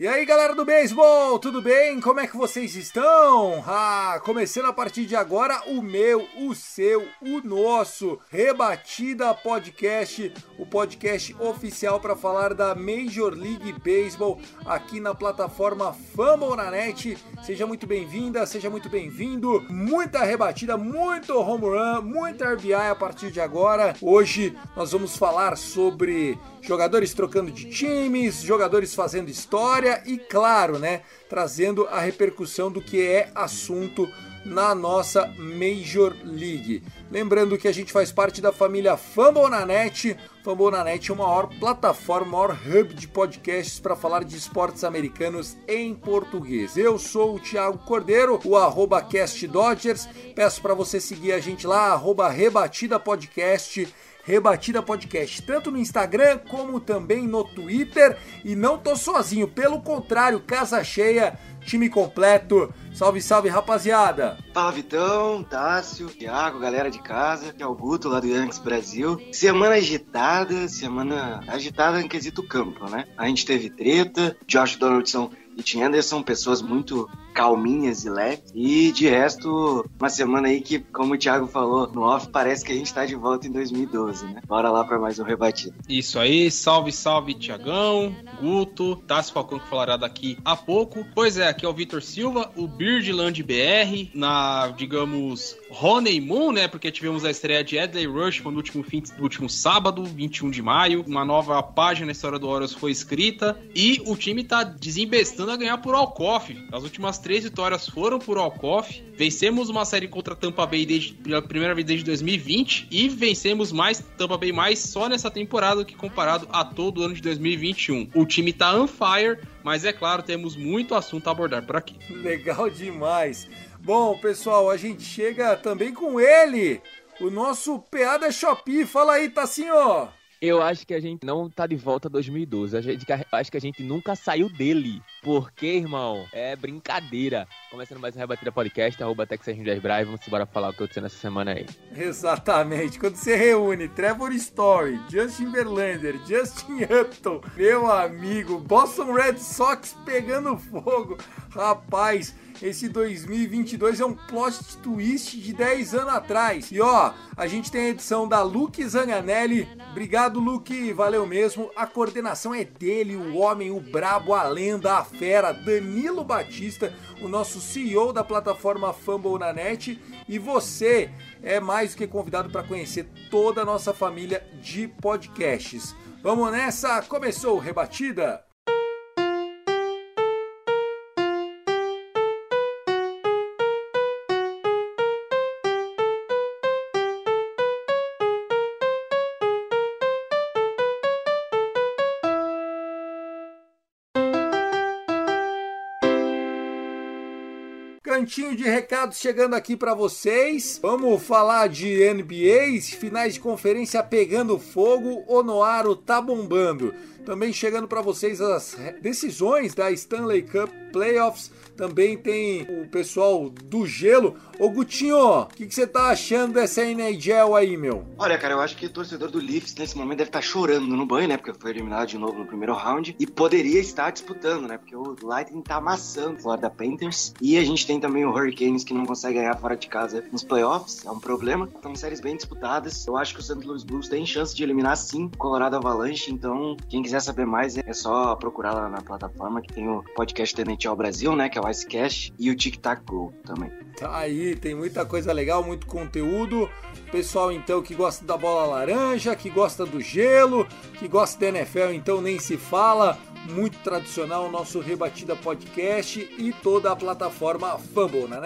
E 0.00 0.08
aí 0.08 0.24
galera 0.24 0.54
do 0.54 0.64
beisebol, 0.64 1.38
tudo 1.38 1.60
bem? 1.60 2.00
Como 2.00 2.20
é 2.20 2.26
que 2.26 2.34
vocês 2.34 2.74
estão? 2.74 3.62
Ah, 3.66 4.18
começando 4.24 4.64
a 4.64 4.72
partir 4.72 5.04
de 5.04 5.14
agora 5.14 5.62
o 5.66 5.82
meu, 5.82 6.26
o 6.38 6.54
seu, 6.54 7.06
o 7.20 7.46
nosso 7.46 8.18
Rebatida 8.30 9.34
Podcast, 9.34 10.32
o 10.58 10.64
podcast 10.64 11.36
oficial 11.38 12.00
para 12.00 12.16
falar 12.16 12.54
da 12.54 12.74
Major 12.74 13.34
League 13.34 13.74
Baseball 13.74 14.40
aqui 14.64 15.00
na 15.00 15.14
plataforma 15.14 15.92
Fambonanet. 15.92 17.18
Seja 17.44 17.66
muito 17.66 17.86
bem-vinda, 17.86 18.46
seja 18.46 18.70
muito 18.70 18.88
bem-vindo. 18.88 19.60
Muita 19.68 20.24
rebatida, 20.24 20.78
muito 20.78 21.38
home 21.38 21.76
run, 21.76 22.00
muita 22.00 22.54
RBI 22.54 22.72
a 22.72 22.94
partir 22.94 23.30
de 23.30 23.38
agora. 23.42 23.94
Hoje 24.00 24.56
nós 24.74 24.92
vamos 24.92 25.14
falar 25.18 25.58
sobre 25.58 26.38
jogadores 26.62 27.12
trocando 27.12 27.50
de 27.50 27.68
times, 27.68 28.40
jogadores 28.40 28.94
fazendo 28.94 29.28
história 29.28 29.89
e, 30.06 30.18
claro, 30.18 30.78
né, 30.78 31.02
trazendo 31.28 31.86
a 31.88 32.00
repercussão 32.00 32.70
do 32.70 32.80
que 32.80 33.00
é 33.00 33.30
assunto 33.34 34.08
na 34.44 34.74
nossa 34.74 35.26
Major 35.38 36.14
League. 36.24 36.82
Lembrando 37.10 37.58
que 37.58 37.68
a 37.68 37.72
gente 37.72 37.92
faz 37.92 38.10
parte 38.10 38.40
da 38.40 38.52
família 38.52 38.96
Fambonanet. 38.96 40.16
Fambonanet 40.42 41.10
é 41.10 41.14
uma 41.14 41.26
maior 41.26 41.48
plataforma, 41.58 42.32
maior 42.32 42.58
hub 42.66 42.94
de 42.94 43.06
podcasts 43.06 43.78
para 43.78 43.96
falar 43.96 44.24
de 44.24 44.36
esportes 44.36 44.84
americanos 44.84 45.56
em 45.68 45.94
português. 45.94 46.76
Eu 46.76 46.98
sou 46.98 47.36
o 47.36 47.40
Thiago 47.40 47.78
Cordeiro, 47.78 48.40
o 48.44 48.56
arroba. 48.56 49.06
Peço 50.34 50.62
para 50.62 50.74
você 50.74 51.00
seguir 51.00 51.32
a 51.32 51.40
gente 51.40 51.66
lá, 51.66 51.92
arroba 51.92 52.28
Rebatida 52.28 52.98
Podcast. 52.98 53.92
Rebatida 54.24 54.82
Podcast, 54.82 55.42
tanto 55.42 55.70
no 55.70 55.78
Instagram 55.78 56.38
como 56.48 56.80
também 56.80 57.26
no 57.26 57.44
Twitter. 57.44 58.16
E 58.44 58.54
não 58.54 58.78
tô 58.78 58.96
sozinho, 58.96 59.48
pelo 59.48 59.80
contrário, 59.80 60.40
casa 60.40 60.82
cheia, 60.84 61.38
time 61.64 61.88
completo. 61.88 62.72
Salve, 62.92 63.22
salve, 63.22 63.48
rapaziada! 63.48 64.38
Fala 64.52 64.72
Vitão, 64.72 65.42
Tássio, 65.42 66.08
Thiago, 66.08 66.58
galera 66.58 66.90
de 66.90 67.00
casa, 67.00 67.52
que 67.52 67.62
é 67.62 67.66
o 67.66 67.74
Guto 67.74 68.08
lá 68.08 68.20
do 68.20 68.26
Yankees 68.26 68.58
Brasil. 68.58 69.20
Semana 69.32 69.76
agitada, 69.76 70.68
semana 70.68 71.42
agitada 71.46 72.00
em 72.00 72.08
quesito 72.08 72.42
campo, 72.42 72.88
né? 72.90 73.06
A 73.16 73.26
gente 73.26 73.46
teve 73.46 73.70
treta, 73.70 74.36
Josh 74.46 74.76
Donaldson 74.76 75.30
e 75.56 75.62
Tim 75.62 75.82
Anderson, 75.82 76.22
pessoas 76.22 76.60
muito 76.60 77.08
calminhas 77.34 78.04
e 78.04 78.10
leves. 78.10 78.50
E 78.54 78.92
de 78.92 79.08
resto, 79.08 79.84
uma 79.98 80.08
semana 80.08 80.48
aí 80.48 80.60
que, 80.60 80.78
como 80.78 81.14
o 81.14 81.18
Thiago 81.18 81.46
falou 81.46 81.90
no 81.92 82.02
off, 82.02 82.28
parece 82.28 82.64
que 82.64 82.72
a 82.72 82.74
gente 82.74 82.92
tá 82.92 83.04
de 83.04 83.14
volta 83.14 83.46
em 83.46 83.52
2012, 83.52 84.26
né? 84.26 84.40
Bora 84.46 84.70
lá 84.70 84.84
para 84.84 84.98
mais 84.98 85.18
um 85.18 85.24
rebatido. 85.24 85.74
Isso 85.88 86.18
aí, 86.18 86.50
salve, 86.50 86.92
salve, 86.92 87.34
Tiagão, 87.34 88.14
Guto, 88.40 88.96
Tassi 89.06 89.32
Falcão 89.32 89.58
que 89.58 89.68
falará 89.68 89.96
daqui 89.96 90.38
a 90.44 90.56
pouco. 90.56 91.04
Pois 91.14 91.36
é, 91.36 91.48
aqui 91.48 91.64
é 91.64 91.68
o 91.68 91.74
Vitor 91.74 92.02
Silva, 92.02 92.50
o 92.56 92.66
Birdland 92.66 93.42
BR, 93.42 94.10
na, 94.14 94.68
digamos, 94.76 95.56
Honeymoon, 95.70 96.52
né? 96.52 96.68
Porque 96.68 96.90
tivemos 96.90 97.24
a 97.24 97.30
estreia 97.30 97.64
de 97.64 97.76
Edley 97.76 98.06
Rush 98.06 98.40
no 98.42 98.56
último 98.56 98.82
fim 98.82 99.02
último 99.18 99.48
sábado, 99.48 100.04
21 100.04 100.50
de 100.50 100.62
maio. 100.62 101.04
Uma 101.06 101.24
nova 101.24 101.62
página 101.62 102.06
na 102.06 102.12
história 102.12 102.38
do 102.38 102.48
Orioles 102.48 102.74
foi 102.74 102.90
escrita 102.90 103.58
e 103.74 104.02
o 104.06 104.16
time 104.16 104.44
tá 104.44 104.62
desembestando 104.62 105.50
a 105.50 105.56
ganhar 105.56 105.78
por 105.78 105.94
Alcoff. 105.94 106.56
As 106.72 106.82
últimas 106.82 107.18
três 107.20 107.44
vitórias 107.44 107.88
foram 107.88 108.18
por 108.18 108.38
Alcoff. 108.38 109.02
Vencemos 109.16 109.68
uma 109.68 109.84
série 109.84 110.08
contra 110.08 110.34
Tampa 110.34 110.66
Bay 110.66 110.84
desde, 110.84 111.14
pela 111.14 111.40
primeira 111.40 111.74
vez 111.74 111.86
desde 111.86 112.04
2020 112.04 112.88
e 112.90 113.08
vencemos 113.08 113.70
mais 113.70 114.00
Tampa 114.18 114.36
Bay 114.36 114.52
mais 114.52 114.78
só 114.78 115.08
nessa 115.08 115.30
temporada 115.30 115.84
que 115.84 115.94
comparado 115.94 116.48
a 116.50 116.64
todo 116.64 116.98
o 116.98 117.04
ano 117.04 117.14
de 117.14 117.22
2021. 117.22 118.10
O 118.14 118.26
time 118.26 118.52
tá 118.52 118.74
on 118.74 118.86
fire, 118.86 119.38
mas 119.62 119.84
é 119.84 119.92
claro, 119.92 120.22
temos 120.22 120.56
muito 120.56 120.94
assunto 120.94 121.28
a 121.28 121.30
abordar 121.30 121.64
por 121.64 121.76
aqui. 121.76 121.96
Legal 122.10 122.68
demais. 122.68 123.48
Bom, 123.80 124.18
pessoal, 124.18 124.68
a 124.68 124.76
gente 124.76 125.02
chega 125.02 125.56
também 125.56 125.94
com 125.94 126.20
ele, 126.20 126.80
o 127.20 127.30
nosso 127.30 127.78
PA 127.78 128.18
da 128.18 128.30
Shopee. 128.30 128.84
Fala 128.84 129.14
aí, 129.14 129.28
Tassinho! 129.30 130.10
Eu 130.40 130.62
acho 130.62 130.86
que 130.86 130.94
a 130.94 131.00
gente 131.00 131.26
não 131.26 131.50
tá 131.50 131.66
de 131.66 131.76
volta 131.76 132.08
a 132.08 132.10
2012. 132.10 132.74
A 132.74 132.80
gente, 132.80 133.04
acho 133.30 133.50
que 133.50 133.58
a 133.58 133.60
gente 133.60 133.82
nunca 133.82 134.16
saiu 134.16 134.48
dele. 134.48 135.02
Porque, 135.22 135.66
irmão, 135.66 136.26
é 136.32 136.56
brincadeira. 136.56 137.46
Começando 137.70 138.00
mais 138.00 138.16
um 138.16 138.18
Rebatida 138.18 138.50
Podcast, 138.50 139.02
arroba 139.02 139.26
Texas 139.26 139.54
Drive. 139.54 140.06
Vamos 140.06 140.26
embora 140.26 140.46
falar 140.46 140.68
o 140.68 140.72
que 140.72 140.78
aconteceu 140.78 141.02
nessa 141.02 141.18
semana 141.18 141.52
aí. 141.52 141.66
Exatamente. 141.94 142.98
Quando 142.98 143.16
você 143.16 143.36
reúne 143.36 143.86
Trevor 143.86 144.32
Story, 144.32 144.98
Justin 145.10 145.50
Verlander, 145.50 146.18
Justin 146.26 146.84
Upton, 146.84 147.42
meu 147.54 147.90
amigo, 147.92 148.58
Boston 148.58 149.12
Red 149.12 149.36
Sox 149.36 149.94
pegando 150.06 150.56
fogo. 150.56 151.18
Rapaz, 151.50 152.34
esse 152.62 152.88
2022 152.90 154.00
é 154.00 154.04
um 154.04 154.14
plot 154.14 154.76
twist 154.82 155.38
de 155.40 155.52
10 155.54 155.94
anos 155.94 156.14
atrás. 156.14 156.70
E 156.70 156.80
ó, 156.80 157.12
a 157.34 157.46
gente 157.46 157.70
tem 157.70 157.86
a 157.86 157.88
edição 157.88 158.28
da 158.28 158.42
Luke 158.42 158.86
Zanganelli. 158.86 159.66
Obrigado, 159.90 160.38
Luke, 160.38 160.92
valeu 160.92 161.26
mesmo. 161.26 161.70
A 161.74 161.86
coordenação 161.86 162.54
é 162.54 162.64
dele, 162.64 163.16
o 163.16 163.36
homem, 163.38 163.70
o 163.70 163.80
brabo, 163.80 164.34
a 164.34 164.42
lenda, 164.44 164.98
a 164.98 165.04
fera, 165.10 165.52
Danilo 165.52 166.24
Batista, 166.24 166.92
o 167.20 167.28
nosso 167.28 167.60
CEO 167.60 168.12
da 168.12 168.24
plataforma 168.24 168.92
Fumble 168.92 169.38
na 169.38 169.52
net. 169.52 170.00
E 170.28 170.38
você 170.38 171.10
é 171.42 171.60
mais 171.60 171.92
do 171.92 171.98
que 171.98 172.06
convidado 172.06 172.50
para 172.50 172.62
conhecer 172.62 173.08
toda 173.30 173.62
a 173.62 173.64
nossa 173.64 173.92
família 173.92 174.44
de 174.62 174.88
podcasts. 174.88 175.94
Vamos 176.22 176.50
nessa? 176.52 177.02
Começou 177.02 177.58
Rebatida! 177.58 178.49
Cantinho 198.30 198.54
de 198.54 198.62
recados 198.62 199.18
chegando 199.18 199.54
aqui 199.54 199.76
para 199.76 199.92
vocês. 199.92 200.78
Vamos 200.80 201.20
falar 201.20 201.68
de 201.68 201.98
NBAs, 202.14 202.90
finais 202.90 203.34
de 203.34 203.40
conferência 203.40 204.04
pegando 204.04 204.56
fogo, 204.56 205.24
Onoaro 205.26 205.96
tá 205.96 206.20
bombando. 206.20 206.94
Também 207.24 207.52
chegando 207.52 207.86
para 207.86 208.00
vocês 208.00 208.40
as 208.40 208.76
decisões 209.00 209.74
da 209.74 209.90
Stanley 209.90 210.42
Cup 210.42 210.70
Playoffs. 210.92 211.50
Também 211.76 212.16
tem 212.16 212.62
o 212.62 212.88
pessoal 212.88 213.48
do 213.48 213.86
gelo. 213.86 214.36
Ô 214.58 214.68
Gutinho, 214.68 215.16
o 215.16 215.46
que, 215.46 215.70
você 215.70 215.86
tá 215.86 216.08
achando 216.08 216.54
dessa 216.54 216.84
NHL 216.84 217.56
aí, 217.56 217.76
meu? 217.76 218.04
Olha, 218.18 218.36
cara, 218.36 218.54
eu 218.54 218.60
acho 218.60 218.76
que 218.76 218.84
o 218.84 218.90
torcedor 218.90 219.30
do 219.30 219.38
Leafs 219.38 219.74
nesse 219.76 219.96
momento 219.96 220.18
deve 220.18 220.28
estar 220.28 220.42
chorando 220.42 220.86
no 220.86 221.06
banho, 221.06 221.28
né? 221.28 221.38
Porque 221.38 221.58
foi 221.58 221.70
eliminado 221.70 222.08
de 222.08 222.18
novo 222.18 222.38
no 222.38 222.46
primeiro 222.46 222.74
round. 222.74 223.16
E 223.18 223.26
poderia 223.26 223.80
estar 223.80 224.10
disputando, 224.10 224.68
né? 224.68 224.76
Porque 224.76 224.94
o 224.94 225.16
Lightning 225.22 225.62
tá 225.62 225.76
amassando 225.76 226.36
o 226.36 226.42
Florida 226.42 226.68
Panthers. 226.68 227.32
E 227.40 227.56
a 227.56 227.64
gente 227.64 227.86
tem 227.86 227.98
também 227.98 228.26
o 228.26 228.30
Hurricanes 228.30 228.84
que 228.84 228.92
não 228.92 229.06
consegue 229.06 229.36
ganhar 229.36 229.56
fora 229.56 229.76
de 229.76 229.88
casa 229.88 230.22
nos 230.30 230.44
playoffs. 230.44 231.04
É 231.06 231.10
um 231.10 231.18
problema. 231.18 231.68
São 231.82 231.94
séries 231.94 232.20
bem 232.20 232.36
disputadas. 232.36 233.06
Eu 233.06 233.16
acho 233.16 233.34
que 233.34 233.40
o 233.40 233.42
St. 233.42 233.66
Louis 233.66 233.84
Blues 233.84 234.08
tem 234.08 234.26
chance 234.26 234.54
de 234.54 234.62
eliminar 234.62 234.96
sim 234.96 235.30
o 235.32 235.38
Colorado 235.38 235.76
Avalanche. 235.76 236.30
Então, 236.30 236.76
quem 236.88 237.02
quiser 237.02 237.09
saber 237.18 237.46
mais 237.46 237.76
é 237.78 237.92
só 237.92 238.36
procurar 238.36 238.74
lá 238.74 238.88
na 238.88 239.00
plataforma 239.00 239.62
que 239.62 239.72
tem 239.72 239.88
o 239.88 240.04
podcast 240.14 240.54
da 240.54 240.62
NHL 240.62 240.94
Brasil, 240.94 241.34
né? 241.34 241.48
Que 241.48 241.58
é 241.58 241.60
o 241.62 241.68
Icecast. 241.68 242.32
E 242.38 242.50
o 242.50 242.54
Tic 242.54 242.76
Tac 242.76 243.02
Go 243.04 243.32
também. 243.44 243.70
Tá 243.96 244.18
aí, 244.18 244.54
tem 244.54 244.74
muita 244.74 245.04
coisa 245.04 245.32
legal, 245.32 245.64
muito 245.64 245.86
conteúdo. 245.86 246.70
Pessoal, 247.10 247.50
então, 247.50 247.82
que 247.82 247.94
gosta 247.94 248.24
da 248.24 248.36
bola 248.36 248.66
laranja, 248.66 249.34
que 249.34 249.50
gosta 249.50 249.84
do 249.84 250.00
gelo, 250.00 250.66
que 250.98 251.08
gosta 251.08 251.40
da 251.40 251.48
NFL, 251.48 251.92
então 251.92 252.20
nem 252.20 252.38
se 252.38 252.56
fala. 252.56 253.18
Muito 253.50 253.78
tradicional 253.78 254.46
o 254.46 254.50
nosso 254.50 254.80
Rebatida 254.80 255.34
Podcast 255.34 256.20
e 256.38 256.52
toda 256.62 256.92
a 256.92 256.96
plataforma 256.96 257.78
Fumble 257.78 258.28
na. 258.28 258.40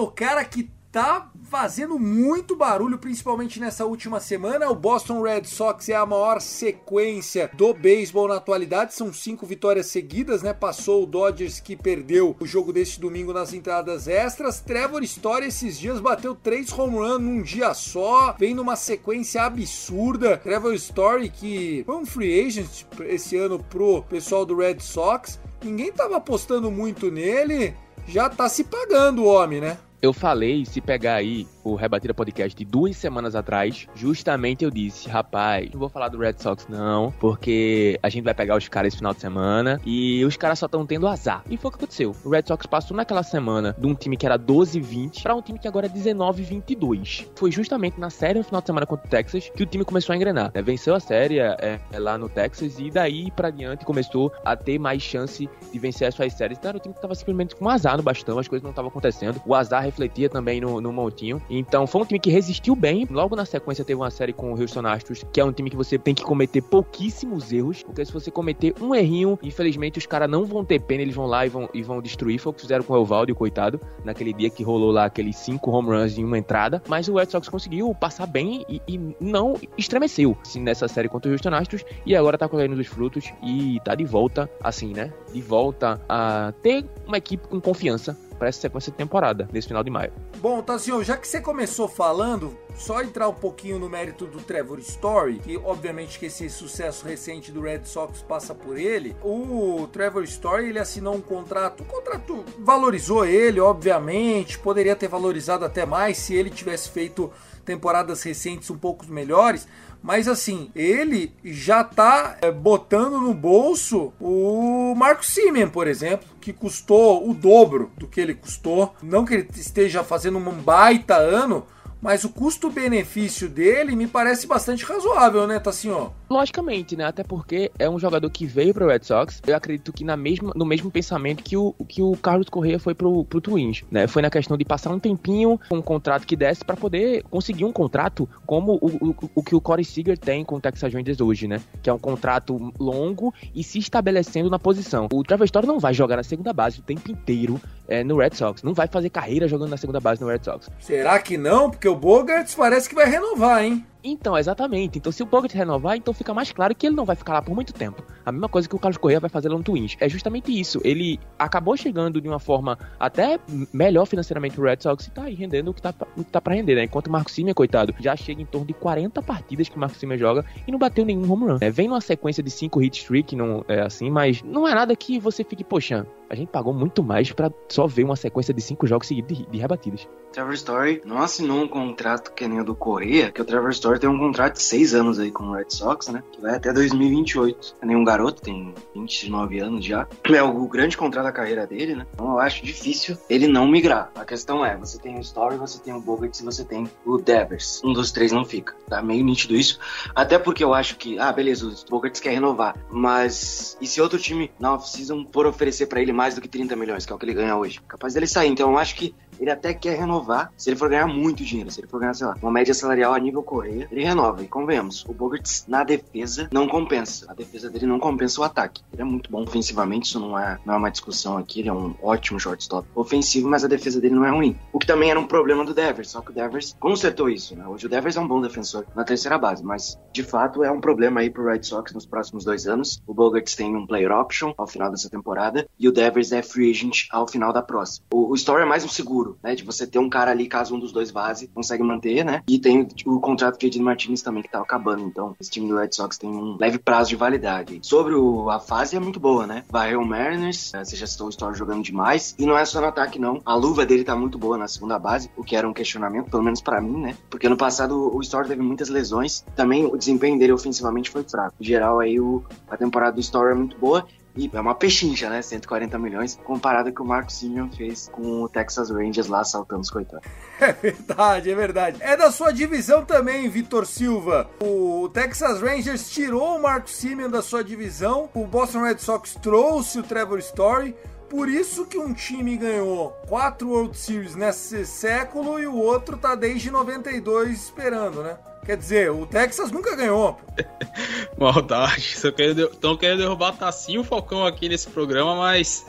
Começar 0.00 0.06
pelo 0.06 0.10
cara 0.10 0.44
que 0.44 0.70
tá 0.90 1.30
fazendo 1.48 1.98
muito 1.98 2.56
barulho, 2.56 2.98
principalmente 2.98 3.60
nessa 3.60 3.84
última 3.84 4.18
semana. 4.18 4.68
O 4.68 4.74
Boston 4.74 5.22
Red 5.22 5.44
Sox 5.44 5.88
é 5.88 5.94
a 5.94 6.06
maior 6.06 6.40
sequência 6.40 7.48
do 7.54 7.72
beisebol 7.72 8.26
na 8.26 8.36
atualidade, 8.36 8.94
são 8.94 9.12
cinco 9.12 9.46
vitórias 9.46 9.86
seguidas, 9.86 10.42
né? 10.42 10.52
Passou 10.52 11.04
o 11.04 11.06
Dodgers 11.06 11.60
que 11.60 11.76
perdeu 11.76 12.34
o 12.40 12.46
jogo 12.46 12.72
deste 12.72 12.98
domingo 12.98 13.32
nas 13.32 13.52
entradas 13.52 14.08
extras. 14.08 14.60
Trevor 14.60 15.02
Story 15.04 15.46
esses 15.46 15.78
dias 15.78 16.00
bateu 16.00 16.34
três 16.34 16.72
home 16.76 16.96
runs 16.96 17.20
num 17.20 17.42
dia 17.42 17.72
só, 17.72 18.34
vem 18.38 18.54
numa 18.54 18.74
sequência 18.74 19.42
absurda. 19.42 20.38
Trevor 20.38 20.74
Story 20.74 21.28
que 21.28 21.84
foi 21.84 21.96
um 21.96 22.06
free 22.06 22.46
agent 22.46 22.84
esse 23.06 23.36
ano 23.36 23.62
pro 23.62 24.02
pessoal 24.02 24.44
do 24.44 24.56
Red 24.56 24.80
Sox. 24.80 25.38
Ninguém 25.62 25.92
tava 25.92 26.16
apostando 26.16 26.70
muito 26.70 27.12
nele, 27.12 27.76
já 28.08 28.28
tá 28.28 28.48
se 28.48 28.64
pagando 28.64 29.22
o 29.22 29.26
homem, 29.26 29.60
né? 29.60 29.78
Eu 30.02 30.14
falei, 30.14 30.64
se 30.64 30.80
pegar 30.80 31.16
aí 31.16 31.46
o 31.64 31.74
Rebatida 31.74 32.14
Podcast 32.14 32.56
de 32.56 32.64
duas 32.64 32.96
semanas 32.96 33.34
atrás, 33.34 33.86
justamente 33.94 34.64
eu 34.64 34.70
disse, 34.70 35.08
rapaz, 35.08 35.70
não 35.72 35.78
vou 35.78 35.88
falar 35.88 36.08
do 36.08 36.18
Red 36.18 36.34
Sox 36.38 36.66
não, 36.68 37.12
porque 37.18 37.98
a 38.02 38.08
gente 38.08 38.24
vai 38.24 38.34
pegar 38.34 38.56
os 38.56 38.68
caras 38.68 38.88
esse 38.88 38.98
final 38.98 39.14
de 39.14 39.20
semana 39.20 39.80
e 39.84 40.24
os 40.24 40.36
caras 40.36 40.58
só 40.58 40.66
estão 40.66 40.86
tendo 40.86 41.06
azar. 41.06 41.42
E 41.48 41.56
foi 41.56 41.68
o 41.68 41.72
que 41.72 41.78
aconteceu. 41.78 42.14
O 42.24 42.30
Red 42.30 42.44
Sox 42.46 42.66
passou 42.66 42.96
naquela 42.96 43.22
semana 43.22 43.74
de 43.78 43.86
um 43.86 43.94
time 43.94 44.16
que 44.16 44.26
era 44.26 44.38
12-20 44.38 45.22
para 45.22 45.34
um 45.34 45.42
time 45.42 45.58
que 45.58 45.68
agora 45.68 45.86
é 45.86 45.90
19-22. 45.90 47.28
Foi 47.34 47.50
justamente 47.50 47.98
na 47.98 48.10
série 48.10 48.38
no 48.38 48.44
final 48.44 48.60
de 48.60 48.66
semana 48.66 48.86
contra 48.86 49.06
o 49.06 49.10
Texas 49.10 49.50
que 49.54 49.62
o 49.62 49.66
time 49.66 49.84
começou 49.84 50.12
a 50.12 50.16
engrenar. 50.16 50.50
Né? 50.54 50.62
Venceu 50.62 50.94
a 50.94 51.00
série 51.00 51.38
é, 51.38 51.80
é, 51.92 51.98
lá 51.98 52.16
no 52.16 52.28
Texas 52.28 52.78
e 52.78 52.90
daí 52.90 53.30
para 53.30 53.50
diante 53.50 53.84
começou 53.84 54.32
a 54.44 54.56
ter 54.56 54.78
mais 54.78 55.02
chance 55.02 55.48
de 55.72 55.78
vencer 55.78 56.08
as 56.08 56.14
suas 56.14 56.32
séries. 56.32 56.58
Então 56.58 56.70
era 56.70 56.78
um 56.78 56.80
time 56.80 56.94
que 56.94 57.00
tava 57.00 57.14
simplesmente 57.14 57.54
com 57.56 57.68
azar 57.68 57.96
no 57.96 58.02
bastão, 58.02 58.38
as 58.38 58.48
coisas 58.48 58.62
não 58.62 58.70
estavam 58.70 58.88
acontecendo. 58.88 59.40
O 59.46 59.54
azar 59.54 59.82
refletia 59.82 60.28
também 60.28 60.60
no, 60.60 60.80
no 60.80 60.92
montinho. 60.92 61.40
Então 61.50 61.86
foi 61.86 62.00
um 62.00 62.04
time 62.04 62.20
que 62.20 62.30
resistiu 62.30 62.76
bem. 62.76 63.06
Logo 63.10 63.34
na 63.34 63.44
sequência 63.44 63.84
teve 63.84 64.00
uma 64.00 64.10
série 64.10 64.32
com 64.32 64.52
o 64.52 64.60
Houston 64.60 64.86
Astros, 64.86 65.24
que 65.32 65.40
é 65.40 65.44
um 65.44 65.52
time 65.52 65.68
que 65.68 65.76
você 65.76 65.98
tem 65.98 66.14
que 66.14 66.22
cometer 66.22 66.62
pouquíssimos 66.62 67.52
erros, 67.52 67.82
porque 67.82 68.04
se 68.04 68.12
você 68.12 68.30
cometer 68.30 68.74
um 68.80 68.94
errinho, 68.94 69.38
infelizmente 69.42 69.98
os 69.98 70.06
caras 70.06 70.30
não 70.30 70.44
vão 70.44 70.64
ter 70.64 70.80
pena, 70.80 71.02
eles 71.02 71.14
vão 71.14 71.26
lá 71.26 71.44
e 71.44 71.48
vão, 71.48 71.68
e 71.74 71.82
vão 71.82 72.00
destruir. 72.00 72.38
Foi 72.38 72.50
o 72.50 72.54
que 72.54 72.60
fizeram 72.60 72.84
com 72.84 72.94
o 72.94 73.02
Evaldo, 73.02 73.34
coitado, 73.34 73.80
naquele 74.04 74.32
dia 74.32 74.48
que 74.48 74.62
rolou 74.62 74.92
lá 74.92 75.06
aqueles 75.06 75.36
cinco 75.36 75.70
home 75.70 75.88
runs 75.88 76.16
em 76.16 76.24
uma 76.24 76.38
entrada. 76.38 76.80
Mas 76.86 77.08
o 77.08 77.14
Red 77.14 77.26
Sox 77.26 77.48
conseguiu 77.48 77.92
passar 77.94 78.26
bem 78.26 78.64
e, 78.68 78.80
e 78.86 79.16
não 79.20 79.56
estremeceu 79.76 80.36
assim, 80.42 80.60
nessa 80.60 80.86
série 80.86 81.08
contra 81.08 81.28
o 81.28 81.32
Houston 81.32 81.54
Astros 81.54 81.84
e 82.06 82.14
agora 82.14 82.38
tá 82.38 82.48
colhendo 82.48 82.80
os 82.80 82.86
frutos 82.86 83.32
e 83.42 83.80
tá 83.84 83.94
de 83.94 84.04
volta, 84.04 84.48
assim, 84.62 84.92
né? 84.92 85.12
De 85.32 85.40
volta 85.40 86.00
a 86.08 86.52
ter 86.62 86.84
uma 87.06 87.18
equipe 87.18 87.48
com 87.48 87.60
confiança 87.60 88.16
para 88.40 88.48
essa 88.48 88.62
sequência 88.62 88.90
de 88.90 88.96
temporada, 88.96 89.46
nesse 89.52 89.68
final 89.68 89.84
de 89.84 89.90
maio. 89.90 90.10
Bom, 90.38 90.62
Tazinho, 90.62 91.04
já 91.04 91.14
que 91.14 91.28
você 91.28 91.42
começou 91.42 91.86
falando, 91.86 92.56
só 92.74 93.02
entrar 93.02 93.28
um 93.28 93.34
pouquinho 93.34 93.78
no 93.78 93.86
mérito 93.86 94.26
do 94.26 94.40
Trevor 94.40 94.78
Story, 94.78 95.40
que 95.40 95.58
obviamente 95.58 96.18
que 96.18 96.26
esse 96.26 96.48
sucesso 96.48 97.06
recente 97.06 97.52
do 97.52 97.60
Red 97.60 97.84
Sox 97.84 98.22
passa 98.22 98.54
por 98.54 98.78
ele. 98.78 99.14
O 99.22 99.86
Trevor 99.92 100.24
Story, 100.24 100.70
ele 100.70 100.78
assinou 100.78 101.14
um 101.14 101.20
contrato, 101.20 101.82
o 101.82 101.84
contrato 101.86 102.42
valorizou 102.58 103.26
ele, 103.26 103.60
obviamente, 103.60 104.58
poderia 104.58 104.96
ter 104.96 105.08
valorizado 105.08 105.66
até 105.66 105.84
mais 105.84 106.16
se 106.16 106.34
ele 106.34 106.48
tivesse 106.48 106.88
feito 106.88 107.30
temporadas 107.62 108.22
recentes 108.22 108.70
um 108.70 108.78
pouco 108.78 109.06
melhores, 109.06 109.68
mas 110.02 110.26
assim, 110.26 110.70
ele 110.74 111.32
já 111.44 111.84
tá 111.84 112.38
é, 112.40 112.50
botando 112.50 113.20
no 113.20 113.34
bolso 113.34 114.12
o 114.18 114.94
Marco 114.96 115.24
Simeon, 115.24 115.68
por 115.68 115.86
exemplo, 115.86 116.26
que 116.40 116.52
custou 116.52 117.28
o 117.28 117.34
dobro 117.34 117.90
do 117.96 118.06
que 118.06 118.20
ele 118.20 118.34
custou. 118.34 118.94
Não 119.02 119.24
que 119.24 119.34
ele 119.34 119.48
esteja 119.54 120.02
fazendo 120.02 120.38
um 120.38 120.52
baita 120.52 121.16
ano, 121.16 121.66
mas 122.00 122.24
o 122.24 122.28
custo-benefício 122.28 123.48
dele 123.48 123.94
me 123.94 124.06
parece 124.06 124.46
bastante 124.46 124.84
razoável, 124.84 125.46
né, 125.46 125.58
Tassinho? 125.58 126.12
Logicamente, 126.28 126.96
né? 126.96 127.04
Até 127.04 127.24
porque 127.24 127.70
é 127.78 127.90
um 127.90 127.98
jogador 127.98 128.30
que 128.30 128.46
veio 128.46 128.72
pro 128.72 128.86
Red 128.86 129.00
Sox. 129.02 129.42
Eu 129.46 129.56
acredito 129.56 129.92
que 129.92 130.04
na 130.04 130.16
mesma, 130.16 130.52
no 130.54 130.64
mesmo 130.64 130.90
pensamento 130.90 131.42
que 131.42 131.56
o, 131.56 131.74
que 131.88 132.00
o 132.00 132.16
Carlos 132.16 132.48
Correa 132.48 132.78
foi 132.78 132.94
pro, 132.94 133.24
pro 133.24 133.40
Twins, 133.40 133.82
né? 133.90 134.06
Foi 134.06 134.22
na 134.22 134.30
questão 134.30 134.56
de 134.56 134.64
passar 134.64 134.90
um 134.90 134.98
tempinho 134.98 135.60
com 135.68 135.78
um 135.78 135.82
contrato 135.82 136.26
que 136.26 136.36
desse 136.36 136.64
para 136.64 136.76
poder 136.76 137.24
conseguir 137.24 137.64
um 137.64 137.72
contrato 137.72 138.28
como 138.46 138.78
o, 138.80 139.10
o, 139.10 139.30
o 139.34 139.42
que 139.42 139.54
o 139.54 139.60
Corey 139.60 139.84
Seager 139.84 140.16
tem 140.16 140.44
com 140.44 140.56
o 140.56 140.60
Texas 140.60 140.94
Rangers 140.94 141.20
hoje, 141.20 141.48
né? 141.48 141.60
Que 141.82 141.90
é 141.90 141.92
um 141.92 141.98
contrato 141.98 142.72
longo 142.78 143.34
e 143.54 143.64
se 143.64 143.78
estabelecendo 143.78 144.48
na 144.48 144.58
posição. 144.58 145.08
O 145.12 145.22
Story 145.44 145.66
não 145.66 145.80
vai 145.80 145.92
jogar 145.92 146.16
na 146.16 146.22
segunda 146.22 146.52
base 146.52 146.78
o 146.78 146.82
tempo 146.82 147.10
inteiro 147.10 147.60
é, 147.88 148.04
no 148.04 148.16
Red 148.16 148.34
Sox. 148.34 148.62
Não 148.62 148.72
vai 148.72 148.86
fazer 148.86 149.10
carreira 149.10 149.48
jogando 149.48 149.70
na 149.70 149.76
segunda 149.76 150.00
base 150.00 150.20
no 150.20 150.28
Red 150.28 150.44
Sox. 150.44 150.70
Será 150.78 151.18
que 151.18 151.36
não? 151.36 151.70
Porque 151.70 151.88
o 151.90 151.96
Bogarts 151.96 152.54
parece 152.54 152.88
que 152.88 152.94
vai 152.94 153.06
renovar, 153.06 153.64
hein? 153.64 153.84
Então, 154.02 154.36
exatamente. 154.36 154.98
Então, 154.98 155.12
se 155.12 155.22
o 155.22 155.26
Bogarts 155.26 155.54
renovar, 155.54 155.96
então 155.96 156.14
fica 156.14 156.32
mais 156.32 156.50
claro 156.52 156.74
que 156.74 156.86
ele 156.86 156.96
não 156.96 157.04
vai 157.04 157.16
ficar 157.16 157.34
lá 157.34 157.42
por 157.42 157.54
muito 157.54 157.72
tempo. 157.72 158.02
A 158.24 158.32
mesma 158.32 158.48
coisa 158.48 158.68
que 158.68 158.74
o 158.74 158.78
Carlos 158.78 158.96
Correa 158.96 159.20
vai 159.20 159.28
fazer 159.28 159.48
lá 159.48 159.56
no 159.56 159.62
Twins. 159.62 159.96
É 160.00 160.08
justamente 160.08 160.58
isso. 160.58 160.80
Ele 160.84 161.18
acabou 161.38 161.76
chegando 161.76 162.20
de 162.20 162.28
uma 162.28 162.38
forma 162.38 162.78
até 162.98 163.38
melhor 163.72 164.06
financeiramente 164.06 164.54
pro 164.54 164.64
Red 164.64 164.78
Sox 164.80 165.06
e 165.06 165.10
tá 165.10 165.24
aí 165.24 165.34
rendendo 165.34 165.70
o 165.70 165.74
que 165.74 165.82
tá, 165.82 165.94
o 166.16 166.24
que 166.24 166.30
tá 166.30 166.40
pra 166.40 166.54
render, 166.54 166.74
né? 166.74 166.84
Enquanto 166.84 167.08
o 167.08 167.10
Marco 167.10 167.30
Simeon, 167.30 167.54
coitado, 167.54 167.94
já 167.98 168.16
chega 168.16 168.40
em 168.40 168.46
torno 168.46 168.66
de 168.66 168.72
40 168.72 169.20
partidas 169.22 169.68
que 169.68 169.76
o 169.76 169.80
Marco 169.80 169.96
Simeon 169.96 170.16
joga 170.16 170.44
e 170.66 170.72
não 170.72 170.78
bateu 170.78 171.04
nenhum 171.04 171.30
home 171.30 171.46
run. 171.46 171.58
É, 171.60 171.70
vem 171.70 171.88
numa 171.88 172.00
sequência 172.00 172.42
de 172.42 172.50
5 172.50 172.78
hit 172.80 172.98
streak, 173.00 173.36
não 173.36 173.64
é 173.68 173.80
assim, 173.80 174.10
mas 174.10 174.42
não 174.42 174.66
é 174.66 174.74
nada 174.74 174.94
que 174.96 175.18
você 175.18 175.44
fique, 175.44 175.64
poxa, 175.64 176.06
a 176.30 176.34
gente 176.36 176.48
pagou 176.48 176.72
muito 176.72 177.02
mais 177.02 177.32
para 177.32 177.52
só 177.68 177.88
ver 177.88 178.04
uma 178.04 178.14
sequência 178.14 178.54
de 178.54 178.62
5 178.62 178.86
jogos 178.86 179.08
seguidos 179.08 179.36
de, 179.36 179.46
de 179.46 179.58
rebatidas. 179.58 180.06
Trevor 180.32 180.54
Story 180.54 181.02
não 181.04 181.18
assinou 181.18 181.60
um 181.60 181.66
contrato 181.66 182.32
que 182.32 182.46
nem 182.46 182.60
o 182.60 182.64
do 182.64 182.74
Correia, 182.74 183.32
que 183.32 183.42
o 183.42 183.44
Trevor 183.44 183.70
Story 183.70 183.98
tem 183.98 184.08
um 184.08 184.18
contrato 184.18 184.54
de 184.54 184.62
6 184.62 184.94
anos 184.94 185.18
aí 185.18 185.32
com 185.32 185.44
o 185.44 185.52
Red 185.52 185.70
Sox, 185.70 186.06
né? 186.06 186.22
Que 186.30 186.40
vai 186.40 186.54
até 186.54 186.72
2028. 186.72 187.76
É 187.82 187.86
nenhum 187.86 188.04
garoto, 188.04 188.40
tem 188.40 188.72
29 188.94 189.58
anos 189.58 189.84
já. 189.84 190.06
É 190.32 190.42
o 190.42 190.68
grande 190.68 190.96
contrato 190.96 191.24
da 191.24 191.32
carreira 191.32 191.66
dele, 191.66 191.96
né? 191.96 192.06
Então 192.14 192.30
eu 192.30 192.38
acho 192.38 192.64
difícil 192.64 193.18
ele 193.28 193.48
não 193.48 193.66
migrar. 193.66 194.12
A 194.14 194.24
questão 194.24 194.64
é, 194.64 194.76
você 194.76 195.00
tem 195.00 195.18
o 195.18 195.20
Story, 195.20 195.56
você 195.56 195.80
tem 195.80 195.92
o 195.92 196.00
Bogart 196.00 196.38
e 196.38 196.44
você 196.44 196.64
tem 196.64 196.88
o 197.04 197.18
Devers. 197.18 197.82
Um 197.84 197.92
dos 197.92 198.12
três 198.12 198.30
não 198.30 198.44
fica. 198.44 198.74
Tá 198.88 199.02
meio 199.02 199.24
nítido 199.24 199.56
isso. 199.56 199.80
Até 200.14 200.38
porque 200.38 200.62
eu 200.62 200.72
acho 200.72 200.96
que, 200.96 201.18
ah, 201.18 201.32
beleza, 201.32 201.66
o 201.66 201.90
Bogart 201.90 202.18
quer 202.20 202.30
renovar. 202.30 202.76
Mas 202.88 203.76
e 203.80 203.86
se 203.86 204.00
outro 204.00 204.18
time 204.18 204.50
na 204.60 204.74
off-season 204.74 205.26
for 205.32 205.46
oferecer 205.46 205.86
para 205.86 206.00
ele 206.00 206.12
mais 206.20 206.34
do 206.34 206.42
que 206.42 206.48
30 206.48 206.76
milhões, 206.76 207.06
que 207.06 207.12
é 207.14 207.16
o 207.16 207.18
que 207.18 207.24
ele 207.24 207.32
ganha 207.32 207.56
hoje? 207.56 207.80
Capaz 207.88 208.12
dele 208.12 208.26
sair. 208.26 208.50
Então 208.50 208.70
eu 208.70 208.76
acho 208.76 208.94
que 208.94 209.14
ele 209.40 209.50
até 209.50 209.72
quer 209.72 209.98
renovar 209.98 210.52
se 210.54 210.68
ele 210.68 210.76
for 210.76 210.90
ganhar 210.90 211.06
muito 211.06 211.42
dinheiro. 211.42 211.70
Se 211.70 211.80
ele 211.80 211.88
for 211.88 211.98
ganhar, 211.98 212.12
sei 212.12 212.26
lá, 212.26 212.36
uma 212.42 212.52
média 212.52 212.74
salarial 212.74 213.14
a 213.14 213.18
nível 213.18 213.42
Correia, 213.42 213.88
ele 213.90 214.04
renova. 214.04 214.42
E 214.42 214.46
convenhamos, 214.46 215.02
o 215.06 215.14
Bogarts 215.14 215.64
na 215.66 215.82
defesa 215.82 216.48
não 216.52 216.68
compensa. 216.68 217.24
A 217.26 217.32
defesa 217.32 217.70
dele 217.70 217.86
não 217.86 217.98
compensa 217.98 218.38
o 218.42 218.44
ataque. 218.44 218.82
Ele 218.92 219.00
é 219.00 219.04
muito 219.04 219.30
bom 219.30 219.42
ofensivamente, 219.42 220.08
isso 220.08 220.20
não 220.20 220.38
é, 220.38 220.58
não 220.64 220.74
é 220.74 220.76
uma 220.76 220.90
discussão 220.90 221.38
aqui. 221.38 221.60
Ele 221.60 221.70
é 221.70 221.72
um 221.72 221.94
ótimo 222.02 222.38
shortstop 222.38 222.86
ofensivo, 222.94 223.48
mas 223.48 223.64
a 223.64 223.68
defesa 223.68 223.98
dele 223.98 224.14
não 224.14 224.26
é 224.26 224.30
ruim. 224.30 224.58
O 224.74 224.78
que 224.78 224.86
também 224.86 225.10
era 225.10 225.18
um 225.18 225.26
problema 225.26 225.64
do 225.64 225.72
Devers, 225.72 226.10
só 226.10 226.20
que 226.20 226.32
o 226.32 226.34
Devers 226.34 226.76
consertou 226.78 227.30
isso, 227.30 227.56
né? 227.56 227.66
Hoje 227.66 227.86
o 227.86 227.88
Devers 227.88 228.16
é 228.16 228.20
um 228.20 228.28
bom 228.28 228.42
defensor 228.42 228.84
na 228.94 229.04
terceira 229.04 229.38
base, 229.38 229.64
mas 229.64 229.98
de 230.12 230.22
fato 230.22 230.62
é 230.62 230.70
um 230.70 230.82
problema 230.82 231.20
aí 231.20 231.30
pro 231.30 231.46
Red 231.46 231.62
Sox 231.62 231.94
nos 231.94 232.04
próximos 232.04 232.44
dois 232.44 232.66
anos. 232.66 233.02
O 233.06 233.14
Bogarts 233.14 233.54
tem 233.54 233.74
um 233.74 233.86
player 233.86 234.12
option 234.12 234.52
ao 234.58 234.66
final 234.66 234.90
dessa 234.90 235.08
temporada 235.08 235.66
e 235.78 235.88
o 235.88 235.92
Devers 235.92 236.09
é 236.32 236.42
free 236.42 236.70
agent 236.70 237.06
ao 237.10 237.26
final 237.26 237.52
da 237.52 237.62
próxima. 237.62 238.06
O, 238.12 238.32
o 238.32 238.34
Story 238.34 238.62
é 238.62 238.66
mais 238.66 238.84
um 238.84 238.88
seguro, 238.88 239.38
né? 239.42 239.54
De 239.54 239.64
você 239.64 239.86
ter 239.86 239.98
um 239.98 240.08
cara 240.08 240.30
ali, 240.30 240.46
caso 240.46 240.74
um 240.74 240.78
dos 240.78 240.92
dois 240.92 241.10
vaze, 241.10 241.48
consegue 241.48 241.82
manter, 241.82 242.24
né? 242.24 242.42
E 242.48 242.58
tem 242.58 242.86
o, 243.06 243.14
o 243.14 243.20
contrato 243.20 243.58
de 243.58 243.66
Edith 243.66 243.80
Martinez 243.80 244.22
também, 244.22 244.42
que 244.42 244.50
tá 244.50 244.60
acabando. 244.60 245.02
Então, 245.02 245.34
esse 245.40 245.50
time 245.50 245.68
do 245.68 245.76
Red 245.76 245.92
Sox 245.92 246.18
tem 246.18 246.30
um 246.30 246.56
leve 246.58 246.78
prazo 246.78 247.10
de 247.10 247.16
validade. 247.16 247.80
Sobre 247.82 248.14
o, 248.14 248.50
a 248.50 248.60
fase, 248.60 248.96
é 248.96 249.00
muito 249.00 249.20
boa, 249.20 249.46
né? 249.46 249.64
Varreu 249.68 250.00
o 250.00 250.06
Mariners, 250.06 250.72
você 250.72 250.96
já 250.96 251.06
citou 251.06 251.26
o 251.26 251.30
Story 251.30 251.56
jogando 251.56 251.82
demais. 251.82 252.34
E 252.38 252.46
não 252.46 252.56
é 252.56 252.64
só 252.64 252.80
no 252.80 252.86
ataque, 252.86 253.18
não. 253.18 253.40
A 253.44 253.54
luva 253.54 253.86
dele 253.86 254.04
tá 254.04 254.16
muito 254.16 254.38
boa 254.38 254.58
na 254.58 254.68
segunda 254.68 254.98
base, 254.98 255.30
o 255.36 255.44
que 255.44 255.56
era 255.56 255.68
um 255.68 255.72
questionamento, 255.72 256.30
pelo 256.30 256.42
menos 256.42 256.60
para 256.60 256.80
mim, 256.80 257.00
né? 257.00 257.16
Porque 257.28 257.48
no 257.48 257.56
passado 257.56 258.14
o 258.14 258.20
Story 258.20 258.48
teve 258.48 258.62
muitas 258.62 258.88
lesões. 258.88 259.44
Também 259.54 259.84
o 259.86 259.96
desempenho 259.96 260.38
dele 260.38 260.52
ofensivamente 260.52 261.10
foi 261.10 261.22
fraco. 261.22 261.54
Em 261.60 261.64
geral, 261.64 262.00
aí 262.00 262.20
o, 262.20 262.42
a 262.68 262.76
temporada 262.76 263.12
do 263.12 263.20
Story 263.20 263.52
é 263.52 263.54
muito 263.54 263.78
boa. 263.78 264.06
E 264.40 264.50
é 264.50 264.58
uma 264.58 264.74
pechincha, 264.74 265.28
né? 265.28 265.42
140 265.42 265.98
milhões, 265.98 266.40
comparado 266.42 266.84
com 266.84 266.90
o 266.90 266.94
que 266.94 267.02
o 267.02 267.04
Marco 267.04 267.30
Simeon 267.30 267.68
fez 267.68 268.08
com 268.10 268.42
o 268.42 268.48
Texas 268.48 268.90
Rangers 268.90 269.26
lá 269.26 269.40
assaltando 269.40 269.82
os 269.82 269.90
coitados. 269.90 270.26
É 270.60 270.72
verdade, 270.72 271.50
é 271.50 271.54
verdade. 271.54 271.96
É 272.00 272.14
da 272.18 272.30
sua 272.30 272.52
divisão 272.52 273.02
também, 273.02 273.48
Vitor 273.48 273.86
Silva. 273.86 274.46
O 274.62 275.08
Texas 275.08 275.58
Rangers 275.62 276.10
tirou 276.10 276.56
o 276.56 276.62
Marco 276.62 276.90
Simeon 276.90 277.30
da 277.30 277.40
sua 277.40 277.64
divisão. 277.64 278.28
O 278.34 278.46
Boston 278.46 278.82
Red 278.82 278.98
Sox 278.98 279.34
trouxe 279.40 279.98
o 279.98 280.02
Trevor 280.02 280.38
Story. 280.38 280.94
Por 281.30 281.48
isso 281.48 281.86
que 281.86 281.96
um 281.96 282.12
time 282.12 282.58
ganhou 282.58 283.10
quatro 283.26 283.70
World 283.70 283.96
Series 283.96 284.34
nesse 284.34 284.84
século 284.84 285.58
e 285.58 285.66
o 285.66 285.76
outro 285.76 286.18
tá 286.18 286.34
desde 286.34 286.70
92 286.70 287.52
esperando, 287.52 288.22
né? 288.22 288.36
Quer 288.64 288.76
dizer, 288.76 289.10
o 289.10 289.26
Texas 289.26 289.70
nunca 289.70 289.96
ganhou. 289.96 290.38
Maldade. 291.38 292.00
Estão 292.00 292.96
querendo, 292.96 293.18
derrubar 293.18 293.56
Tassinho 293.56 294.04
Falcão 294.04 294.46
aqui 294.46 294.68
nesse 294.68 294.88
programa, 294.88 295.34
mas 295.34 295.84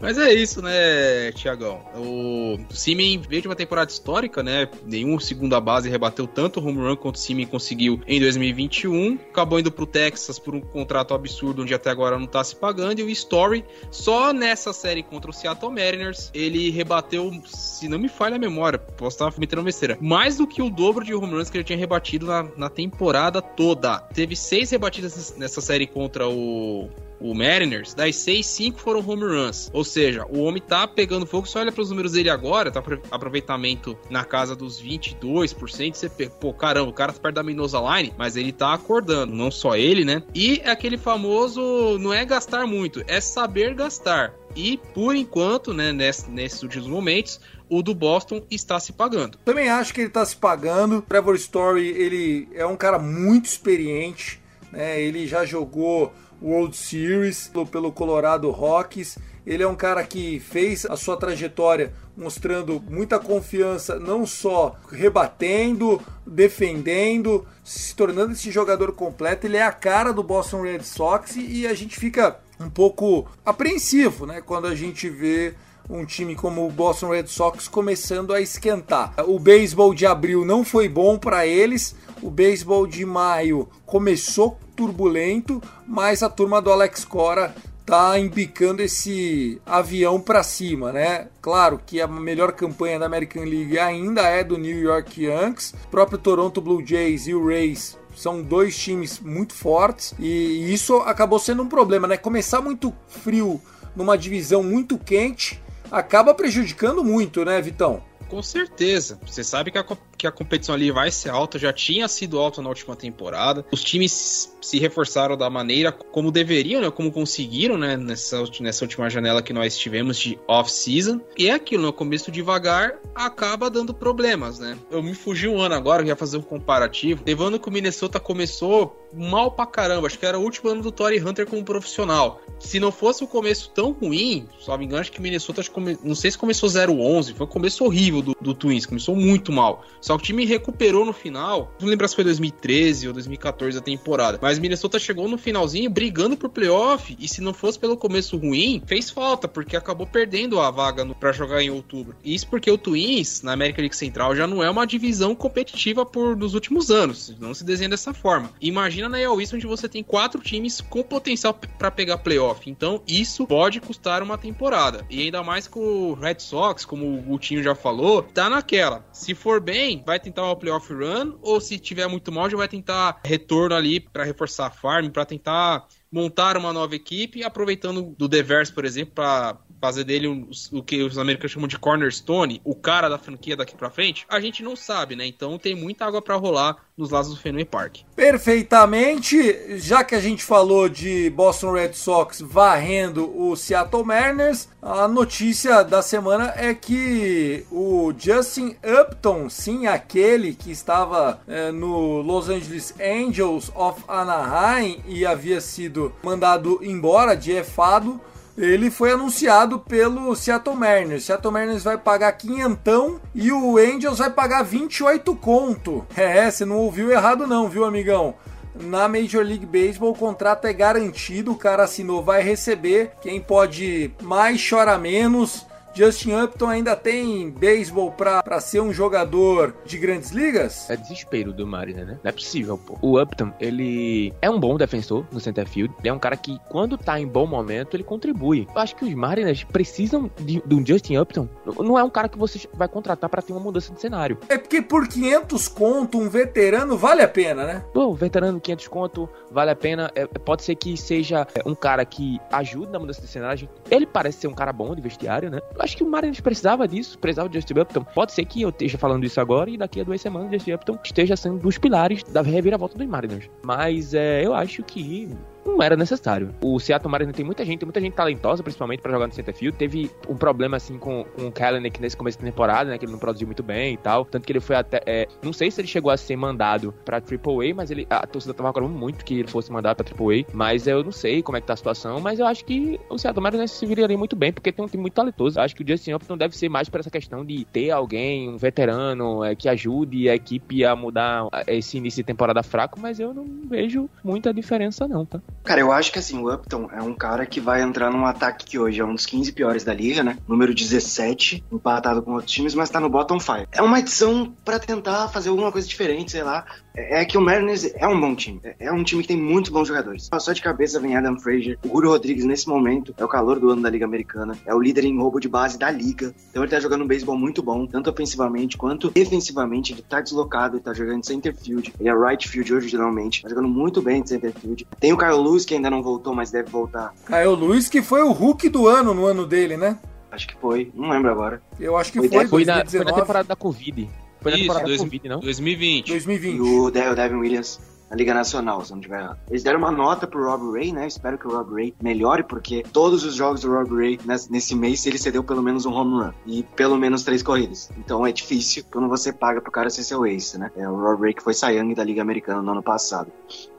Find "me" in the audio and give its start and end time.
17.98-18.08, 125.02-125.12, 134.78-134.84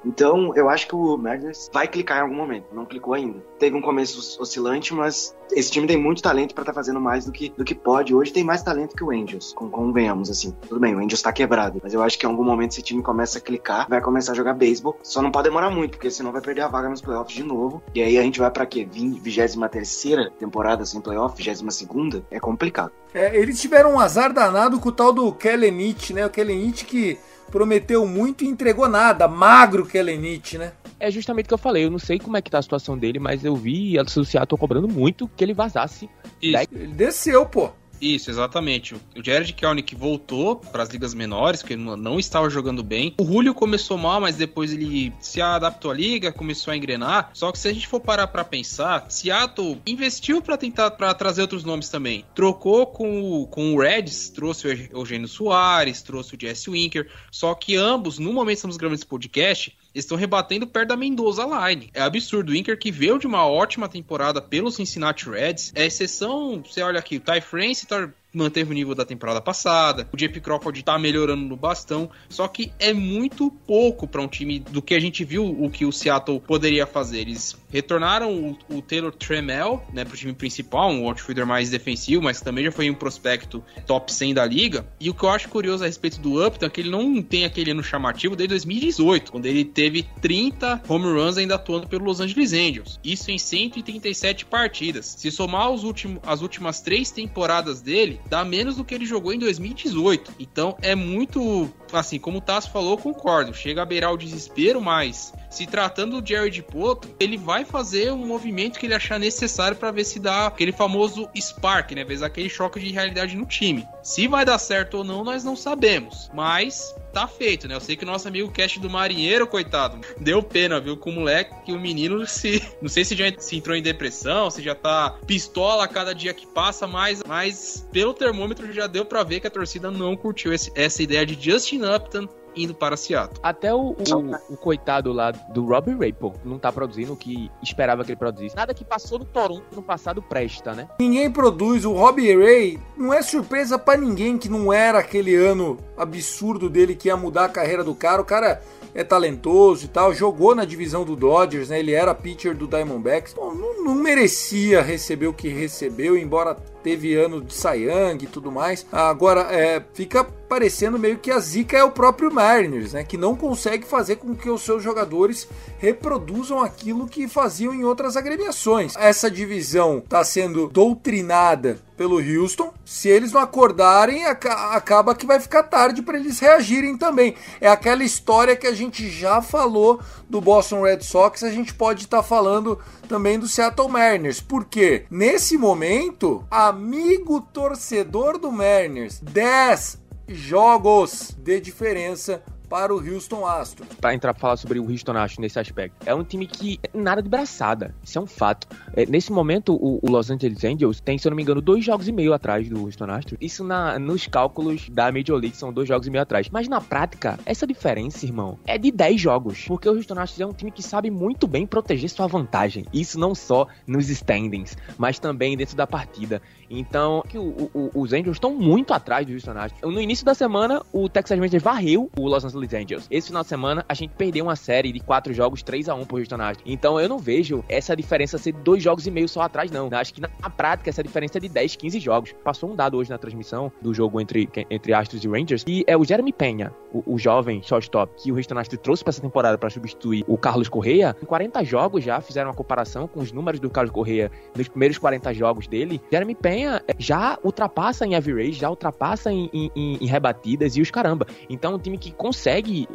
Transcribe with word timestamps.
Então 0.03 0.51
eu 0.55 0.67
acho 0.67 0.87
que 0.87 0.95
o 0.95 1.15
Mariners 1.15 1.69
vai 1.71 1.87
clicar 1.87 2.17
em 2.17 2.21
algum 2.21 2.35
momento. 2.35 2.65
Não 2.73 2.85
clicou 2.85 3.13
ainda. 3.13 3.39
Teve 3.59 3.75
um 3.77 3.81
começo 3.81 4.17
os- 4.19 4.39
oscilante, 4.39 4.93
mas 4.95 5.35
esse 5.55 5.71
time 5.71 5.87
tem 5.87 5.97
muito 5.97 6.21
talento 6.21 6.53
pra 6.53 6.61
estar 6.63 6.73
fazendo 6.73 6.99
mais 6.99 7.25
do 7.25 7.31
que, 7.31 7.49
do 7.57 7.63
que 7.63 7.75
pode. 7.75 8.13
Hoje 8.13 8.31
tem 8.33 8.43
mais 8.43 8.61
talento 8.63 8.95
que 8.95 9.03
o 9.03 9.11
Angels, 9.11 9.53
con- 9.53 9.69
convenhamos 9.69 10.29
assim. 10.29 10.53
Tudo 10.67 10.79
bem, 10.79 10.95
o 10.95 10.99
Angels 10.99 11.21
tá 11.21 11.31
quebrado, 11.31 11.79
mas 11.83 11.93
eu 11.93 12.01
acho 12.01 12.17
que 12.17 12.25
em 12.25 12.29
algum 12.29 12.43
momento 12.43 12.71
esse 12.71 12.81
time 12.81 13.01
começa 13.01 13.37
a 13.37 13.41
clicar, 13.41 13.87
vai 13.89 14.01
começar 14.01 14.31
a 14.31 14.35
jogar 14.35 14.53
beisebol. 14.53 14.97
Só 15.03 15.21
não 15.21 15.31
pode 15.31 15.45
demorar 15.49 15.69
muito, 15.69 15.91
porque 15.91 16.09
senão 16.11 16.31
vai 16.31 16.41
perder 16.41 16.61
a 16.61 16.67
vaga 16.67 16.89
nos 16.89 17.01
playoffs 17.01 17.35
de 17.35 17.43
novo. 17.43 17.81
E 17.93 18.01
aí 18.01 18.17
a 18.17 18.21
gente 18.21 18.39
vai 18.39 18.51
pra 18.51 18.65
quê? 18.65 18.87
23 18.89 19.55
terceira 19.71 20.31
temporada 20.39 20.85
sem 20.85 21.01
playoff, 21.01 21.35
22 21.37 21.73
segunda? 21.75 22.23
É 22.31 22.39
complicado. 22.39 22.91
É, 23.13 23.37
eles 23.37 23.59
tiveram 23.61 23.93
um 23.93 23.99
azar 23.99 24.33
danado 24.33 24.79
com 24.79 24.89
o 24.89 24.91
tal 24.91 25.13
do 25.13 25.31
Kellenich, 25.33 26.13
né? 26.13 26.25
O 26.25 26.29
Kellenich 26.29 26.83
que 26.85 27.17
prometeu 27.51 28.05
muito 28.05 28.43
e 28.43 28.47
entregou 28.47 28.87
nada. 28.87 29.27
Magro 29.27 29.85
Kellenich, 29.85 30.57
né? 30.57 30.73
É 30.99 31.11
justamente 31.11 31.45
o 31.45 31.47
que 31.49 31.53
eu 31.53 31.57
falei. 31.57 31.85
Eu 31.85 31.91
não 31.91 31.99
sei 31.99 32.17
como 32.17 32.37
é 32.37 32.41
que 32.41 32.49
tá 32.49 32.59
a 32.59 32.61
situação 32.61 32.97
dele, 32.97 33.19
mas 33.19 33.43
eu 33.43 33.55
vi 33.55 33.99
a 33.99 34.05
Seattle 34.05 34.57
cobrando 34.57 34.87
muito 34.87 35.27
que 35.27 35.43
ele 35.43 35.53
vazasse. 35.53 36.09
Isso, 36.41 36.57
Ele 36.71 36.87
desceu, 36.93 37.45
pô. 37.45 37.71
Isso, 38.03 38.29
exatamente. 38.29 38.95
O 38.95 38.99
Jared 39.23 39.53
Kelnick 39.53 39.95
voltou 39.95 40.55
para 40.57 40.83
as 40.83 40.89
ligas 40.89 41.13
menores, 41.13 41.61
porque 41.61 41.75
não- 41.75 42.19
estava 42.19 42.49
jogando 42.49 42.83
bem. 42.83 43.13
O 43.19 43.25
Julio 43.25 43.53
começou 43.53 43.97
mal, 43.97 44.19
mas 44.21 44.35
depois 44.35 44.71
ele 44.73 45.13
se 45.19 45.41
adaptou 45.41 45.91
à 45.91 45.93
liga, 45.93 46.31
começou 46.31 46.71
a 46.73 46.77
engrenar. 46.77 47.31
Só 47.33 47.51
que 47.51 47.59
se 47.59 47.67
a 47.67 47.73
gente 47.73 47.87
for 47.87 47.99
parar 47.99 48.27
para 48.27 48.43
pensar, 48.43 49.05
Seattle 49.09 49.81
investiu 49.85 50.41
para 50.41 50.57
tentar 50.57 50.91
para 50.91 51.13
trazer 51.13 51.41
outros 51.41 51.63
nomes 51.63 51.89
também. 51.89 52.25
Trocou 52.35 52.85
com 52.87 53.41
o, 53.41 53.47
com 53.47 53.73
o 53.73 53.79
Reds, 53.81 54.29
trouxe 54.29 54.67
o 54.67 54.99
Eugênio 54.99 55.27
Soares, 55.27 56.01
trouxe 56.01 56.35
o 56.35 56.37
Jesse 56.39 56.69
Winker. 56.69 57.09
Só 57.31 57.53
que 57.55 57.75
ambos, 57.75 58.19
no 58.19 58.31
momento 58.33 58.57
estamos 58.57 58.77
gravando 58.77 58.95
esse 58.95 59.05
podcast, 59.05 59.75
estão 59.93 60.17
rebatendo 60.17 60.67
perto 60.67 60.89
da 60.89 60.97
Mendoza 60.97 61.43
Line. 61.45 61.89
É 61.93 62.01
absurdo. 62.01 62.51
O 62.51 62.55
Inker, 62.55 62.77
que 62.77 62.91
veio 62.91 63.19
de 63.19 63.27
uma 63.27 63.45
ótima 63.45 63.87
temporada 63.87 64.41
pelo 64.41 64.71
Cincinnati 64.71 65.29
Reds, 65.29 65.71
é 65.75 65.85
exceção. 65.85 66.63
Você 66.63 66.81
olha 66.81 66.99
aqui, 66.99 67.17
o 67.17 67.19
Ty 67.19 67.41
France 67.41 67.85
tá, 67.85 68.09
manteve 68.33 68.71
o 68.71 68.73
nível 68.73 68.95
da 68.95 69.05
temporada 69.05 69.39
passada, 69.39 70.07
o 70.11 70.17
JP 70.17 70.41
Crawford 70.41 70.83
tá 70.83 70.97
melhorando 70.97 71.43
no 71.43 71.55
bastão, 71.55 72.09
só 72.29 72.47
que 72.47 72.71
é 72.79 72.91
muito 72.93 73.51
pouco 73.51 74.07
para 74.07 74.21
um 74.21 74.27
time 74.27 74.59
do 74.59 74.81
que 74.81 74.95
a 74.95 74.99
gente 74.99 75.23
viu 75.23 75.45
o 75.45 75.69
que 75.69 75.85
o 75.85 75.91
Seattle 75.91 76.39
poderia 76.39 76.85
fazer. 76.85 77.21
Eles 77.21 77.55
retornaram 77.69 78.33
o, 78.33 78.77
o 78.77 78.81
Taylor 78.81 79.11
Tremel, 79.11 79.83
né, 79.93 80.03
pro 80.05 80.17
time 80.17 80.33
principal, 80.33 80.91
um 80.91 81.07
outfielder 81.07 81.45
mais 81.45 81.69
defensivo, 81.69 82.21
mas 82.21 82.41
também 82.41 82.65
já 82.65 82.71
foi 82.71 82.89
um 82.89 82.93
prospecto 82.93 83.63
top 83.85 84.11
100 84.11 84.33
da 84.33 84.45
liga. 84.45 84.85
E 84.99 85.09
o 85.09 85.13
que 85.13 85.23
eu 85.23 85.29
acho 85.29 85.49
curioso 85.49 85.83
a 85.83 85.87
respeito 85.87 86.19
do 86.19 86.45
Upton 86.45 86.65
é 86.65 86.69
que 86.69 86.81
ele 86.81 86.89
não 86.89 87.21
tem 87.21 87.45
aquele 87.45 87.71
ano 87.71 87.83
chamativo 87.83 88.35
desde 88.35 88.49
2018, 88.49 89.31
quando 89.31 89.45
ele 89.45 89.65
teve 89.65 90.03
30 90.21 90.83
home 90.87 91.05
runs 91.05 91.37
ainda 91.37 91.55
atuando 91.55 91.87
pelo 91.87 92.05
Los 92.05 92.19
Angeles 92.19 92.53
Angels. 92.53 92.99
Isso 93.03 93.31
em 93.31 93.37
137 93.37 94.45
partidas. 94.45 95.15
Se 95.17 95.31
somar 95.31 95.71
os 95.71 95.83
últimos, 95.83 96.21
as 96.25 96.41
últimas 96.41 96.81
três 96.81 97.11
temporadas 97.11 97.81
dele, 97.81 98.19
dá 98.29 98.43
menos 98.43 98.75
do 98.75 98.83
que 98.83 98.93
ele 98.93 99.05
jogou 99.05 99.33
em 99.33 99.39
2018. 99.39 100.33
Então 100.39 100.77
é 100.81 100.95
muito, 100.95 101.69
assim, 101.99 102.19
como 102.19 102.37
o 102.37 102.41
Tasso 102.41 102.71
falou, 102.71 102.97
concordo. 102.97 103.53
Chega 103.53 103.81
a 103.81 103.85
beirar 103.85 104.13
o 104.13 104.17
desespero, 104.17 104.81
mas 104.81 105.33
se 105.49 105.65
tratando 105.67 106.21
do 106.21 106.27
Jared 106.27 106.61
Poto, 106.63 107.07
ele 107.19 107.37
vai 107.37 107.63
fazer 107.63 108.11
um 108.11 108.25
movimento 108.25 108.79
que 108.79 108.85
ele 108.85 108.93
achar 108.95 109.19
necessário 109.19 109.77
para 109.77 109.91
ver 109.91 110.03
se 110.03 110.19
dá 110.19 110.47
aquele 110.47 110.71
famoso 110.71 111.29
spark, 111.35 111.91
né? 111.91 112.03
Ver 112.03 112.23
aquele 112.23 112.49
choque 112.49 112.79
de 112.79 112.91
realidade 112.91 113.35
no 113.35 113.45
time. 113.45 113.85
Se 114.01 114.27
vai 114.27 114.43
dar 114.45 114.57
certo 114.57 114.97
ou 114.97 115.03
não, 115.03 115.23
nós 115.23 115.43
não 115.43 115.55
sabemos. 115.55 116.29
Mas 116.33 116.93
tá 117.13 117.27
feito, 117.27 117.67
né? 117.67 117.75
Eu 117.75 117.79
sei 117.79 117.95
que 117.95 118.03
o 118.03 118.07
nosso 118.07 118.27
amigo 118.27 118.51
Cash 118.51 118.79
do 118.79 118.89
Marinheiro, 118.89 119.45
coitado, 119.45 119.99
deu 120.19 120.41
pena, 120.41 120.79
viu? 120.79 120.97
Com 120.97 121.11
o 121.11 121.13
moleque, 121.13 121.53
que 121.65 121.71
o 121.71 121.79
menino 121.79 122.25
se. 122.25 122.63
Não 122.81 122.89
sei 122.89 123.05
se 123.05 123.15
já 123.15 123.25
se 123.37 123.55
entrou 123.55 123.75
em 123.77 123.81
depressão, 123.81 124.49
se 124.49 124.61
já 124.61 124.73
tá 124.75 125.15
pistola 125.27 125.83
a 125.83 125.87
cada 125.87 126.13
dia 126.13 126.33
que 126.33 126.45
passa, 126.47 126.85
mas, 126.87 127.21
mas 127.27 127.87
pelo 127.91 128.13
termômetro 128.13 128.71
já 128.73 128.87
deu 128.87 129.05
pra 129.05 129.23
ver 129.23 129.39
que 129.39 129.47
a 129.47 129.51
torcida 129.51 129.89
não 129.91 130.15
curtiu 130.17 130.51
esse- 130.51 130.71
essa 130.75 131.01
ideia 131.03 131.25
de 131.25 131.37
Justin 131.39 131.77
Upton 131.83 132.27
indo 132.55 132.73
para 132.73 132.95
Seattle. 132.95 133.39
Até 133.41 133.73
o, 133.73 133.91
o, 133.91 134.53
o 134.53 134.57
coitado 134.57 135.11
lá 135.11 135.31
do 135.31 135.65
Robbie 135.65 135.95
Ray, 135.95 136.13
pô, 136.13 136.33
não 136.43 136.59
tá 136.59 136.71
produzindo 136.71 137.13
o 137.13 137.17
que 137.17 137.51
esperava 137.61 138.03
que 138.03 138.11
ele 138.11 138.17
produzisse. 138.19 138.55
Nada 138.55 138.73
que 138.73 138.85
passou 138.85 139.19
no 139.19 139.25
Toronto 139.25 139.63
no 139.75 139.81
passado 139.81 140.21
presta, 140.21 140.73
né? 140.73 140.87
Ninguém 140.99 141.31
produz. 141.31 141.85
O 141.85 141.93
Robbie 141.93 142.35
Ray 142.35 142.79
não 142.95 143.13
é 143.13 143.21
surpresa 143.21 143.77
pra 143.79 143.97
ninguém 143.97 144.37
que 144.37 144.49
não 144.49 144.71
era 144.71 144.99
aquele 144.99 145.35
ano 145.35 145.77
absurdo 145.97 146.69
dele 146.69 146.95
que 146.95 147.07
ia 147.07 147.17
mudar 147.17 147.45
a 147.45 147.49
carreira 147.49 147.83
do 147.83 147.95
cara. 147.95 148.21
O 148.21 148.25
cara 148.25 148.61
é 148.95 149.03
talentoso 149.03 149.85
e 149.85 149.87
tal, 149.87 150.13
jogou 150.13 150.53
na 150.53 150.65
divisão 150.65 151.03
do 151.03 151.15
Dodgers, 151.15 151.69
né? 151.69 151.79
Ele 151.79 151.93
era 151.93 152.13
pitcher 152.13 152.55
do 152.55 152.67
Diamondbacks. 152.67 153.33
Pô, 153.33 153.53
não, 153.53 153.83
não 153.83 153.95
merecia 153.95 154.81
receber 154.81 155.27
o 155.27 155.33
que 155.33 155.49
recebeu, 155.49 156.17
embora 156.17 156.55
teve 156.83 157.15
ano 157.15 157.41
de 157.41 157.55
Young 157.55 158.23
e 158.23 158.27
tudo 158.27 158.51
mais. 158.51 158.85
Agora, 158.91 159.41
é, 159.51 159.81
fica 159.93 160.23
parecendo 160.23 160.99
meio 160.99 161.17
que 161.17 161.31
a 161.31 161.39
zica 161.39 161.77
é 161.77 161.83
o 161.83 161.91
próprio 161.91 162.31
Mariners, 162.31 162.93
né? 162.93 163.03
Que 163.03 163.17
não 163.17 163.35
consegue 163.35 163.85
fazer 163.85 164.17
com 164.17 164.35
que 164.35 164.49
os 164.49 164.61
seus 164.61 164.83
jogadores 164.83 165.47
reproduzam 165.79 166.61
aquilo 166.61 167.07
que 167.07 167.27
faziam 167.27 167.73
em 167.73 167.83
outras 167.83 168.15
agremiações. 168.15 168.95
Essa 168.97 169.31
divisão 169.31 169.97
está 169.97 170.23
sendo 170.23 170.67
doutrinada 170.67 171.79
pelo 172.03 172.17
Houston. 172.19 172.73
Se 172.83 173.07
eles 173.07 173.31
não 173.31 173.39
acordarem, 173.39 174.25
aca- 174.25 174.75
acaba 174.75 175.15
que 175.15 175.25
vai 175.25 175.39
ficar 175.39 175.63
tarde 175.63 176.01
para 176.01 176.17
eles 176.19 176.37
reagirem 176.37 176.97
também. 176.97 177.33
É 177.61 177.69
aquela 177.69 178.03
história 178.03 178.57
que 178.57 178.67
a 178.67 178.73
gente 178.73 179.09
já 179.09 179.41
falou 179.41 180.01
do 180.29 180.41
Boston 180.41 180.81
Red 180.81 180.99
Sox, 180.99 181.43
a 181.43 181.49
gente 181.49 181.73
pode 181.73 182.03
estar 182.03 182.21
falando 182.21 182.77
também 183.07 183.39
do 183.39 183.47
Seattle 183.47 183.87
Mariners. 183.87 184.41
Porque 184.41 185.05
nesse 185.09 185.57
momento, 185.57 186.43
amigo 186.51 187.39
torcedor 187.39 188.37
do 188.37 188.51
Mariners, 188.51 189.19
10 189.21 189.97
jogos 190.27 191.31
de 191.37 191.61
diferença 191.61 192.43
para 192.73 192.91
o 192.91 192.97
Houston 192.97 193.45
Astros. 193.45 193.87
Pra 194.01 194.15
entrar 194.15 194.33
falar 194.33 194.57
sobre 194.57 194.79
o 194.79 194.89
Houston 194.89 195.11
Astros 195.11 195.37
nesse 195.37 195.59
aspecto. 195.59 195.95
É 196.07 196.15
um 196.15 196.23
time 196.23 196.47
que 196.47 196.79
nada 196.91 197.21
de 197.21 197.29
braçada. 197.29 197.93
Isso 198.01 198.17
é 198.17 198.21
um 198.21 198.25
fato. 198.25 198.67
É, 198.95 199.05
nesse 199.05 199.31
momento, 199.31 199.75
o, 199.75 199.99
o 200.01 200.09
Los 200.09 200.31
Angeles 200.31 200.63
Angels 200.63 200.99
tem, 200.99 201.19
se 201.19 201.27
eu 201.27 201.29
não 201.29 201.35
me 201.35 201.43
engano, 201.43 201.61
dois 201.61 201.85
jogos 201.85 202.07
e 202.07 202.11
meio 202.11 202.33
atrás 202.33 202.67
do 202.67 202.83
Houston 202.83 203.11
Astros. 203.11 203.37
Isso 203.39 203.63
na, 203.63 203.99
nos 203.99 204.25
cálculos 204.25 204.89
da 204.89 205.11
Major 205.11 205.39
League 205.39 205.55
são 205.55 205.71
dois 205.71 205.87
jogos 205.87 206.07
e 206.07 206.09
meio 206.09 206.23
atrás. 206.23 206.49
Mas 206.49 206.67
na 206.67 206.81
prática, 206.81 207.37
essa 207.45 207.67
diferença, 207.67 208.25
irmão, 208.25 208.57
é 208.65 208.75
de 208.75 208.91
10 208.91 209.21
jogos. 209.21 209.65
Porque 209.67 209.87
o 209.87 209.93
Houston 209.93 210.19
Astros 210.19 210.41
é 210.41 210.45
um 210.47 210.53
time 210.53 210.71
que 210.71 210.81
sabe 210.81 211.11
muito 211.11 211.45
bem 211.45 211.67
proteger 211.67 212.09
sua 212.09 212.25
vantagem. 212.25 212.87
Isso 212.91 213.19
não 213.19 213.35
só 213.35 213.67
nos 213.85 214.09
standings, 214.09 214.75
mas 214.97 215.19
também 215.19 215.55
dentro 215.55 215.75
da 215.75 215.85
partida. 215.85 216.41
Então, 216.77 217.23
o- 217.35 217.69
o- 217.73 217.91
os 218.01 218.13
Angels 218.13 218.37
estão 218.37 218.53
muito 218.53 218.93
atrás 218.93 219.25
do 219.25 219.33
Houston 219.33 219.51
Astros. 219.51 219.93
No 219.93 220.01
início 220.01 220.25
da 220.25 220.33
semana, 220.33 220.81
o 220.91 221.07
Texas 221.07 221.37
Rangers 221.39 221.61
varreu 221.63 222.09
o 222.17 222.27
Los 222.27 222.43
Angeles 222.43 222.73
Angels. 222.73 223.07
Esse 223.11 223.27
final 223.27 223.43
de 223.43 223.49
semana 223.49 223.85
a 223.87 223.93
gente 223.93 224.11
perdeu 224.15 224.45
uma 224.45 224.55
série 224.55 224.91
de 224.91 224.99
quatro 224.99 225.33
jogos, 225.33 225.61
3 225.63 225.87
a 225.89 225.95
1 225.95 226.05
pro 226.05 226.17
Houston 226.17 226.41
Astros. 226.41 226.63
Então 226.65 226.99
eu 226.99 227.07
não 227.07 227.17
vejo 227.19 227.63
essa 227.69 227.95
diferença 227.95 228.37
ser 228.37 228.53
dois 228.53 228.81
jogos 228.81 229.05
e 229.07 229.11
meio 229.11 229.27
só 229.29 229.41
atrás, 229.41 229.69
não. 229.71 229.89
Acho 229.91 230.13
que 230.13 230.21
na, 230.21 230.29
na 230.41 230.49
prática 230.49 230.89
essa 230.89 231.03
diferença 231.03 231.37
é 231.37 231.41
de 231.41 231.49
10, 231.49 231.75
15 231.75 231.99
jogos. 231.99 232.33
Passou 232.43 232.71
um 232.71 232.75
dado 232.75 232.97
hoje 232.97 233.09
na 233.09 233.17
transmissão 233.17 233.71
do 233.81 233.93
jogo 233.93 234.19
entre, 234.19 234.49
entre 234.69 234.93
Astros 234.93 235.23
e 235.23 235.27
Rangers, 235.27 235.63
e 235.67 235.83
é 235.87 235.95
o 235.95 236.03
Jeremy 236.03 236.33
Penha, 236.33 236.73
o, 236.91 237.13
o 237.15 237.17
jovem 237.19 237.61
shortstop 237.61 238.13
que 238.17 238.31
o 238.31 238.35
Houston 238.37 238.57
Astros 238.57 238.81
trouxe 238.81 239.03
para 239.03 239.11
essa 239.11 239.21
temporada 239.21 239.57
para 239.57 239.69
substituir 239.69 240.23
o 240.27 240.37
Carlos 240.37 240.69
Correa. 240.69 241.15
Em 241.21 241.25
40 241.25 241.63
jogos 241.63 242.03
já 242.03 242.19
fizeram 242.21 242.49
uma 242.49 242.55
comparação 242.55 243.07
com 243.07 243.19
os 243.19 243.31
números 243.31 243.59
do 243.59 243.69
Carlos 243.69 243.91
Correa 243.93 244.31
nos 244.55 244.67
primeiros 244.67 244.97
40 244.97 245.33
jogos 245.33 245.67
dele. 245.67 246.01
Jeremy 246.11 246.35
Penha 246.35 246.62
já 246.97 247.37
ultrapassa 247.43 248.05
em 248.05 248.15
average, 248.15 248.53
já 248.53 248.69
ultrapassa 248.69 249.31
em, 249.31 249.49
em, 249.53 249.97
em 249.99 250.05
rebatidas 250.05 250.75
e 250.75 250.81
os 250.81 250.91
caramba. 250.91 251.27
Então, 251.49 251.73
é 251.73 251.75
um 251.75 251.79
time 251.79 251.97
que 251.97 252.11
consegue 252.11 252.87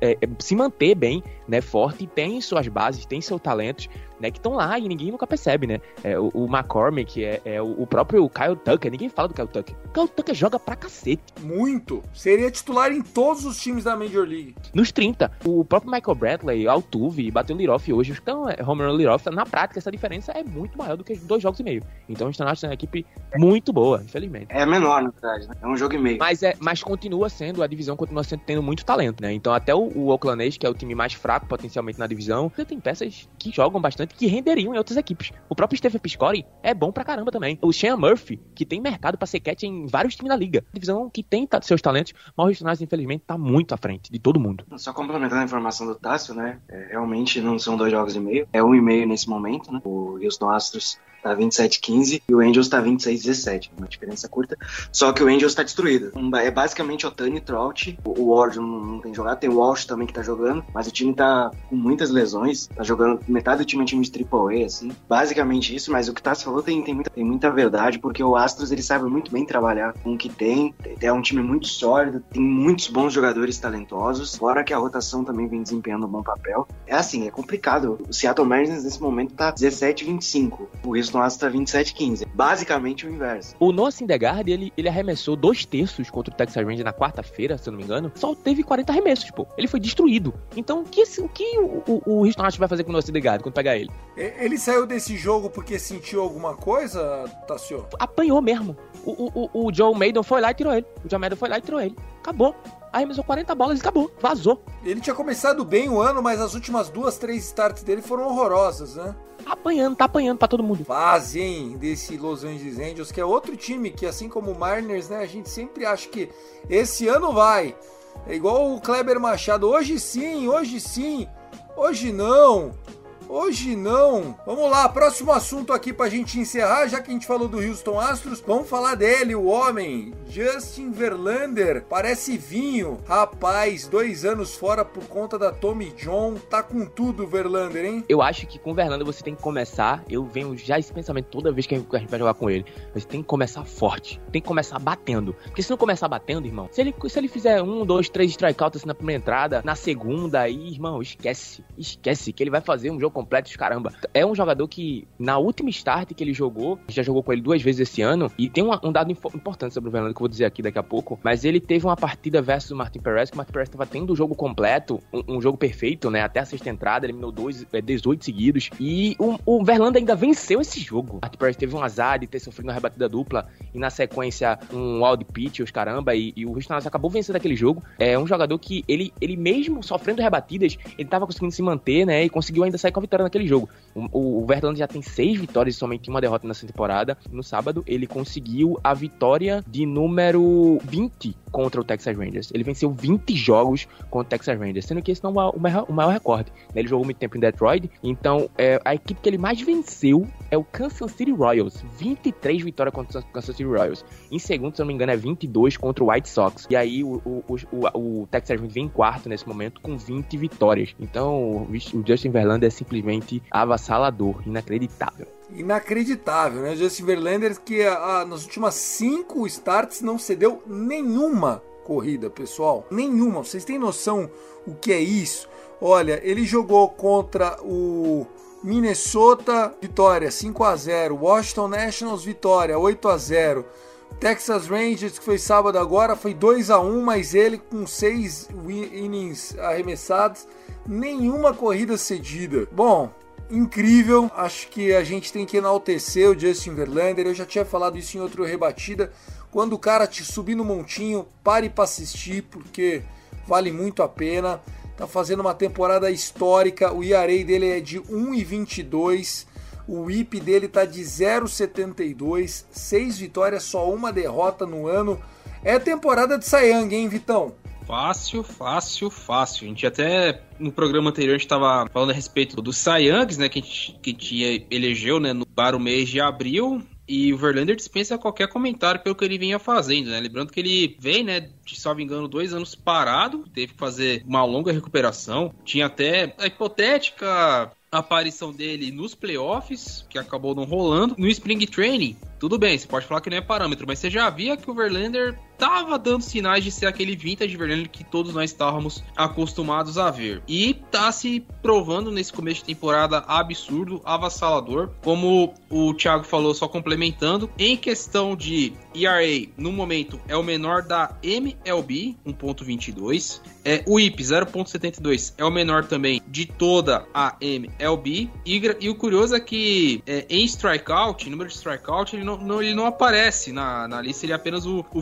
é, 0.00 0.16
se 0.38 0.54
manter 0.54 0.94
bem, 0.94 1.22
né, 1.46 1.60
forte, 1.60 2.06
tem 2.06 2.40
suas 2.40 2.68
bases, 2.68 3.06
tem 3.06 3.20
seus 3.20 3.40
talentos, 3.40 3.88
né, 4.22 4.30
que 4.30 4.38
estão 4.38 4.54
lá 4.54 4.78
e 4.78 4.88
ninguém 4.88 5.10
nunca 5.10 5.26
percebe, 5.26 5.66
né? 5.66 5.80
É, 6.04 6.18
o, 6.18 6.30
o 6.32 6.44
McCormick, 6.46 7.22
é, 7.22 7.42
é 7.44 7.60
o, 7.60 7.82
o, 7.82 7.86
próprio 7.86 8.28
Kyle 8.28 8.56
Tucker, 8.56 8.90
ninguém 8.90 9.08
fala 9.08 9.28
do 9.28 9.34
Kyle 9.34 9.48
Tucker. 9.48 9.74
O 9.86 9.92
Kyle 9.92 10.08
Tucker 10.08 10.34
joga 10.34 10.58
pra 10.58 10.76
cacete. 10.76 11.22
Muito. 11.40 12.02
Seria 12.14 12.50
titular 12.50 12.92
em 12.92 13.02
todos 13.02 13.44
os 13.44 13.60
times 13.60 13.84
da 13.84 13.96
Major 13.96 14.26
League. 14.26 14.54
Nos 14.72 14.92
30. 14.92 15.30
O 15.44 15.64
próprio 15.64 15.90
Michael 15.90 16.14
Bradley, 16.14 16.68
Altuve, 16.68 17.30
bateu 17.30 17.56
o 17.56 17.58
Liroff 17.58 17.92
hoje. 17.92 18.16
Então, 18.22 18.48
é, 18.48 18.56
Homer 18.64 18.90
Liroff, 18.90 19.28
na 19.30 19.44
prática, 19.44 19.78
essa 19.78 19.90
diferença 19.90 20.32
é 20.32 20.44
muito 20.44 20.78
maior 20.78 20.96
do 20.96 21.02
que 21.02 21.16
dois 21.16 21.42
jogos 21.42 21.58
e 21.58 21.64
meio. 21.64 21.82
Então, 22.08 22.28
o 22.28 22.30
Stanard 22.30 22.64
é 22.64 22.68
uma 22.68 22.74
equipe 22.74 23.04
muito 23.36 23.72
boa, 23.72 24.02
infelizmente. 24.04 24.46
É 24.50 24.64
menor, 24.64 25.02
na 25.02 25.10
verdade, 25.10 25.48
né? 25.48 25.54
É 25.60 25.66
um 25.66 25.76
jogo 25.76 25.94
e 25.94 25.98
meio. 25.98 26.18
Mas, 26.18 26.42
é, 26.42 26.54
mas 26.60 26.82
continua 26.82 27.28
sendo, 27.28 27.62
a 27.62 27.66
divisão 27.66 27.96
continua 27.96 28.22
sendo, 28.22 28.42
tendo 28.46 28.62
muito 28.62 28.84
talento, 28.84 29.20
né? 29.20 29.32
Então, 29.32 29.52
até 29.52 29.74
o, 29.74 29.90
o 29.96 30.08
Oakland 30.08 30.46
A's, 30.46 30.56
que 30.56 30.66
é 30.66 30.68
o 30.68 30.74
time 30.74 30.94
mais 30.94 31.12
fraco 31.12 31.46
potencialmente 31.46 31.98
na 31.98 32.06
divisão, 32.06 32.50
tem 32.66 32.78
peças 32.78 33.28
que 33.38 33.50
jogam 33.50 33.80
bastante, 33.80 34.11
que 34.16 34.26
renderiam 34.26 34.74
em 34.74 34.78
outras 34.78 34.96
equipes. 34.96 35.32
O 35.48 35.54
próprio 35.54 35.78
Stephen 35.78 36.00
Piscotty 36.00 36.44
é 36.62 36.72
bom 36.74 36.92
pra 36.92 37.04
caramba 37.04 37.30
também. 37.30 37.58
O 37.62 37.72
Shane 37.72 38.00
Murphy, 38.00 38.40
que 38.54 38.64
tem 38.64 38.80
mercado 38.80 39.18
pra 39.18 39.26
ser 39.26 39.40
catch 39.40 39.64
em 39.64 39.86
vários 39.86 40.14
times 40.14 40.30
da 40.30 40.36
liga. 40.36 40.64
Divisão 40.72 41.10
que 41.10 41.22
tem 41.22 41.48
seus 41.62 41.80
talentos, 41.80 42.12
mas 42.36 42.46
o 42.46 42.48
Houston 42.48 42.84
infelizmente, 42.84 43.24
tá 43.26 43.36
muito 43.36 43.74
à 43.74 43.76
frente 43.76 44.10
de 44.10 44.18
todo 44.18 44.40
mundo. 44.40 44.64
Só 44.76 44.92
complementando 44.92 45.42
a 45.42 45.44
informação 45.44 45.86
do 45.86 45.94
Tássio, 45.94 46.34
né? 46.34 46.60
É, 46.68 46.88
realmente 46.90 47.40
não 47.40 47.58
são 47.58 47.76
dois 47.76 47.90
jogos 47.90 48.16
e 48.16 48.20
meio. 48.20 48.48
É 48.52 48.62
um 48.62 48.74
e 48.74 48.80
meio 48.80 49.06
nesse 49.06 49.28
momento, 49.28 49.72
né? 49.72 49.80
O 49.84 50.18
Houston 50.22 50.48
Astros 50.50 50.98
tá 51.22 51.36
27-15 51.36 52.22
e 52.28 52.34
o 52.34 52.40
Angels 52.40 52.68
tá 52.68 52.82
26-17, 52.82 53.70
uma 53.78 53.86
diferença 53.86 54.28
curta. 54.28 54.56
Só 54.90 55.12
que 55.12 55.22
o 55.22 55.28
Angels 55.28 55.54
tá 55.54 55.62
destruído. 55.62 56.12
É 56.36 56.50
basicamente 56.50 57.06
Otani, 57.06 57.40
Trout, 57.40 57.98
o 58.04 58.34
Ward 58.34 58.58
não, 58.58 59.00
tem 59.00 59.14
jogado, 59.14 59.38
tem 59.38 59.48
o 59.48 59.58
Walsh 59.58 59.84
também 59.84 60.06
que 60.06 60.12
tá 60.12 60.22
jogando, 60.22 60.64
mas 60.74 60.88
o 60.88 60.90
time 60.90 61.14
tá 61.14 61.50
com 61.68 61.76
muitas 61.76 62.10
lesões, 62.10 62.66
tá 62.66 62.82
jogando, 62.82 63.20
metade 63.28 63.58
do 63.58 63.64
time 63.64 63.84
time 63.92 64.08
de 64.08 64.26
AAA, 64.30 64.66
assim. 64.66 64.90
Basicamente 65.08 65.74
isso, 65.74 65.90
mas 65.90 66.08
o 66.08 66.14
que 66.14 66.22
Tassi 66.22 66.44
falou 66.44 66.62
tem, 66.62 66.82
tem, 66.82 66.94
muita, 66.94 67.10
tem 67.10 67.24
muita 67.24 67.50
verdade, 67.50 67.98
porque 67.98 68.22
o 68.22 68.36
Astros 68.36 68.72
ele 68.72 68.82
sabe 68.82 69.04
muito 69.08 69.30
bem 69.30 69.44
trabalhar 69.44 69.92
com 70.02 70.14
o 70.14 70.18
que 70.18 70.28
tem, 70.28 70.74
é 71.00 71.12
um 71.12 71.20
time 71.20 71.42
muito 71.42 71.66
sólido, 71.68 72.22
tem 72.30 72.42
muitos 72.42 72.88
bons 72.88 73.12
jogadores 73.12 73.58
talentosos, 73.58 74.36
fora 74.36 74.64
que 74.64 74.72
a 74.72 74.78
rotação 74.78 75.24
também 75.24 75.46
vem 75.48 75.62
desempenhando 75.62 76.06
um 76.06 76.10
bom 76.10 76.22
papel. 76.22 76.66
É 76.86 76.94
assim, 76.94 77.26
é 77.26 77.30
complicado. 77.30 77.98
O 78.08 78.12
Seattle 78.12 78.46
Mariners 78.46 78.84
nesse 78.84 79.00
momento 79.00 79.34
tá 79.34 79.52
17-25, 79.52 80.68
o 80.84 80.96
Houston 80.96 81.20
Astros 81.20 81.52
tá 81.52 81.58
27-15. 81.58 82.26
Basicamente 82.34 83.06
o 83.06 83.10
inverso. 83.10 83.54
O 83.58 83.72
Noah 83.72 83.90
Syndergaard, 83.90 84.50
ele, 84.50 84.72
ele 84.76 84.88
arremessou 84.88 85.36
dois 85.36 85.64
terços 85.64 86.10
contra 86.10 86.32
o 86.32 86.36
Texas 86.36 86.62
Rangers 86.62 86.84
na 86.84 86.92
quarta-feira, 86.92 87.58
se 87.58 87.68
eu 87.68 87.72
não 87.72 87.78
me 87.78 87.84
engano, 87.84 88.12
só 88.14 88.34
teve 88.34 88.62
40 88.62 88.92
arremessos, 88.92 89.30
pô. 89.30 89.46
Ele 89.56 89.68
foi 89.68 89.80
destruído. 89.80 90.32
Então, 90.56 90.82
o 90.82 90.84
que, 90.84 91.02
o, 91.02 91.28
que 91.28 91.58
o, 91.58 91.82
o, 91.86 92.02
o 92.06 92.26
Houston 92.26 92.42
Astros 92.42 92.58
vai 92.58 92.68
fazer 92.68 92.84
com 92.84 92.90
o 92.90 92.92
Noah 92.92 93.02
Syndergaard 93.04 93.42
quando 93.42 93.54
pegar 93.54 93.76
ele? 93.76 93.81
Ele 94.16 94.58
saiu 94.58 94.86
desse 94.86 95.16
jogo 95.16 95.48
porque 95.48 95.78
sentiu 95.78 96.20
alguma 96.20 96.54
coisa, 96.54 97.24
Tassio? 97.48 97.86
Apanhou 97.98 98.42
mesmo. 98.42 98.76
O, 99.04 99.50
o, 99.54 99.66
o 99.66 99.74
Joe 99.74 99.96
Maiden 99.96 100.22
foi 100.22 100.40
lá 100.40 100.50
e 100.50 100.54
tirou 100.54 100.74
ele. 100.74 100.86
O 101.04 101.08
Joe 101.08 101.18
Maiden 101.18 101.38
foi 101.38 101.48
lá 101.48 101.58
e 101.58 101.62
tirou 101.62 101.80
ele. 101.80 101.96
Acabou 102.20 102.54
arremessou 102.92 103.24
40 103.24 103.54
bolas 103.54 103.78
e 103.78 103.80
acabou, 103.80 104.12
vazou. 104.20 104.62
Ele 104.84 105.00
tinha 105.00 105.16
começado 105.16 105.64
bem 105.64 105.88
o 105.88 105.98
ano, 105.98 106.22
mas 106.22 106.42
as 106.42 106.52
últimas 106.52 106.90
duas, 106.90 107.16
três 107.16 107.42
starts 107.46 107.82
dele 107.82 108.02
foram 108.02 108.26
horrorosas, 108.26 108.96
né? 108.96 109.16
apanhando, 109.46 109.96
tá 109.96 110.04
apanhando 110.04 110.38
pra 110.38 110.48
todo 110.48 110.62
mundo. 110.62 110.84
Fazem 110.84 111.76
desse 111.76 112.16
Los 112.16 112.44
Angeles 112.44 112.78
Angels, 112.78 113.12
que 113.12 113.20
é 113.20 113.24
outro 113.24 113.56
time 113.56 113.90
que, 113.90 114.06
assim 114.06 114.28
como 114.28 114.50
o 114.50 114.58
Mariners, 114.58 115.08
né, 115.08 115.18
a 115.18 115.26
gente 115.26 115.48
sempre 115.48 115.84
acha 115.84 116.08
que 116.08 116.28
esse 116.68 117.08
ano 117.08 117.32
vai. 117.32 117.74
É 118.26 118.34
igual 118.34 118.74
o 118.74 118.80
Kleber 118.80 119.18
Machado, 119.18 119.68
hoje 119.68 119.98
sim, 119.98 120.48
hoje 120.48 120.80
sim, 120.80 121.26
hoje 121.76 122.12
não. 122.12 122.72
Hoje 123.34 123.74
não. 123.74 124.36
Vamos 124.44 124.70
lá, 124.70 124.86
próximo 124.90 125.32
assunto 125.32 125.72
aqui 125.72 125.90
pra 125.90 126.10
gente 126.10 126.38
encerrar, 126.38 126.86
já 126.86 127.00
que 127.00 127.10
a 127.10 127.14
gente 127.14 127.26
falou 127.26 127.48
do 127.48 127.60
Houston 127.60 127.98
Astros, 127.98 128.42
vamos 128.46 128.68
falar 128.68 128.94
dele, 128.94 129.34
o 129.34 129.46
homem, 129.46 130.12
Justin 130.28 130.90
Verlander. 130.90 131.82
Parece 131.88 132.36
vinho. 132.36 132.98
Rapaz, 133.06 133.88
dois 133.88 134.26
anos 134.26 134.54
fora 134.54 134.84
por 134.84 135.04
conta 135.04 135.38
da 135.38 135.50
Tommy 135.50 135.94
John. 135.96 136.34
Tá 136.34 136.62
com 136.62 136.84
tudo, 136.84 137.26
Verlander, 137.26 137.86
hein? 137.86 138.04
Eu 138.06 138.20
acho 138.20 138.46
que 138.46 138.58
com 138.58 138.72
o 138.72 138.74
Verlander 138.74 139.06
você 139.06 139.22
tem 139.22 139.34
que 139.34 139.40
começar. 139.40 140.04
Eu 140.10 140.26
venho 140.26 140.54
já 140.54 140.78
esse 140.78 140.92
pensamento 140.92 141.28
toda 141.30 141.50
vez 141.50 141.66
que 141.66 141.74
a 141.74 141.78
gente 141.78 141.88
vai 141.88 142.18
jogar 142.18 142.34
com 142.34 142.50
ele. 142.50 142.66
Você 142.92 143.06
tem 143.06 143.22
que 143.22 143.28
começar 143.28 143.64
forte. 143.64 144.20
Tem 144.30 144.42
que 144.42 144.48
começar 144.48 144.78
batendo. 144.78 145.32
Porque 145.44 145.62
se 145.62 145.70
não 145.70 145.78
começar 145.78 146.06
batendo, 146.06 146.46
irmão, 146.46 146.68
se 146.70 146.82
ele, 146.82 146.94
se 147.08 147.18
ele 147.18 147.28
fizer 147.28 147.62
um, 147.62 147.86
dois, 147.86 148.10
três 148.10 148.32
strikeouts 148.32 148.80
assim 148.80 148.86
na 148.86 148.94
primeira 148.94 149.22
entrada, 149.22 149.62
na 149.64 149.74
segunda, 149.74 150.40
aí, 150.40 150.68
irmão, 150.68 151.00
esquece. 151.00 151.64
Esquece 151.78 152.30
que 152.30 152.42
ele 152.42 152.50
vai 152.50 152.60
fazer 152.60 152.90
um 152.90 153.00
jogo 153.00 153.21
completos, 153.22 153.54
caramba. 153.56 153.92
É 154.12 154.26
um 154.26 154.34
jogador 154.34 154.66
que, 154.68 155.06
na 155.18 155.38
última 155.38 155.70
start 155.70 156.12
que 156.12 156.22
ele 156.22 156.34
jogou, 156.34 156.78
já 156.88 157.02
jogou 157.02 157.22
com 157.22 157.32
ele 157.32 157.40
duas 157.40 157.62
vezes 157.62 157.88
esse 157.88 158.02
ano, 158.02 158.30
e 158.36 158.48
tem 158.48 158.64
um, 158.64 158.92
dado 158.92 159.10
importante 159.10 159.74
sobre 159.74 159.88
o 159.88 159.92
Fernando 159.92 160.12
que 160.12 160.16
eu 160.16 160.20
vou 160.20 160.28
dizer 160.28 160.44
aqui 160.44 160.62
daqui 160.62 160.78
a 160.78 160.82
pouco, 160.82 161.18
mas 161.22 161.44
ele 161.44 161.60
teve 161.60 161.86
uma 161.86 161.96
partida 161.96 162.42
versus 162.42 162.70
o 162.70 162.76
Martin 162.76 163.00
Perez, 163.00 163.30
que 163.30 163.36
o 163.36 163.38
Martin 163.38 163.52
Perez 163.52 163.68
estava 163.68 163.86
tendo 163.86 164.12
o 164.12 164.16
jogo 164.16 164.34
completo, 164.34 165.00
um, 165.12 165.36
um, 165.36 165.40
jogo 165.40 165.56
perfeito, 165.56 166.10
né, 166.10 166.22
até 166.22 166.40
a 166.40 166.44
sexta 166.44 166.68
entrada, 166.68 167.06
eliminou 167.06 167.30
dois, 167.30 167.66
é, 167.72 167.80
18 167.80 168.24
seguidos, 168.24 168.70
e 168.80 169.16
o, 169.18 169.38
o 169.46 169.64
Verlander 169.64 170.00
ainda 170.00 170.14
venceu 170.14 170.60
esse 170.60 170.80
jogo. 170.80 171.18
O 171.18 171.20
Martin 171.22 171.38
Perez 171.38 171.56
teve 171.56 171.74
um 171.74 171.82
azar 171.82 172.18
de 172.18 172.26
ter 172.26 172.40
sofrido 172.40 172.66
uma 172.66 172.72
rebatida 172.72 173.08
dupla, 173.08 173.48
e 173.74 173.78
na 173.78 173.90
sequência 173.90 174.58
um 174.72 175.04
wild 175.04 175.24
pitch, 175.26 175.60
os 175.60 175.70
caramba, 175.70 176.14
e, 176.14 176.32
e 176.36 176.44
o 176.44 176.54
Houston 176.54 176.74
acabou 176.74 177.10
vencendo 177.10 177.36
aquele 177.36 177.56
jogo. 177.56 177.82
É 177.98 178.18
um 178.18 178.26
jogador 178.26 178.58
que 178.58 178.84
ele, 178.88 179.12
ele 179.20 179.36
mesmo 179.36 179.82
sofrendo 179.82 180.22
rebatidas, 180.22 180.76
ele 180.98 181.06
estava 181.06 181.26
conseguindo 181.26 181.52
se 181.52 181.62
manter, 181.62 182.06
né, 182.06 182.24
e 182.24 182.28
conseguiu 182.28 182.64
ainda 182.64 182.78
sair 182.78 182.92
com 182.92 183.00
vitória 183.02 183.22
naquele 183.22 183.46
jogo. 183.46 183.68
O, 183.94 184.42
o 184.42 184.46
Verlander 184.46 184.78
já 184.78 184.88
tem 184.88 185.02
seis 185.02 185.38
vitórias 185.38 185.74
e 185.74 185.78
somente 185.78 186.08
uma 186.08 186.20
derrota 186.20 186.48
nessa 186.48 186.66
temporada. 186.66 187.16
No 187.30 187.42
sábado, 187.42 187.84
ele 187.86 188.06
conseguiu 188.06 188.78
a 188.82 188.94
vitória 188.94 189.62
de 189.68 189.84
número 189.84 190.78
20 190.84 191.36
contra 191.50 191.80
o 191.80 191.84
Texas 191.84 192.16
Rangers. 192.16 192.50
Ele 192.52 192.64
venceu 192.64 192.90
20 192.90 193.36
jogos 193.36 193.86
contra 194.10 194.26
o 194.26 194.30
Texas 194.30 194.58
Rangers, 194.58 194.86
sendo 194.86 195.02
que 195.02 195.12
esse 195.12 195.22
não 195.22 195.38
é 195.40 195.50
o 195.50 195.60
maior, 195.60 195.84
o 195.88 195.92
maior 195.92 196.10
recorde. 196.10 196.50
Ele 196.74 196.88
jogou 196.88 197.04
muito 197.04 197.18
tempo 197.18 197.36
em 197.36 197.40
Detroit, 197.40 197.90
então 198.02 198.48
é, 198.56 198.80
a 198.84 198.94
equipe 198.94 199.20
que 199.20 199.28
ele 199.28 199.38
mais 199.38 199.60
venceu 199.60 200.26
é 200.50 200.56
o 200.56 200.64
Kansas 200.64 201.12
City 201.12 201.30
Royals. 201.30 201.84
23 201.98 202.62
vitórias 202.62 202.94
contra 202.94 203.20
o 203.20 203.24
Kansas 203.26 203.54
City 203.54 203.68
Royals. 203.68 204.04
Em 204.30 204.38
segundo, 204.38 204.74
se 204.74 204.80
não 204.80 204.86
me 204.86 204.94
engano, 204.94 205.12
é 205.12 205.16
22 205.16 205.76
contra 205.76 206.02
o 206.02 206.10
White 206.10 206.28
Sox. 206.28 206.66
E 206.70 206.76
aí 206.76 207.04
o, 207.04 207.20
o, 207.24 207.56
o, 207.70 208.22
o 208.22 208.26
Texas 208.30 208.56
Rangers 208.56 208.74
vem 208.74 208.84
em 208.84 208.88
quarto 208.88 209.28
nesse 209.28 209.46
momento 209.46 209.80
com 209.80 209.96
20 209.98 210.36
vitórias. 210.38 210.94
Então 210.98 211.66
o 211.68 212.04
Justin 212.06 212.30
Verlander 212.30 212.68
é 212.68 212.70
simplesmente 212.70 212.91
avassalador, 213.50 214.42
inacreditável 214.46 215.26
inacreditável, 215.54 216.62
né? 216.62 216.74
Justin 216.74 217.04
Verlander 217.04 217.60
que 217.60 217.82
ah, 217.82 218.24
nas 218.26 218.44
últimas 218.44 218.74
cinco 218.74 219.46
starts 219.46 220.00
não 220.00 220.18
cedeu 220.18 220.62
nenhuma 220.66 221.62
corrida, 221.84 222.30
pessoal. 222.30 222.86
Nenhuma. 222.90 223.44
Vocês 223.44 223.64
têm 223.64 223.78
noção 223.78 224.30
o 224.66 224.74
que 224.74 224.92
é 224.92 225.00
isso? 225.00 225.48
Olha, 225.80 226.20
ele 226.22 226.44
jogou 226.44 226.88
contra 226.88 227.58
o 227.62 228.26
Minnesota, 228.62 229.74
vitória 229.80 230.30
5 230.30 230.64
a 230.64 230.76
0. 230.76 231.18
Washington 231.20 231.68
Nationals, 231.68 232.24
vitória 232.24 232.78
8 232.78 233.08
a 233.08 233.16
0. 233.18 233.66
Texas 234.20 234.68
Rangers, 234.68 235.18
que 235.18 235.24
foi 235.24 235.38
sábado 235.38 235.78
agora, 235.78 236.14
foi 236.14 236.32
2 236.32 236.70
a 236.70 236.78
1, 236.78 237.02
mas 237.02 237.34
ele 237.34 237.58
com 237.58 237.84
6 237.84 238.48
innings 238.68 239.58
arremessados, 239.58 240.46
nenhuma 240.86 241.54
corrida 241.54 241.96
cedida. 241.96 242.66
Bom, 242.72 243.10
incrível. 243.50 244.30
Acho 244.34 244.68
que 244.68 244.94
a 244.94 245.04
gente 245.04 245.32
tem 245.32 245.46
que 245.46 245.56
enaltecer 245.56 246.28
o 246.28 246.38
Justin 246.38 246.74
Verlander. 246.74 247.26
Eu 247.26 247.34
já 247.34 247.44
tinha 247.44 247.64
falado 247.64 247.98
isso 247.98 248.16
em 248.16 248.20
outro 248.20 248.44
rebatida. 248.44 249.12
Quando 249.50 249.74
o 249.74 249.78
cara 249.78 250.06
te 250.06 250.24
subir 250.24 250.54
no 250.54 250.64
montinho, 250.64 251.26
pare 251.44 251.68
para 251.68 251.84
assistir, 251.84 252.42
porque 252.44 253.02
vale 253.46 253.70
muito 253.70 254.02
a 254.02 254.08
pena. 254.08 254.60
Tá 254.96 255.06
fazendo 255.06 255.40
uma 255.40 255.54
temporada 255.54 256.10
histórica. 256.10 256.92
O 256.92 257.04
ERA 257.04 257.44
dele 257.44 257.68
é 257.68 257.80
de 257.80 258.00
1,22. 258.00 259.46
O 259.86 260.02
WIP 260.02 260.40
dele 260.40 260.68
tá 260.68 260.84
de 260.84 261.02
0,72. 261.02 262.64
Seis 262.70 263.18
vitórias, 263.18 263.64
só 263.64 263.92
uma 263.92 264.12
derrota 264.12 264.64
no 264.64 264.86
ano. 264.86 265.20
É 265.64 265.78
temporada 265.78 266.38
de 266.38 266.46
Sayang, 266.46 266.94
hein, 266.94 267.08
Vitão? 267.08 267.54
Fácil, 267.86 268.42
fácil, 268.42 269.10
fácil. 269.10 269.64
A 269.64 269.68
gente 269.68 269.86
até 269.86 270.42
no 270.58 270.72
programa 270.72 271.10
anterior 271.10 271.34
a 271.34 271.38
gente 271.38 271.48
tava 271.48 271.88
falando 271.90 272.10
a 272.10 272.14
respeito 272.14 272.60
do 272.62 272.72
Cy 272.72 273.10
né, 273.38 273.48
que 273.48 273.58
a 273.58 273.62
gente 273.62 273.98
que 274.02 274.12
tinha 274.12 274.64
elegeu, 274.70 275.18
né, 275.18 275.32
no, 275.32 275.46
para 275.46 275.76
o 275.76 275.80
mês 275.80 276.08
de 276.08 276.20
abril. 276.20 276.82
E 277.06 277.32
o 277.32 277.36
Verlander 277.36 277.74
dispensa 277.74 278.16
qualquer 278.16 278.48
comentário 278.48 279.02
pelo 279.02 279.14
que 279.14 279.24
ele 279.24 279.36
vinha 279.36 279.58
fazendo, 279.58 280.10
né? 280.10 280.20
Lembrando 280.20 280.52
que 280.52 280.60
ele 280.60 280.96
vem, 281.00 281.24
né, 281.24 281.50
de 281.64 281.78
salvo 281.78 282.00
engano, 282.00 282.28
dois 282.28 282.54
anos 282.54 282.74
parado, 282.74 283.44
teve 283.52 283.72
que 283.72 283.78
fazer 283.78 284.22
uma 284.24 284.44
longa 284.44 284.72
recuperação. 284.72 285.52
Tinha 285.64 285.86
até 285.86 286.34
a 286.38 286.46
hipotética 286.46 287.72
aparição 287.92 288.52
dele 288.52 288.90
nos 288.90 289.14
playoffs, 289.14 290.06
que 290.08 290.18
acabou 290.18 290.54
não 290.54 290.64
rolando. 290.64 291.14
No 291.18 291.28
Spring 291.28 291.66
Training, 291.66 292.16
tudo 292.40 292.58
bem, 292.58 292.78
você 292.78 292.88
pode 292.88 293.06
falar 293.06 293.20
que 293.20 293.28
não 293.28 293.36
é 293.36 293.42
parâmetro, 293.42 293.86
mas 293.86 293.98
você 293.98 294.08
já 294.08 294.30
via 294.30 294.56
que 294.56 294.70
o 294.70 294.74
Verlander 294.74 295.38
tava 295.62 295.96
dando 295.96 296.22
sinais 296.22 296.64
de 296.64 296.72
ser 296.72 296.86
aquele 296.86 297.14
vintage 297.14 297.56
Verlander 297.56 297.88
que 297.88 298.02
todos 298.02 298.34
nós 298.34 298.50
estávamos 298.50 299.04
acostumados 299.16 299.96
a 299.96 300.10
ver. 300.10 300.42
E 300.48 300.74
tá 300.90 301.12
se 301.12 301.46
provando 301.62 302.10
nesse 302.10 302.32
começo 302.32 302.62
de 302.62 302.66
temporada 302.66 303.18
absurdo, 303.28 304.02
avassalador. 304.04 304.90
Como 305.04 305.54
o 305.70 305.94
Thiago 305.94 306.24
falou, 306.24 306.52
só 306.52 306.66
complementando, 306.66 307.48
em 307.56 307.76
questão 307.76 308.34
de 308.34 308.72
ERA, 308.92 309.48
no 309.56 309.70
momento 309.70 310.20
é 310.26 310.36
o 310.36 310.42
menor 310.42 310.82
da 310.82 311.16
MLB, 311.22 312.16
1.22. 312.26 313.40
É, 313.64 313.84
o 313.86 314.00
IP 314.00 314.20
0.72 314.20 315.34
é 315.38 315.44
o 315.44 315.50
menor 315.50 315.84
também 315.84 316.20
de 316.26 316.44
toda 316.46 317.06
a 317.14 317.36
MLB. 317.40 318.28
E, 318.44 318.60
e 318.80 318.90
o 318.90 318.96
curioso 318.96 319.36
é 319.36 319.40
que 319.40 320.02
é, 320.06 320.26
em 320.28 320.44
strikeout, 320.44 321.30
número 321.30 321.48
de 321.48 321.54
strikeout, 321.54 322.16
ele 322.16 322.24
não, 322.24 322.36
não, 322.36 322.60
ele 322.60 322.74
não 322.74 322.86
aparece 322.86 323.52
na, 323.52 323.86
na 323.86 324.02
lista, 324.02 324.26
ele 324.26 324.32
é 324.32 324.34
apenas 324.36 324.66
o, 324.66 324.84
o 324.92 325.00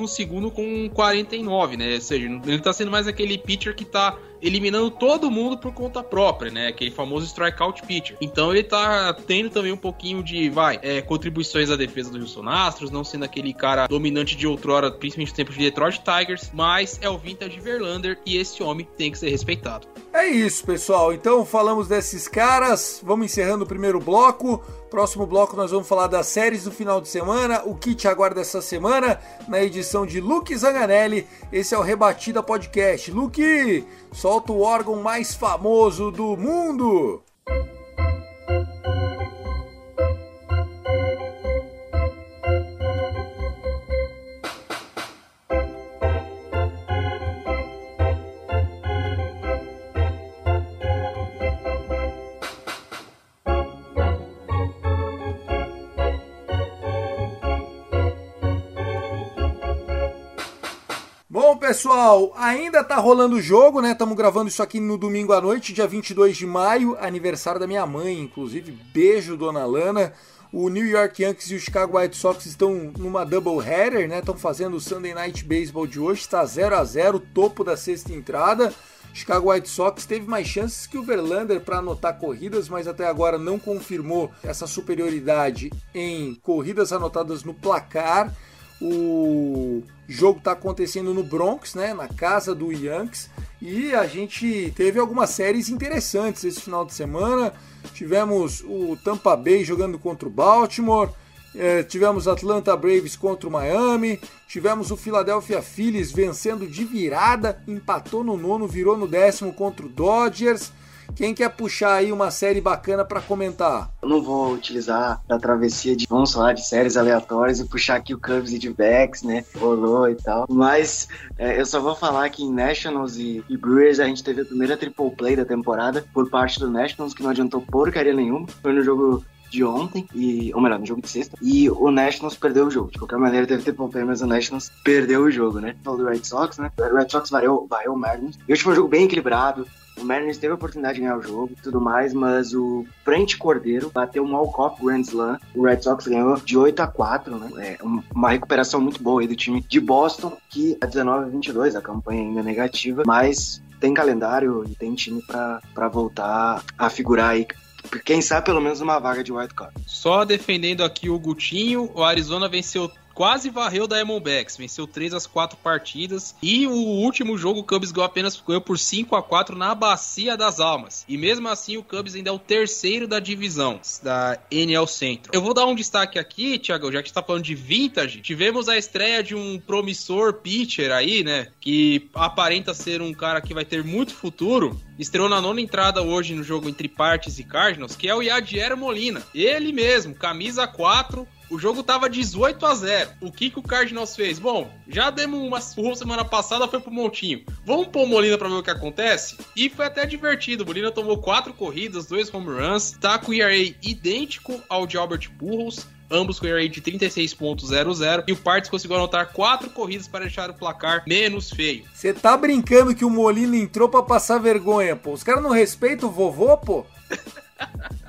22 0.00 0.10
segundo 0.10 0.50
com 0.50 0.88
49, 0.90 1.76
né? 1.76 1.94
Ou 1.94 2.00
seja, 2.00 2.26
ele 2.46 2.60
tá 2.60 2.72
sendo 2.72 2.90
mais 2.90 3.06
aquele 3.06 3.36
pitcher 3.38 3.74
que 3.74 3.84
tá 3.84 4.18
eliminando 4.42 4.90
todo 4.90 5.30
mundo 5.30 5.58
por 5.58 5.72
conta 5.72 6.02
própria, 6.02 6.50
né? 6.50 6.68
Aquele 6.68 6.90
famoso 6.90 7.26
strikeout 7.26 7.82
pitcher. 7.82 8.16
Então 8.20 8.52
ele 8.52 8.62
tá 8.62 9.12
tendo 9.26 9.50
também 9.50 9.72
um 9.72 9.76
pouquinho 9.76 10.22
de, 10.22 10.48
vai, 10.48 10.78
é, 10.82 11.00
contribuições 11.02 11.70
à 11.70 11.76
defesa 11.76 12.10
do 12.10 12.18
Houston 12.18 12.48
Astros, 12.48 12.90
não 12.90 13.04
sendo 13.04 13.24
aquele 13.24 13.52
cara 13.52 13.86
dominante 13.86 14.36
de 14.36 14.46
outrora, 14.46 14.90
principalmente 14.90 15.30
no 15.30 15.36
tempo 15.36 15.52
de 15.52 15.58
Detroit 15.58 16.00
Tigers, 16.00 16.50
mas 16.52 16.98
é 17.02 17.08
o 17.08 17.18
vintage 17.18 17.60
Verlander 17.60 18.18
e 18.24 18.36
esse 18.36 18.62
homem 18.62 18.86
tem 18.96 19.10
que 19.10 19.18
ser 19.18 19.30
respeitado. 19.30 19.86
É 20.12 20.26
isso, 20.26 20.64
pessoal. 20.64 21.12
Então 21.12 21.44
falamos 21.44 21.86
desses 21.86 22.26
caras. 22.26 23.00
Vamos 23.02 23.26
encerrando 23.26 23.64
o 23.64 23.66
primeiro 23.66 24.00
bloco. 24.00 24.62
Próximo 24.90 25.24
bloco 25.24 25.56
nós 25.56 25.70
vamos 25.70 25.86
falar 25.86 26.08
das 26.08 26.26
séries 26.26 26.64
do 26.64 26.72
final 26.72 27.00
de 27.00 27.08
semana, 27.08 27.62
o 27.64 27.76
que 27.76 27.94
te 27.94 28.08
aguarda 28.08 28.40
essa 28.40 28.60
semana 28.60 29.20
na 29.46 29.62
edição 29.62 30.04
de 30.04 30.20
Luke 30.20 30.56
Zanganelli. 30.56 31.28
Esse 31.52 31.76
é 31.76 31.78
o 31.78 31.82
Rebatida 31.82 32.42
Podcast. 32.42 33.08
Luke, 33.12 33.86
solta 34.12 34.52
o 34.52 34.62
órgão 34.62 35.02
mais 35.02 35.34
famoso 35.34 36.10
do 36.10 36.36
mundo. 36.36 37.22
Pessoal, 61.70 62.32
ainda 62.36 62.82
tá 62.82 62.96
rolando 62.96 63.36
o 63.36 63.40
jogo, 63.40 63.80
né? 63.80 63.92
Estamos 63.92 64.16
gravando 64.16 64.48
isso 64.48 64.60
aqui 64.60 64.80
no 64.80 64.98
domingo 64.98 65.32
à 65.32 65.40
noite, 65.40 65.72
dia 65.72 65.86
22 65.86 66.36
de 66.36 66.44
maio, 66.44 66.96
aniversário 66.98 67.60
da 67.60 67.66
minha 67.68 67.86
mãe, 67.86 68.18
inclusive. 68.18 68.72
Beijo, 68.92 69.36
dona 69.36 69.64
Lana. 69.64 70.12
O 70.52 70.68
New 70.68 70.84
York 70.84 71.22
Yankees 71.22 71.48
e 71.52 71.54
o 71.54 71.60
Chicago 71.60 71.96
White 71.96 72.16
Sox 72.16 72.44
estão 72.44 72.92
numa 72.98 73.24
double 73.24 73.64
header, 73.64 74.08
né? 74.08 74.18
Estão 74.18 74.36
fazendo 74.36 74.74
o 74.74 74.80
Sunday 74.80 75.14
Night 75.14 75.44
Baseball 75.44 75.86
de 75.86 76.00
hoje, 76.00 76.22
está 76.22 76.44
0 76.44 76.74
a 76.74 76.82
0 76.82 77.20
topo 77.20 77.62
da 77.62 77.76
sexta 77.76 78.12
entrada. 78.12 78.74
Chicago 79.14 79.52
White 79.52 79.68
Sox 79.68 80.04
teve 80.04 80.26
mais 80.26 80.48
chances 80.48 80.88
que 80.88 80.98
o 80.98 81.04
Verlander 81.04 81.60
para 81.60 81.78
anotar 81.78 82.18
corridas, 82.18 82.68
mas 82.68 82.88
até 82.88 83.06
agora 83.06 83.38
não 83.38 83.60
confirmou 83.60 84.28
essa 84.42 84.66
superioridade 84.66 85.70
em 85.94 86.34
corridas 86.34 86.92
anotadas 86.92 87.44
no 87.44 87.54
placar. 87.54 88.34
O 88.80 89.82
jogo 90.08 90.38
está 90.38 90.52
acontecendo 90.52 91.12
no 91.12 91.22
Bronx, 91.22 91.74
né, 91.74 91.92
na 91.92 92.08
casa 92.08 92.54
do 92.54 92.72
Yankees, 92.72 93.30
e 93.60 93.94
a 93.94 94.06
gente 94.06 94.72
teve 94.74 94.98
algumas 94.98 95.30
séries 95.30 95.68
interessantes 95.68 96.44
esse 96.44 96.60
final 96.60 96.84
de 96.84 96.94
semana. 96.94 97.52
Tivemos 97.92 98.62
o 98.62 98.96
Tampa 99.04 99.36
Bay 99.36 99.64
jogando 99.64 99.98
contra 99.98 100.26
o 100.26 100.30
Baltimore, 100.30 101.10
eh, 101.54 101.82
tivemos 101.82 102.28
Atlanta 102.28 102.76
Braves 102.76 103.16
contra 103.16 103.48
o 103.48 103.52
Miami, 103.52 104.20
tivemos 104.48 104.90
o 104.90 104.96
Philadelphia 104.96 105.60
Phillies 105.60 106.12
vencendo 106.12 106.66
de 106.66 106.84
virada, 106.84 107.62
empatou 107.66 108.24
no 108.24 108.36
nono, 108.36 108.66
virou 108.66 108.96
no 108.96 109.06
décimo 109.06 109.52
contra 109.52 109.84
o 109.84 109.88
Dodgers. 109.88 110.72
Quem 111.14 111.34
quer 111.34 111.50
puxar 111.50 111.94
aí 111.94 112.12
uma 112.12 112.30
série 112.30 112.60
bacana 112.60 113.04
para 113.04 113.20
comentar? 113.20 113.90
Eu 114.02 114.08
não 114.08 114.22
vou 114.22 114.52
utilizar 114.52 115.20
a 115.28 115.38
travessia 115.38 115.96
de 115.96 116.06
vamos 116.08 116.32
falar 116.32 116.52
de 116.52 116.66
séries 116.66 116.96
aleatórias 116.96 117.60
e 117.60 117.64
puxar 117.64 117.96
aqui 117.96 118.14
o 118.14 118.18
Cubs 118.18 118.52
e 118.52 118.58
de 118.58 118.70
Backs, 118.70 119.22
né? 119.22 119.44
Rolou 119.58 120.08
e 120.08 120.14
tal. 120.14 120.46
Mas 120.48 121.08
é, 121.38 121.60
eu 121.60 121.66
só 121.66 121.80
vou 121.80 121.94
falar 121.94 122.28
que 122.30 122.42
em 122.42 122.52
Nationals 122.52 123.16
e, 123.16 123.44
e, 123.48 123.56
Brewers 123.56 124.00
a 124.00 124.06
gente 124.06 124.24
teve 124.24 124.42
a 124.42 124.44
primeira 124.44 124.76
triple 124.76 125.10
play 125.10 125.36
da 125.36 125.44
temporada 125.44 126.04
por 126.12 126.28
parte 126.30 126.58
do 126.58 126.70
Nationals, 126.70 127.14
que 127.14 127.22
não 127.22 127.30
adiantou 127.30 127.60
porcaria 127.60 128.14
nenhuma. 128.14 128.46
Foi 128.62 128.72
no 128.72 128.82
jogo 128.82 129.24
de 129.50 129.64
ontem, 129.64 130.06
e, 130.14 130.52
ou 130.54 130.60
melhor, 130.60 130.78
no 130.78 130.86
jogo 130.86 131.02
de 131.02 131.08
sexta, 131.08 131.36
e 131.42 131.68
o 131.68 131.90
Nationals 131.90 132.36
perdeu 132.36 132.66
o 132.66 132.70
jogo. 132.70 132.92
De 132.92 132.98
qualquer 132.98 133.18
maneira, 133.18 133.46
teve 133.46 133.62
tempo 133.64 133.88
play, 133.88 134.04
mas 134.04 134.22
o 134.22 134.26
Nationals 134.26 134.70
perdeu 134.84 135.22
o 135.22 135.30
jogo, 135.30 135.58
né? 135.58 135.74
Falou 135.82 135.98
do 135.98 136.06
Red 136.06 136.24
Sox, 136.24 136.58
né? 136.58 136.70
O 136.78 136.96
Red 136.96 137.08
Sox 137.08 137.28
varreu, 137.28 137.66
varreu 137.68 137.92
o 137.92 137.98
Mariners. 137.98 138.38
E 138.48 138.52
hoje 138.52 138.62
foi 138.62 138.72
um 138.72 138.76
jogo 138.76 138.88
bem 138.88 139.04
equilibrado. 139.04 139.66
O 140.00 140.04
Mariners 140.04 140.38
teve 140.38 140.52
a 140.52 140.54
oportunidade 140.54 140.94
de 140.94 141.00
ganhar 141.02 141.16
o 141.16 141.22
jogo 141.22 141.50
e 141.52 141.62
tudo 141.62 141.80
mais, 141.80 142.14
mas 142.14 142.54
o 142.54 142.86
Frente 143.04 143.36
Cordeiro 143.36 143.90
bateu 143.90 144.24
um 144.24 144.34
Alcop 144.34 144.82
Grand 144.84 145.02
Slam. 145.02 145.38
O 145.54 145.64
Red 145.64 145.82
Sox 145.82 146.06
ganhou 146.06 146.36
de 146.36 146.56
8 146.56 146.80
a 146.80 146.86
4, 146.86 147.36
né? 147.38 147.76
É 147.78 147.78
uma 148.14 148.30
recuperação 148.30 148.80
muito 148.80 149.02
boa 149.02 149.20
aí 149.20 149.26
do 149.26 149.36
time 149.36 149.60
de 149.60 149.80
Boston, 149.80 150.36
que 150.48 150.76
a 150.80 150.86
19 150.86 151.26
a 151.26 151.28
22, 151.28 151.76
a 151.76 151.82
campanha 151.82 152.22
ainda 152.22 152.40
é 152.40 152.42
negativa, 152.42 153.02
mas 153.06 153.62
tem 153.78 153.94
calendário 153.94 154.64
e 154.68 154.74
tem 154.74 154.94
time 154.94 155.22
para 155.22 155.88
voltar 155.88 156.62
a 156.78 156.90
figurar 156.90 157.30
aí 157.30 157.46
quem 158.04 158.20
sabe 158.20 158.46
pelo 158.46 158.60
menos 158.60 158.80
uma 158.80 158.98
vaga 158.98 159.24
de 159.24 159.32
wild 159.32 159.54
card. 159.54 159.74
Só 159.86 160.24
defendendo 160.24 160.84
aqui 160.84 161.08
o 161.08 161.18
Gutinho, 161.18 161.90
o 161.94 162.02
Arizona 162.02 162.48
venceu 162.48 162.90
quase 163.20 163.50
varreu 163.50 163.86
da 163.86 163.96
Diamondbacks, 163.96 164.56
venceu 164.56 164.86
3 164.86 165.12
às 165.12 165.26
4 165.26 165.58
partidas 165.58 166.34
e 166.42 166.66
o 166.66 166.72
último 166.72 167.36
jogo 167.36 167.60
o 167.60 167.64
Cubs 167.64 167.92
ganhou 167.92 168.06
apenas 168.06 168.34
ganhou 168.40 168.62
por 168.62 168.78
5 168.78 169.14
a 169.14 169.22
4 169.22 169.54
na 169.58 169.74
Bacia 169.74 170.38
das 170.38 170.58
Almas. 170.58 171.04
E 171.06 171.18
mesmo 171.18 171.46
assim 171.46 171.76
o 171.76 171.82
Cubs 171.82 172.14
ainda 172.14 172.30
é 172.30 172.32
o 172.32 172.38
terceiro 172.38 173.06
da 173.06 173.20
divisão 173.20 173.78
da 174.02 174.38
NL 174.50 174.86
Centro. 174.86 175.32
Eu 175.34 175.42
vou 175.42 175.52
dar 175.52 175.66
um 175.66 175.74
destaque 175.74 176.18
aqui, 176.18 176.58
Thiago, 176.58 176.90
já 176.90 177.02
que 177.02 177.10
está 177.10 177.22
falando 177.22 177.44
de 177.44 177.54
vintage, 177.54 178.22
tivemos 178.22 178.70
a 178.70 178.78
estreia 178.78 179.22
de 179.22 179.34
um 179.34 179.60
promissor 179.60 180.32
pitcher 180.32 180.90
aí, 180.90 181.22
né, 181.22 181.48
que 181.60 182.08
aparenta 182.14 182.72
ser 182.72 183.02
um 183.02 183.12
cara 183.12 183.42
que 183.42 183.52
vai 183.52 183.66
ter 183.66 183.84
muito 183.84 184.14
futuro. 184.14 184.80
Estreou 184.98 185.28
na 185.28 185.42
nona 185.42 185.60
entrada 185.60 186.00
hoje 186.00 186.34
no 186.34 186.42
jogo 186.42 186.70
entre 186.70 186.88
Partes 186.88 187.38
e 187.38 187.44
Cardinals, 187.44 187.96
que 187.96 188.08
é 188.08 188.14
o 188.14 188.22
Yadier 188.22 188.74
Molina. 188.78 189.22
Ele 189.34 189.72
mesmo, 189.72 190.14
camisa 190.14 190.66
4, 190.66 191.28
o 191.50 191.58
jogo 191.58 191.82
tava 191.82 192.08
18 192.08 192.64
a 192.64 192.74
0. 192.74 193.10
O 193.20 193.32
que, 193.32 193.50
que 193.50 193.58
o 193.58 193.62
Cardinals 193.62 194.14
fez? 194.14 194.38
Bom, 194.38 194.70
já 194.88 195.10
demos 195.10 195.40
uma 195.40 195.60
surra 195.60 195.96
semana 195.96 196.24
passada, 196.24 196.68
foi 196.68 196.80
pro 196.80 196.92
Montinho. 196.92 197.44
Vamos 197.64 197.88
pôr 197.88 198.04
o 198.04 198.06
Molina 198.06 198.38
pra 198.38 198.48
ver 198.48 198.54
o 198.54 198.62
que 198.62 198.70
acontece? 198.70 199.36
E 199.56 199.68
foi 199.68 199.86
até 199.86 200.06
divertido. 200.06 200.62
O 200.62 200.66
Molina 200.66 200.90
tomou 200.90 201.18
quatro 201.18 201.52
corridas, 201.52 202.06
dois 202.06 202.32
home 202.32 202.46
runs, 202.46 202.92
tá 202.92 203.18
com 203.18 203.32
o 203.32 203.34
ERA 203.34 203.56
idêntico 203.56 204.60
ao 204.68 204.86
de 204.86 204.96
Albert 204.96 205.30
Pujols 205.38 205.86
ambos 206.10 206.40
com 206.40 206.46
ERA 206.46 206.68
de 206.68 206.82
36.00 206.82 208.24
e 208.26 208.32
o 208.32 208.36
Parts 208.36 208.68
conseguiu 208.68 208.96
anotar 208.96 209.32
quatro 209.32 209.70
corridas 209.70 210.08
para 210.08 210.24
deixar 210.24 210.50
o 210.50 210.54
placar 210.54 211.04
menos 211.06 211.50
feio. 211.50 211.84
Você 211.94 212.12
tá 212.12 212.36
brincando 212.36 212.94
que 212.94 213.04
o 213.04 213.10
Molina 213.10 213.56
entrou 213.56 213.88
para 213.88 214.02
passar 214.02 214.38
vergonha, 214.38 214.96
pô? 214.96 215.12
Os 215.12 215.22
caras 215.22 215.42
não 215.42 215.50
respeitam 215.50 216.08
o 216.08 216.12
vovô, 216.12 216.56
pô? 216.56 216.84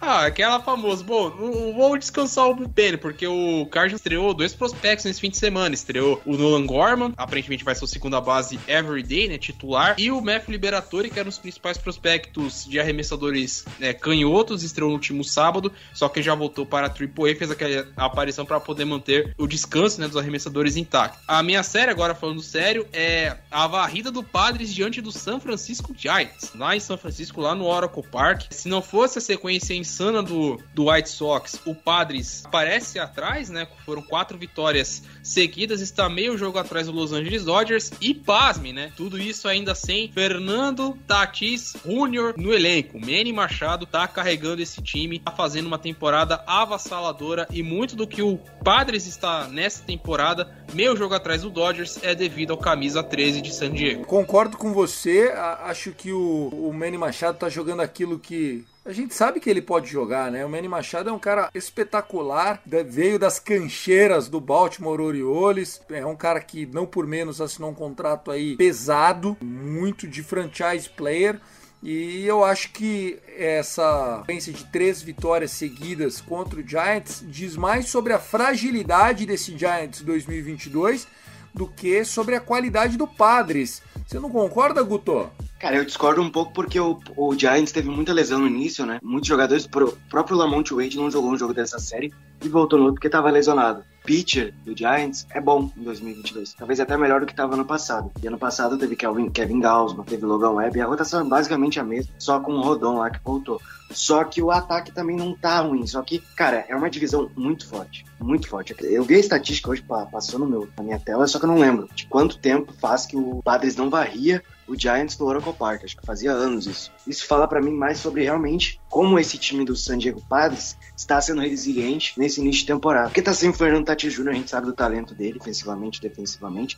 Ah, 0.00 0.26
aquela 0.26 0.60
famosa. 0.60 1.02
Bom, 1.02 1.30
não 1.30 1.74
vou 1.74 1.98
descansar 1.98 2.46
o 2.46 2.54
bullpen, 2.54 2.98
porque 2.98 3.26
o 3.26 3.66
Cardinals 3.66 4.00
estreou 4.00 4.32
dois 4.32 4.54
prospectos 4.54 5.04
nesse 5.04 5.20
fim 5.20 5.30
de 5.30 5.36
semana. 5.36 5.74
Estreou 5.74 6.20
o 6.24 6.36
Nolan 6.36 6.66
Gorman, 6.66 7.12
aparentemente 7.16 7.64
vai 7.64 7.74
ser 7.74 7.84
o 7.84 7.88
segunda 7.88 8.20
base 8.20 8.58
everyday, 8.68 9.28
né, 9.28 9.38
titular, 9.38 9.96
e 9.98 10.10
o 10.10 10.20
Matthew 10.20 10.52
Liberatore, 10.52 11.10
que 11.10 11.18
era 11.18 11.26
um 11.26 11.30
dos 11.30 11.38
principais 11.38 11.78
prospectos 11.78 12.64
de 12.64 12.78
arremessadores 12.78 13.64
né, 13.78 13.92
canhotos, 13.92 14.62
estreou 14.62 14.90
no 14.90 14.94
último 14.94 15.24
sábado, 15.24 15.72
só 15.92 16.08
que 16.08 16.22
já 16.22 16.34
voltou 16.34 16.64
para 16.64 16.86
a 16.86 16.90
AAA, 16.90 17.34
fez 17.36 17.50
aquela 17.50 17.88
aparição 17.96 18.44
para 18.44 18.60
poder 18.60 18.84
manter 18.84 19.34
o 19.36 19.46
descanso 19.46 20.00
né, 20.00 20.06
dos 20.06 20.16
arremessadores 20.16 20.76
intacto. 20.76 21.18
A 21.26 21.42
minha 21.42 21.62
série, 21.62 21.90
agora 21.90 22.14
falando 22.14 22.42
sério, 22.42 22.86
é 22.92 23.36
a 23.50 23.66
varrida 23.66 24.10
do 24.10 24.22
Padres 24.22 24.72
diante 24.72 25.00
do 25.00 25.10
San 25.10 25.40
Francisco 25.40 25.94
Giants, 25.96 26.52
lá 26.54 26.76
em 26.76 26.80
São 26.80 26.96
Francisco, 26.96 27.40
lá 27.40 27.54
no 27.54 27.66
Oracle 27.66 28.02
Park. 28.02 28.46
Se 28.50 28.68
não 28.68 28.80
fosse 28.80 29.18
a 29.18 29.20
sequência 29.20 29.74
insana 29.88 30.22
do, 30.22 30.60
do 30.74 30.90
White 30.90 31.08
Sox, 31.08 31.58
o 31.64 31.74
Padres 31.74 32.44
aparece 32.44 32.98
atrás, 32.98 33.48
né? 33.48 33.66
Foram 33.86 34.02
quatro 34.02 34.36
vitórias 34.36 35.02
seguidas, 35.22 35.80
está 35.80 36.08
meio 36.08 36.36
jogo 36.36 36.58
atrás 36.58 36.86
do 36.86 36.92
Los 36.92 37.12
Angeles 37.12 37.44
Dodgers 37.44 37.90
e 38.00 38.12
pasme, 38.12 38.72
né? 38.72 38.92
Tudo 38.96 39.18
isso 39.18 39.48
ainda 39.48 39.74
sem 39.74 40.12
Fernando 40.12 40.96
Tatis 41.06 41.74
Jr. 41.84 42.34
no 42.36 42.52
elenco. 42.52 43.00
Manny 43.00 43.32
Machado 43.32 43.86
tá 43.86 44.06
carregando 44.06 44.60
esse 44.60 44.82
time, 44.82 45.18
tá 45.18 45.32
fazendo 45.32 45.66
uma 45.66 45.78
temporada 45.78 46.44
avassaladora 46.46 47.48
e 47.50 47.62
muito 47.62 47.96
do 47.96 48.06
que 48.06 48.20
o 48.20 48.38
Padres 48.62 49.06
está 49.06 49.48
nessa 49.48 49.82
temporada, 49.82 50.52
meio 50.74 50.96
jogo 50.96 51.14
atrás 51.14 51.42
do 51.42 51.50
Dodgers, 51.50 51.98
é 52.02 52.14
devido 52.14 52.50
ao 52.50 52.58
camisa 52.58 53.02
13 53.02 53.40
de 53.40 53.54
San 53.54 53.70
Diego. 53.70 54.04
Concordo 54.04 54.58
com 54.58 54.74
você, 54.74 55.32
acho 55.62 55.92
que 55.92 56.12
o, 56.12 56.48
o 56.48 56.72
Manny 56.74 56.98
Machado 56.98 57.38
tá 57.38 57.48
jogando 57.48 57.80
aquilo 57.80 58.18
que 58.18 58.66
a 58.88 58.92
gente 58.94 59.14
sabe 59.14 59.38
que 59.38 59.50
ele 59.50 59.60
pode 59.60 59.86
jogar, 59.86 60.30
né? 60.30 60.46
O 60.46 60.48
Manny 60.48 60.66
Machado 60.66 61.10
é 61.10 61.12
um 61.12 61.18
cara 61.18 61.50
espetacular, 61.54 62.62
veio 62.86 63.18
das 63.18 63.38
cancheiras 63.38 64.30
do 64.30 64.40
Baltimore 64.40 64.98
Orioles, 64.98 65.82
é 65.90 66.06
um 66.06 66.16
cara 66.16 66.40
que 66.40 66.64
não 66.64 66.86
por 66.86 67.06
menos 67.06 67.38
assinou 67.38 67.70
um 67.70 67.74
contrato 67.74 68.30
aí 68.30 68.56
pesado, 68.56 69.36
muito 69.42 70.08
de 70.08 70.22
franchise 70.22 70.88
player. 70.88 71.38
E 71.82 72.26
eu 72.26 72.42
acho 72.42 72.72
que 72.72 73.18
essa 73.36 74.20
sequência 74.20 74.54
de 74.54 74.64
três 74.64 75.02
vitórias 75.02 75.50
seguidas 75.50 76.22
contra 76.22 76.58
o 76.58 76.66
Giants 76.66 77.22
diz 77.28 77.56
mais 77.56 77.90
sobre 77.90 78.14
a 78.14 78.18
fragilidade 78.18 79.26
desse 79.26 79.56
Giants 79.56 80.00
2022 80.00 81.06
do 81.54 81.66
que 81.66 82.04
sobre 82.04 82.34
a 82.34 82.40
qualidade 82.40 82.96
do 82.96 83.06
Padres. 83.06 83.82
Você 84.06 84.18
não 84.18 84.30
concorda, 84.30 84.82
Guto? 84.82 85.30
Cara, 85.58 85.76
eu 85.76 85.84
discordo 85.84 86.22
um 86.22 86.30
pouco 86.30 86.52
porque 86.52 86.78
o, 86.78 87.00
o 87.16 87.34
Giants 87.36 87.72
teve 87.72 87.90
muita 87.90 88.12
lesão 88.12 88.38
no 88.38 88.46
início, 88.46 88.86
né? 88.86 88.98
Muitos 89.02 89.28
jogadores, 89.28 89.64
o 89.64 89.92
próprio 90.08 90.36
Lamont 90.36 90.72
Wade 90.72 90.96
não 90.96 91.10
jogou 91.10 91.32
um 91.32 91.38
jogo 91.38 91.52
dessa 91.52 91.78
série 91.78 92.12
e 92.42 92.48
voltou 92.48 92.78
no 92.78 92.84
outro 92.86 92.94
porque 92.94 93.08
estava 93.08 93.30
lesionado. 93.30 93.82
Pitcher 94.08 94.54
do 94.64 94.74
Giants 94.74 95.26
é 95.34 95.38
bom 95.38 95.70
em 95.76 95.82
2022, 95.82 96.54
talvez 96.54 96.80
até 96.80 96.96
melhor 96.96 97.20
do 97.20 97.26
que 97.26 97.32
estava 97.32 97.54
no 97.54 97.64
passado. 97.66 98.10
E 98.22 98.26
ano 98.26 98.38
passado 98.38 98.78
teve 98.78 98.96
Kevin, 98.96 99.28
Kevin 99.28 99.60
Gausman, 99.60 100.02
teve 100.02 100.24
Logan 100.24 100.52
Webb, 100.52 100.78
e 100.78 100.80
a 100.80 100.86
rotação 100.86 101.20
é 101.20 101.28
basicamente 101.28 101.78
a 101.78 101.84
mesma, 101.84 102.14
só 102.18 102.40
com 102.40 102.52
o 102.54 102.62
Rodon 102.62 102.96
lá 102.96 103.10
que 103.10 103.20
voltou. 103.22 103.60
Só 103.90 104.24
que 104.24 104.40
o 104.40 104.50
ataque 104.50 104.92
também 104.92 105.14
não 105.14 105.34
tá 105.34 105.60
ruim. 105.60 105.86
Só 105.86 106.00
que, 106.02 106.20
cara, 106.34 106.64
é 106.68 106.74
uma 106.74 106.88
divisão 106.88 107.30
muito 107.36 107.66
forte. 107.66 108.04
Muito 108.18 108.48
forte. 108.48 108.74
Eu 108.80 109.02
vi 109.02 109.16
a 109.16 109.18
estatística 109.18 109.70
hoje, 109.70 109.82
passou 109.82 110.40
no 110.40 110.46
meu, 110.46 110.68
na 110.76 110.82
minha 110.82 110.98
tela, 110.98 111.26
só 111.26 111.38
que 111.38 111.44
eu 111.44 111.48
não 111.48 111.58
lembro 111.58 111.88
de 111.94 112.06
quanto 112.06 112.38
tempo 112.38 112.72
faz 112.72 113.04
que 113.04 113.16
o 113.16 113.42
Padres 113.42 113.76
não 113.76 113.90
varria 113.90 114.42
o 114.66 114.78
Giants 114.78 115.18
no 115.18 115.26
Oracle 115.26 115.52
Park. 115.54 115.84
Acho 115.84 115.96
que 115.96 116.06
fazia 116.06 116.32
anos 116.32 116.66
isso. 116.66 116.92
Isso 117.06 117.26
fala 117.26 117.48
para 117.48 117.60
mim 117.60 117.72
mais 117.72 117.98
sobre 117.98 118.24
realmente 118.24 118.80
como 118.88 119.18
esse 119.18 119.38
time 119.38 119.64
do 119.64 119.74
San 119.74 119.96
Diego 119.98 120.22
Padres 120.28 120.76
está 120.98 121.20
sendo 121.20 121.40
resiliente 121.40 122.12
nesse 122.18 122.40
início 122.40 122.62
de 122.62 122.66
temporada. 122.66 123.06
Porque 123.06 123.22
tá 123.22 123.32
sem 123.32 123.50
o 123.50 123.52
Fernando 123.52 123.86
Tati 123.86 124.10
Jr., 124.10 124.30
a 124.30 124.32
gente 124.32 124.50
sabe 124.50 124.66
do 124.66 124.72
talento 124.72 125.14
dele, 125.14 125.38
ofensivamente, 125.40 126.00
defensivamente. 126.00 126.76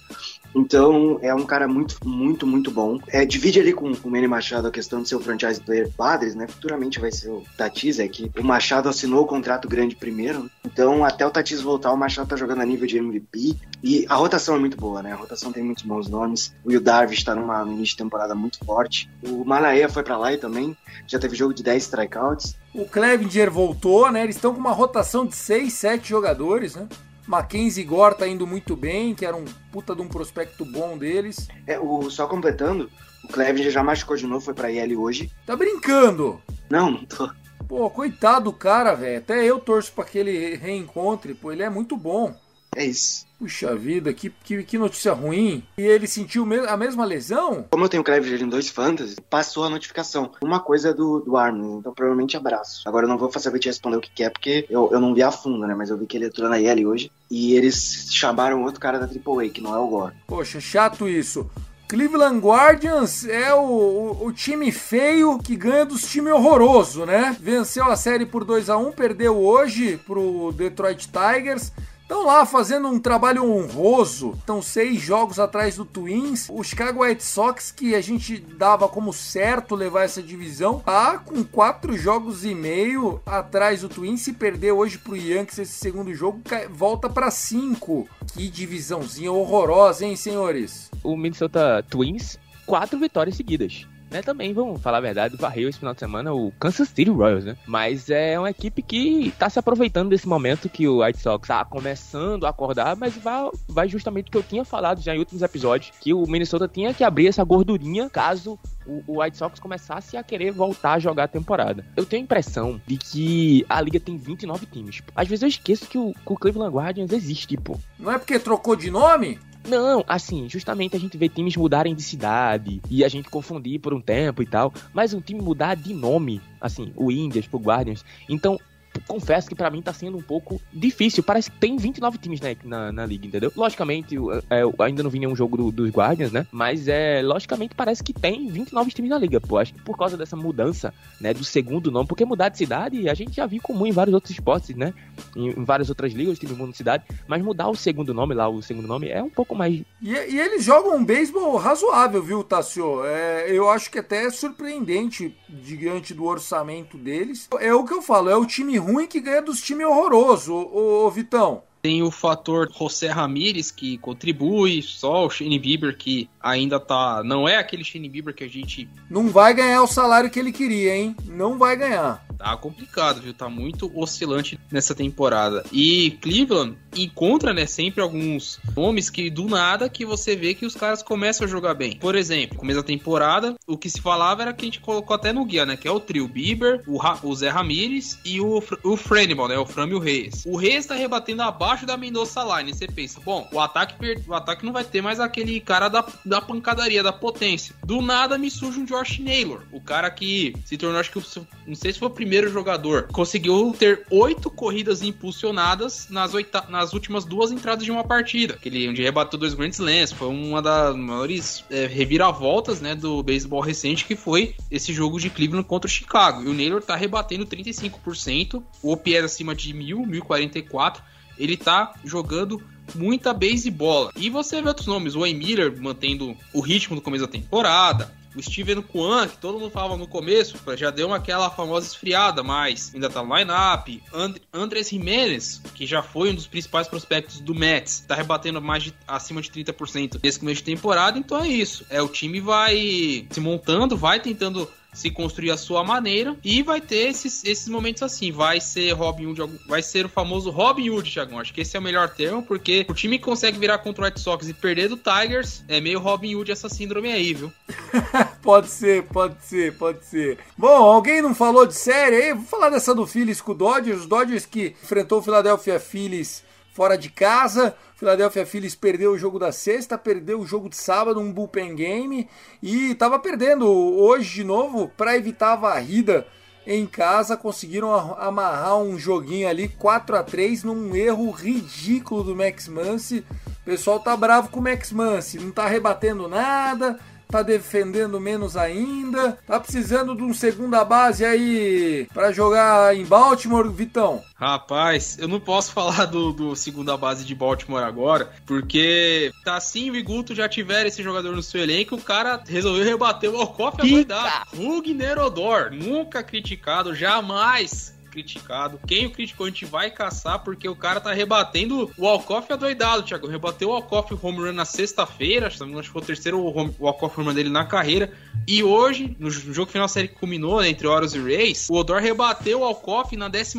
Então, 0.54 1.18
é 1.22 1.34
um 1.34 1.46
cara 1.46 1.66
muito, 1.66 1.96
muito, 2.04 2.46
muito 2.46 2.70
bom. 2.70 3.00
É, 3.08 3.24
divide 3.24 3.58
ali 3.58 3.72
com, 3.72 3.94
com 3.94 4.08
o 4.08 4.12
Manny 4.12 4.28
Machado 4.28 4.68
a 4.68 4.70
questão 4.70 5.02
de 5.02 5.08
ser 5.08 5.16
o 5.16 5.20
franchise 5.20 5.60
player 5.60 5.90
Padres, 5.90 6.34
né? 6.34 6.46
Futuramente 6.46 7.00
vai 7.00 7.10
ser 7.10 7.30
o 7.30 7.42
Tatis, 7.56 7.98
é 7.98 8.06
que 8.06 8.30
o 8.38 8.44
Machado 8.44 8.90
assinou 8.90 9.22
o 9.22 9.26
contrato 9.26 9.66
grande 9.66 9.96
primeiro. 9.96 10.44
Né? 10.44 10.50
Então, 10.66 11.02
até 11.02 11.26
o 11.26 11.30
Tatis 11.30 11.62
voltar, 11.62 11.90
o 11.90 11.96
Machado 11.96 12.28
tá 12.28 12.36
jogando 12.36 12.60
a 12.60 12.66
nível 12.66 12.86
de 12.86 12.98
MVP. 12.98 13.56
E 13.82 14.04
a 14.06 14.16
rotação 14.16 14.54
é 14.54 14.58
muito 14.58 14.76
boa, 14.76 15.02
né? 15.02 15.12
A 15.12 15.16
rotação 15.16 15.50
tem 15.50 15.64
muitos 15.64 15.84
bons 15.84 16.08
nomes. 16.08 16.52
O 16.62 16.68
Will 16.68 16.80
Darvish 16.82 17.24
tá 17.24 17.34
numa, 17.34 17.64
num 17.64 17.72
início 17.72 17.96
de 17.96 18.02
temporada 18.02 18.34
muito 18.34 18.62
forte. 18.66 19.08
O 19.22 19.44
Malaia 19.46 19.88
foi 19.88 20.02
para 20.02 20.18
lá 20.18 20.32
e 20.32 20.36
também 20.36 20.76
já 21.06 21.18
teve 21.18 21.34
jogo 21.34 21.54
de 21.54 21.62
10 21.62 21.84
strikeouts. 21.84 22.59
O 22.74 22.86
Clevinger 22.86 23.50
voltou, 23.50 24.10
né? 24.10 24.22
Eles 24.22 24.36
estão 24.36 24.54
com 24.54 24.60
uma 24.60 24.72
rotação 24.72 25.26
de 25.26 25.34
6, 25.34 25.72
7 25.72 26.08
jogadores, 26.08 26.76
né? 26.76 26.88
Mackenzie 27.26 27.84
Gore 27.84 28.16
tá 28.16 28.26
indo 28.26 28.46
muito 28.46 28.74
bem, 28.76 29.14
que 29.14 29.24
era 29.24 29.36
um 29.36 29.44
puta 29.70 29.94
de 29.94 30.02
um 30.02 30.08
prospecto 30.08 30.64
bom 30.64 30.96
deles. 30.96 31.48
É, 31.66 31.78
o, 31.78 32.10
só 32.10 32.26
completando, 32.26 32.90
o 33.24 33.28
Clevinger 33.28 33.70
já 33.70 33.82
machucou 33.82 34.16
de 34.16 34.26
novo, 34.26 34.44
foi 34.44 34.54
pra 34.54 34.70
IL 34.70 35.00
hoje. 35.00 35.30
Tá 35.46 35.56
brincando? 35.56 36.40
Não, 36.68 36.90
não 36.90 37.04
tô. 37.04 37.30
Pô, 37.68 37.88
coitado 37.88 38.46
do 38.46 38.52
cara, 38.52 38.94
velho. 38.94 39.18
Até 39.18 39.44
eu 39.44 39.60
torço 39.60 39.92
pra 39.92 40.04
que 40.04 40.18
ele 40.18 40.56
reencontre, 40.56 41.34
pô, 41.34 41.52
ele 41.52 41.62
é 41.62 41.70
muito 41.70 41.96
bom. 41.96 42.34
É 42.74 42.84
isso. 42.84 43.26
Puxa 43.40 43.74
vida, 43.74 44.12
que, 44.12 44.28
que, 44.44 44.62
que 44.62 44.76
notícia 44.76 45.14
ruim. 45.14 45.64
E 45.78 45.82
ele 45.82 46.06
sentiu 46.06 46.46
a 46.68 46.76
mesma 46.76 47.06
lesão? 47.06 47.64
Como 47.70 47.82
eu 47.82 47.88
tenho 47.88 48.04
Cleveland 48.04 48.44
em 48.44 48.48
dois 48.50 48.68
fantasy, 48.68 49.16
passou 49.30 49.64
a 49.64 49.70
notificação. 49.70 50.30
Uma 50.42 50.60
coisa 50.60 50.90
é 50.90 50.92
do, 50.92 51.20
do 51.20 51.38
Armin, 51.38 51.78
então 51.78 51.94
provavelmente 51.94 52.36
abraço. 52.36 52.86
Agora 52.86 53.06
eu 53.06 53.08
não 53.08 53.16
vou 53.16 53.32
saber 53.32 53.58
te 53.58 53.68
responder 53.68 53.96
o 53.96 54.00
que, 54.00 54.10
que 54.10 54.24
é, 54.24 54.28
porque 54.28 54.66
eu, 54.68 54.90
eu 54.92 55.00
não 55.00 55.14
vi 55.14 55.22
a 55.22 55.30
fundo, 55.30 55.66
né? 55.66 55.74
Mas 55.74 55.88
eu 55.88 55.96
vi 55.96 56.04
que 56.04 56.18
ele 56.18 56.26
entrou 56.26 56.50
na 56.50 56.60
IL 56.60 56.86
hoje. 56.86 57.10
E 57.30 57.54
eles 57.54 58.08
chamaram 58.10 58.62
outro 58.62 58.78
cara 58.78 58.98
da 58.98 59.06
AAA, 59.06 59.48
que 59.48 59.62
não 59.62 59.74
é 59.74 59.78
o 59.78 59.88
Gore. 59.88 60.14
Poxa, 60.26 60.60
chato 60.60 61.08
isso. 61.08 61.50
Cleveland 61.90 62.38
Guardians 62.38 63.26
é 63.26 63.52
o, 63.54 63.62
o, 63.62 64.26
o, 64.26 64.32
time 64.32 64.70
feio 64.70 65.38
que 65.38 65.56
ganha 65.56 65.84
dos 65.84 66.08
times 66.08 66.32
horroroso, 66.32 67.04
né? 67.04 67.36
Venceu 67.40 67.86
a 67.86 67.96
série 67.96 68.24
por 68.24 68.44
2 68.44 68.70
a 68.70 68.76
1 68.76 68.92
perdeu 68.92 69.36
hoje 69.36 69.96
pro 70.06 70.52
Detroit 70.52 71.08
Tigers. 71.08 71.72
Estão 72.10 72.26
lá 72.26 72.44
fazendo 72.44 72.88
um 72.88 72.98
trabalho 72.98 73.48
honroso. 73.48 74.32
Estão 74.32 74.60
seis 74.60 75.00
jogos 75.00 75.38
atrás 75.38 75.76
do 75.76 75.84
Twins. 75.84 76.48
O 76.50 76.64
Chicago 76.64 77.04
White 77.04 77.22
Sox, 77.22 77.70
que 77.70 77.94
a 77.94 78.00
gente 78.00 78.36
dava 78.36 78.88
como 78.88 79.12
certo 79.12 79.76
levar 79.76 80.02
essa 80.02 80.20
divisão, 80.20 80.80
tá 80.80 81.18
com 81.18 81.44
quatro 81.44 81.96
jogos 81.96 82.44
e 82.44 82.52
meio 82.52 83.20
atrás 83.24 83.82
do 83.82 83.88
Twins. 83.88 84.22
Se 84.22 84.32
perder 84.32 84.72
hoje 84.72 84.98
pro 84.98 85.16
Yankees 85.16 85.60
esse 85.60 85.74
segundo 85.74 86.12
jogo, 86.12 86.42
volta 86.70 87.08
para 87.08 87.30
cinco. 87.30 88.08
Que 88.34 88.50
divisãozinha 88.50 89.30
horrorosa, 89.30 90.04
hein, 90.04 90.16
senhores? 90.16 90.90
O 91.04 91.16
Minnesota 91.16 91.80
Twins, 91.88 92.40
quatro 92.66 92.98
vitórias 92.98 93.36
seguidas 93.36 93.86
né, 94.10 94.22
também, 94.22 94.52
vamos 94.52 94.80
falar 94.80 94.98
a 94.98 95.02
verdade, 95.02 95.36
varreu 95.36 95.68
esse 95.68 95.78
final 95.78 95.94
de 95.94 96.00
semana 96.00 96.32
o 96.32 96.52
Kansas 96.58 96.88
City 96.88 97.10
Royals, 97.10 97.44
né? 97.44 97.56
Mas 97.66 98.10
é 98.10 98.38
uma 98.38 98.50
equipe 98.50 98.82
que 98.82 99.32
tá 99.38 99.48
se 99.48 99.58
aproveitando 99.58 100.10
desse 100.10 100.28
momento 100.28 100.68
que 100.68 100.88
o 100.88 101.02
White 101.02 101.20
Sox 101.20 101.48
tá 101.48 101.64
começando 101.64 102.44
a 102.44 102.50
acordar, 102.50 102.96
mas 102.96 103.16
vai, 103.16 103.50
vai 103.68 103.88
justamente 103.88 104.28
o 104.28 104.30
que 104.30 104.38
eu 104.38 104.42
tinha 104.42 104.64
falado 104.64 105.00
já 105.00 105.14
em 105.14 105.18
últimos 105.18 105.42
episódios, 105.42 105.92
que 106.00 106.12
o 106.12 106.26
Minnesota 106.26 106.66
tinha 106.66 106.92
que 106.92 107.04
abrir 107.04 107.28
essa 107.28 107.44
gordurinha 107.44 108.10
caso 108.10 108.58
o, 108.86 109.20
White 109.20 109.36
Sox 109.36 109.60
começasse 109.60 110.16
a 110.16 110.22
querer 110.22 110.50
voltar 110.50 110.94
a 110.94 110.98
jogar 110.98 111.24
a 111.24 111.28
temporada. 111.28 111.84
Eu 111.96 112.04
tenho 112.04 112.22
a 112.22 112.24
impressão 112.24 112.80
de 112.86 112.96
que 112.96 113.64
a 113.68 113.80
liga 113.80 114.00
tem 114.00 114.16
29 114.16 114.66
times. 114.66 115.02
Às 115.14 115.28
vezes 115.28 115.42
eu 115.42 115.48
esqueço 115.48 115.86
que 115.86 115.98
o, 115.98 116.12
que 116.12 116.32
o 116.32 116.36
Cleveland 116.36 116.74
Guardians 116.74 117.12
existe, 117.12 117.56
pô. 117.56 117.78
Não 117.98 118.10
é 118.10 118.18
porque 118.18 118.38
trocou 118.38 118.74
de 118.74 118.90
nome? 118.90 119.38
Não, 119.68 120.04
assim, 120.08 120.48
justamente 120.48 120.96
a 120.96 121.00
gente 121.00 121.16
vê 121.18 121.28
times 121.28 121.56
mudarem 121.56 121.94
de 121.94 122.02
cidade 122.02 122.80
e 122.90 123.04
a 123.04 123.08
gente 123.08 123.28
confundir 123.28 123.78
por 123.78 123.92
um 123.92 124.00
tempo 124.00 124.42
e 124.42 124.46
tal, 124.46 124.72
mas 124.92 125.12
um 125.12 125.20
time 125.20 125.40
mudar 125.40 125.76
de 125.76 125.92
nome, 125.92 126.40
assim, 126.60 126.92
o 126.96 127.10
Indians 127.10 127.46
pro 127.46 127.58
Guardians. 127.58 128.04
Então, 128.28 128.58
confesso 129.06 129.48
que 129.48 129.54
para 129.54 129.70
mim 129.70 129.82
tá 129.82 129.92
sendo 129.92 130.16
um 130.16 130.22
pouco 130.22 130.60
difícil. 130.72 131.22
Parece 131.22 131.50
que 131.50 131.58
tem 131.58 131.76
29 131.76 132.18
times 132.18 132.40
né, 132.40 132.56
na, 132.64 132.92
na 132.92 133.06
liga, 133.06 133.26
entendeu? 133.26 133.52
Logicamente, 133.56 134.14
eu, 134.14 134.32
é, 134.50 134.62
eu 134.62 134.74
ainda 134.78 135.02
não 135.02 135.10
vi 135.10 135.18
nenhum 135.18 135.36
jogo 135.36 135.56
do, 135.56 135.72
dos 135.72 135.90
Guardians, 135.90 136.32
né? 136.32 136.46
Mas 136.50 136.88
é, 136.88 137.22
logicamente 137.22 137.74
parece 137.74 138.02
que 138.02 138.12
tem 138.12 138.48
29 138.48 138.90
times 138.90 139.10
na 139.10 139.18
liga, 139.18 139.40
pô. 139.40 139.58
Acho 139.58 139.74
que 139.74 139.82
por 139.82 139.96
causa 139.96 140.16
dessa 140.16 140.36
mudança, 140.36 140.92
né, 141.20 141.34
do 141.34 141.44
segundo 141.44 141.90
nome, 141.90 142.06
porque 142.06 142.24
mudar 142.24 142.48
de 142.48 142.58
cidade 142.58 143.08
a 143.08 143.14
gente 143.14 143.34
já 143.36 143.46
viu 143.46 143.60
comum 143.60 143.86
em 143.86 143.92
vários 143.92 144.14
outros 144.14 144.32
esportes, 144.32 144.74
né? 144.76 144.92
Em, 145.36 145.50
em 145.50 145.64
várias 145.64 145.88
outras 145.88 146.12
ligas, 146.12 146.38
time 146.38 146.54
mundo 146.54 146.72
de 146.72 146.76
cidade, 146.76 147.04
mas 147.26 147.42
mudar 147.42 147.68
o 147.68 147.76
segundo 147.76 148.14
nome 148.14 148.34
lá, 148.34 148.48
o 148.48 148.62
segundo 148.62 148.86
nome 148.86 149.08
é 149.08 149.22
um 149.22 149.30
pouco 149.30 149.54
mais. 149.54 149.82
E, 150.00 150.10
e 150.10 150.38
eles 150.38 150.64
jogam 150.64 150.96
um 150.96 151.04
beisebol 151.04 151.56
razoável, 151.56 152.22
viu, 152.22 152.42
Tassio? 152.42 153.04
É, 153.04 153.50
eu 153.50 153.68
acho 153.70 153.90
que 153.90 153.98
até 153.98 154.24
é 154.24 154.30
surpreendente 154.30 155.34
diante 155.48 156.14
do 156.14 156.24
orçamento 156.24 156.96
deles. 156.96 157.48
É 157.58 157.74
o 157.74 157.84
que 157.84 157.92
eu 157.92 158.02
falo, 158.02 158.30
é 158.30 158.36
o 158.36 158.46
time 158.46 158.76
ruim 158.78 158.89
que 159.06 159.20
ganha 159.20 159.42
dos 159.42 159.60
times 159.60 159.86
horrorosos, 159.86 160.48
ô, 160.48 161.06
ô 161.06 161.10
Vitão. 161.10 161.62
Tem 161.82 162.02
o 162.02 162.10
fator 162.10 162.70
José 162.72 163.08
Ramírez 163.08 163.70
que 163.70 163.98
contribui, 163.98 164.82
só 164.82 165.26
o 165.26 165.30
Shane 165.30 165.58
Bieber 165.58 165.96
que 165.96 166.28
ainda 166.40 166.78
tá. 166.78 167.22
Não 167.24 167.48
é 167.48 167.56
aquele 167.56 167.84
Shane 167.84 168.08
Bieber 168.08 168.34
que 168.34 168.44
a 168.44 168.48
gente. 168.48 168.88
Não 169.08 169.28
vai 169.28 169.54
ganhar 169.54 169.82
o 169.82 169.86
salário 169.86 170.30
que 170.30 170.38
ele 170.38 170.52
queria, 170.52 170.96
hein? 170.96 171.16
Não 171.26 171.58
vai 171.58 171.76
ganhar. 171.76 172.24
Tá 172.40 172.56
complicado, 172.56 173.20
viu? 173.20 173.34
Tá 173.34 173.50
muito 173.50 173.90
oscilante 173.94 174.58
nessa 174.72 174.94
temporada. 174.94 175.62
E 175.70 176.12
Cleveland 176.22 176.76
encontra, 176.96 177.52
né, 177.52 177.66
sempre 177.66 178.00
alguns 178.00 178.58
nomes 178.74 179.10
que 179.10 179.28
do 179.28 179.46
nada 179.46 179.90
que 179.90 180.06
você 180.06 180.34
vê 180.34 180.54
que 180.54 180.64
os 180.64 180.74
caras 180.74 181.02
começam 181.02 181.46
a 181.46 181.50
jogar 181.50 181.74
bem. 181.74 181.96
Por 181.98 182.14
exemplo, 182.14 182.56
começo 182.56 182.80
da 182.80 182.86
temporada, 182.86 183.54
o 183.66 183.76
que 183.76 183.90
se 183.90 184.00
falava 184.00 184.42
era 184.42 184.52
que 184.54 184.64
a 184.64 184.68
gente 184.68 184.80
colocou 184.80 185.14
até 185.14 185.32
no 185.32 185.44
guia, 185.44 185.66
né, 185.66 185.76
que 185.76 185.86
é 185.86 185.90
o 185.90 186.00
trio 186.00 186.26
Bieber, 186.26 186.82
o, 186.86 186.96
Ra 186.96 187.18
o 187.22 187.34
Zé 187.34 187.50
Ramires 187.50 188.18
e 188.24 188.40
o, 188.40 188.62
o 188.82 188.96
Franimal, 188.96 189.48
né, 189.48 189.58
o 189.58 189.66
Framio 189.66 189.98
Reis. 189.98 190.44
O 190.46 190.56
Reis 190.56 190.86
tá 190.86 190.94
rebatendo 190.94 191.42
abaixo 191.70 191.86
da 191.86 191.96
Mendoza 191.96 192.42
Line. 192.42 192.74
Você 192.74 192.86
pensa, 192.88 193.20
bom, 193.20 193.48
o 193.52 193.60
ataque, 193.60 193.94
o 194.26 194.34
ataque 194.34 194.64
não 194.64 194.72
vai 194.72 194.82
ter 194.82 195.00
mais 195.00 195.20
aquele 195.20 195.60
cara 195.60 195.88
da, 195.88 196.04
da 196.24 196.40
pancadaria, 196.40 197.02
da 197.02 197.12
potência. 197.12 197.74
Do 197.84 198.02
nada 198.02 198.36
me 198.36 198.50
surge 198.50 198.80
um 198.80 198.84
Josh 198.84 199.20
Naylor, 199.20 199.62
o 199.72 199.80
cara 199.80 200.10
que 200.10 200.52
se 200.64 200.76
tornou, 200.76 200.98
acho 200.98 201.12
que, 201.12 201.20
não 201.66 201.74
sei 201.74 201.92
se 201.92 201.98
foi 201.98 202.08
o 202.08 202.12
primeiro 202.12 202.50
jogador, 202.50 203.06
conseguiu 203.12 203.74
ter 203.78 204.04
oito 204.10 204.50
corridas 204.50 205.02
impulsionadas 205.02 206.08
nas, 206.10 206.34
oita 206.34 206.64
nas 206.68 206.92
últimas 206.92 207.24
duas 207.24 207.52
entradas 207.52 207.84
de 207.84 207.92
uma 207.92 208.02
partida. 208.02 208.54
Aquele 208.54 208.88
onde 208.88 209.02
rebateu 209.02 209.38
dois 209.38 209.54
grandes 209.54 209.78
Slams, 209.78 210.12
foi 210.12 210.28
uma 210.28 210.60
das 210.60 210.96
maiores 210.96 211.64
é, 211.70 211.86
reviravoltas, 211.86 212.80
né, 212.80 212.96
do 212.96 213.22
beisebol 213.22 213.60
recente, 213.60 214.04
que 214.04 214.16
foi 214.16 214.56
esse 214.70 214.92
jogo 214.92 215.20
de 215.20 215.30
Cleveland 215.30 215.66
contra 215.66 215.86
o 215.86 215.90
Chicago. 215.90 216.42
E 216.42 216.48
o 216.48 216.52
Naylor 216.52 216.82
tá 216.82 216.96
rebatendo 216.96 217.46
35%, 217.46 218.62
o 218.82 218.92
OPS 218.92 219.24
acima 219.24 219.54
de 219.54 219.72
1000, 219.72 220.04
1044. 220.04 221.02
Ele 221.40 221.56
tá 221.56 221.94
jogando 222.04 222.62
muita 222.94 223.32
base 223.32 223.70
bola. 223.70 224.12
E 224.16 224.30
você 224.30 224.60
vê 224.60 224.68
outros 224.68 224.86
nomes, 224.86 225.14
o 225.14 225.20
Wayne 225.20 225.38
Miller 225.38 225.80
mantendo 225.80 226.36
o 226.52 226.60
ritmo 226.60 226.94
do 226.94 227.02
começo 227.02 227.24
da 227.24 227.30
temporada, 227.30 228.12
o 228.34 228.42
Steven 228.42 228.82
Kwan, 228.82 229.26
que 229.26 229.38
todo 229.38 229.58
mundo 229.58 229.70
falava 229.70 229.96
no 229.96 230.06
começo, 230.06 230.56
já 230.76 230.90
deu 230.90 231.12
aquela 231.12 231.50
famosa 231.50 231.86
esfriada, 231.86 232.42
mas 232.42 232.92
ainda 232.94 233.10
tá 233.10 233.22
no 233.22 233.36
line-up. 233.36 234.02
And 234.12 234.34
Andres 234.52 234.90
Jimenez, 234.90 235.60
que 235.74 235.86
já 235.86 236.02
foi 236.02 236.30
um 236.30 236.34
dos 236.34 236.46
principais 236.46 236.86
prospectos 236.86 237.40
do 237.40 237.54
Mets, 237.54 238.04
tá 238.06 238.14
rebatendo 238.14 238.60
mais 238.60 238.84
de, 238.84 238.94
acima 239.06 239.42
de 239.42 239.50
30% 239.50 240.20
nesse 240.22 240.38
começo 240.38 240.58
de 240.58 240.64
temporada, 240.64 241.18
então 241.18 241.42
é 241.42 241.48
isso. 241.48 241.84
É, 241.90 242.00
o 242.00 242.08
time 242.08 242.40
vai 242.40 243.26
se 243.30 243.40
montando, 243.40 243.96
vai 243.96 244.20
tentando 244.20 244.70
se 244.92 245.10
construir 245.10 245.50
a 245.50 245.56
sua 245.56 245.84
maneira 245.84 246.36
e 246.44 246.62
vai 246.62 246.80
ter 246.80 247.08
esses, 247.08 247.44
esses 247.44 247.68
momentos 247.68 248.02
assim. 248.02 248.32
Vai 248.32 248.60
ser 248.60 248.92
Robin 248.92 249.26
Hood, 249.26 249.58
vai 249.66 249.82
ser 249.82 250.06
o 250.06 250.08
famoso 250.08 250.50
Robin 250.50 250.90
Hood, 250.90 251.10
Thiagão. 251.10 251.38
Acho 251.38 251.54
que 251.54 251.60
esse 251.60 251.76
é 251.76 251.80
o 251.80 251.82
melhor 251.82 252.08
termo, 252.08 252.42
porque 252.42 252.86
o 252.88 252.94
time 252.94 253.18
que 253.18 253.24
consegue 253.24 253.58
virar 253.58 253.78
contra 253.78 254.02
o 254.02 254.06
White 254.06 254.20
Sox 254.20 254.48
e 254.48 254.54
perder 254.54 254.88
do 254.88 254.96
Tigers 254.96 255.64
é 255.68 255.80
meio 255.80 256.00
Robin 256.00 256.34
Hood 256.34 256.50
essa 256.50 256.68
síndrome 256.68 257.12
aí, 257.12 257.34
viu? 257.34 257.52
pode 258.42 258.68
ser, 258.68 259.04
pode 259.04 259.44
ser, 259.44 259.76
pode 259.76 260.04
ser. 260.04 260.38
Bom, 260.56 260.68
alguém 260.68 261.22
não 261.22 261.34
falou 261.34 261.66
de 261.66 261.74
série 261.74 262.16
aí? 262.16 262.34
Vou 262.34 262.44
falar 262.44 262.70
dessa 262.70 262.94
do 262.94 263.06
Phillies 263.06 263.40
com 263.40 263.52
o 263.52 263.54
Dodgers. 263.54 264.00
Os 264.00 264.06
Dodgers 264.06 264.46
que 264.46 264.74
enfrentou 264.82 265.18
o 265.18 265.22
Philadelphia 265.22 265.78
Phillies 265.78 266.42
fora 266.72 266.96
de 266.96 267.10
casa. 267.10 267.74
Philadelphia 268.00 268.46
Phillies 268.46 268.74
perdeu 268.74 269.12
o 269.12 269.18
jogo 269.18 269.38
da 269.38 269.52
sexta, 269.52 269.98
perdeu 269.98 270.40
o 270.40 270.46
jogo 270.46 270.70
de 270.70 270.76
sábado, 270.76 271.20
um 271.20 271.30
bullpen 271.30 271.74
game 271.74 272.26
e 272.62 272.92
estava 272.92 273.18
perdendo 273.18 273.70
hoje 273.70 274.36
de 274.36 274.44
novo 274.44 274.88
para 274.96 275.18
evitar 275.18 275.52
a 275.52 275.56
varrida 275.56 276.26
em 276.66 276.86
casa, 276.86 277.36
conseguiram 277.36 277.94
amarrar 278.18 278.78
um 278.78 278.98
joguinho 278.98 279.46
ali 279.46 279.68
4 279.68 280.16
a 280.16 280.22
3 280.22 280.64
num 280.64 280.96
erro 280.96 281.30
ridículo 281.30 282.24
do 282.24 282.34
Max 282.34 282.68
Muncy. 282.68 283.22
O 283.60 283.64
pessoal 283.66 284.00
tá 284.00 284.16
bravo 284.16 284.48
com 284.48 284.60
o 284.60 284.62
Max 284.62 284.92
Muncy, 284.92 285.38
não 285.38 285.50
tá 285.50 285.68
rebatendo 285.68 286.26
nada, 286.26 286.98
tá 287.30 287.42
defendendo 287.42 288.20
menos 288.20 288.56
ainda. 288.56 289.38
Tá 289.46 289.60
precisando 289.60 290.14
de 290.14 290.22
um 290.22 290.34
segunda 290.34 290.84
base 290.84 291.24
aí 291.24 292.06
para 292.12 292.32
jogar 292.32 292.96
em 292.96 293.04
Baltimore, 293.04 293.68
Vitão. 293.70 294.22
Rapaz, 294.34 295.18
eu 295.18 295.28
não 295.28 295.38
posso 295.38 295.72
falar 295.74 296.06
do, 296.06 296.32
do, 296.32 296.56
segunda 296.56 296.96
base 296.96 297.24
de 297.24 297.34
Baltimore 297.34 297.82
agora, 297.82 298.30
porque 298.46 299.32
Tassinho 299.44 299.94
e 299.94 300.02
Guto 300.02 300.34
já 300.34 300.48
tiveram 300.48 300.88
esse 300.88 301.02
jogador 301.02 301.34
no 301.34 301.42
seu 301.42 301.62
elenco, 301.62 301.94
o 301.94 302.02
cara 302.02 302.42
resolveu 302.46 302.84
rebater 302.84 303.30
o 303.30 303.36
Alcoff 303.36 303.76
a 304.10 304.46
Rugner 304.56 305.18
Odor, 305.18 305.70
nunca 305.70 306.22
criticado, 306.22 306.94
jamais 306.94 307.99
criticado. 308.10 308.80
Quem 308.86 309.06
o 309.06 309.10
criticou, 309.10 309.46
a 309.46 309.48
gente 309.48 309.64
vai 309.64 309.90
caçar, 309.90 310.40
porque 310.40 310.68
o 310.68 310.76
cara 310.76 311.00
tá 311.00 311.12
rebatendo 311.12 311.90
o 311.96 312.06
Alcoff 312.06 312.52
adoidado, 312.52 313.02
Thiago. 313.02 313.26
Rebateu 313.26 313.70
o 313.70 313.72
Alcoff 313.72 314.14
home 314.20 314.38
run 314.38 314.52
na 314.52 314.64
sexta-feira, 314.64 315.46
acho 315.46 315.58
que 315.58 315.88
foi 315.88 316.02
o 316.02 316.04
terceiro 316.04 316.38
Alcoff 316.80 317.18
home 317.18 317.28
run 317.28 317.34
dele 317.34 317.50
na 317.50 317.64
carreira. 317.64 318.12
E 318.46 318.62
hoje, 318.62 319.16
no 319.18 319.30
jogo 319.30 319.70
final 319.70 319.86
da 319.86 319.92
série 319.92 320.08
que 320.08 320.16
culminou, 320.16 320.60
né, 320.60 320.68
entre 320.68 320.86
Orioles 320.86 321.14
e 321.14 321.18
Rays, 321.18 321.68
o 321.70 321.74
Odor 321.74 322.00
rebateu 322.00 322.60
o 322.60 322.64
Alcoff 322.64 323.16
na 323.16 323.26
11 323.26 323.58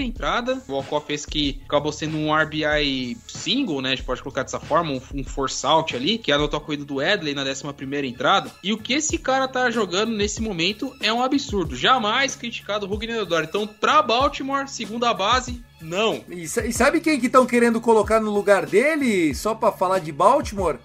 entrada. 0.00 0.60
O 0.66 0.74
Alcoff 0.74 1.06
fez 1.06 1.24
que 1.24 1.60
acabou 1.64 1.92
sendo 1.92 2.16
um 2.16 2.34
RBI 2.34 3.16
single, 3.28 3.80
né? 3.80 3.92
A 3.92 3.94
gente 3.94 4.04
pode 4.04 4.22
colocar 4.22 4.42
dessa 4.42 4.58
forma, 4.58 4.92
um, 4.92 5.00
um 5.14 5.24
force 5.24 5.64
out 5.64 5.94
ali, 5.94 6.18
que 6.18 6.32
anotou 6.32 6.58
a 6.58 6.60
corrida 6.60 6.84
do 6.84 7.00
Edley 7.00 7.34
na 7.34 7.42
11 7.42 7.64
entrada. 8.06 8.50
E 8.62 8.72
o 8.72 8.78
que 8.78 8.94
esse 8.94 9.18
cara 9.18 9.46
tá 9.46 9.70
jogando 9.70 10.12
nesse 10.12 10.42
momento 10.42 10.94
é 11.00 11.12
um 11.12 11.22
absurdo. 11.22 11.76
Jamais 11.76 12.34
criticado 12.34 12.86
o 12.86 12.88
Rugner 12.88 13.22
Odor. 13.22 13.44
Então, 13.44 13.66
pra 13.84 14.00
Baltimore, 14.00 14.66
segunda 14.66 15.12
base, 15.12 15.62
não. 15.78 16.24
E, 16.30 16.44
e 16.44 16.72
sabe 16.72 17.02
quem 17.02 17.20
que 17.20 17.26
estão 17.26 17.44
querendo 17.44 17.82
colocar 17.82 18.18
no 18.18 18.30
lugar 18.30 18.64
dele, 18.64 19.34
só 19.34 19.54
para 19.54 19.72
falar 19.72 19.98
de 19.98 20.10
Baltimore? 20.10 20.78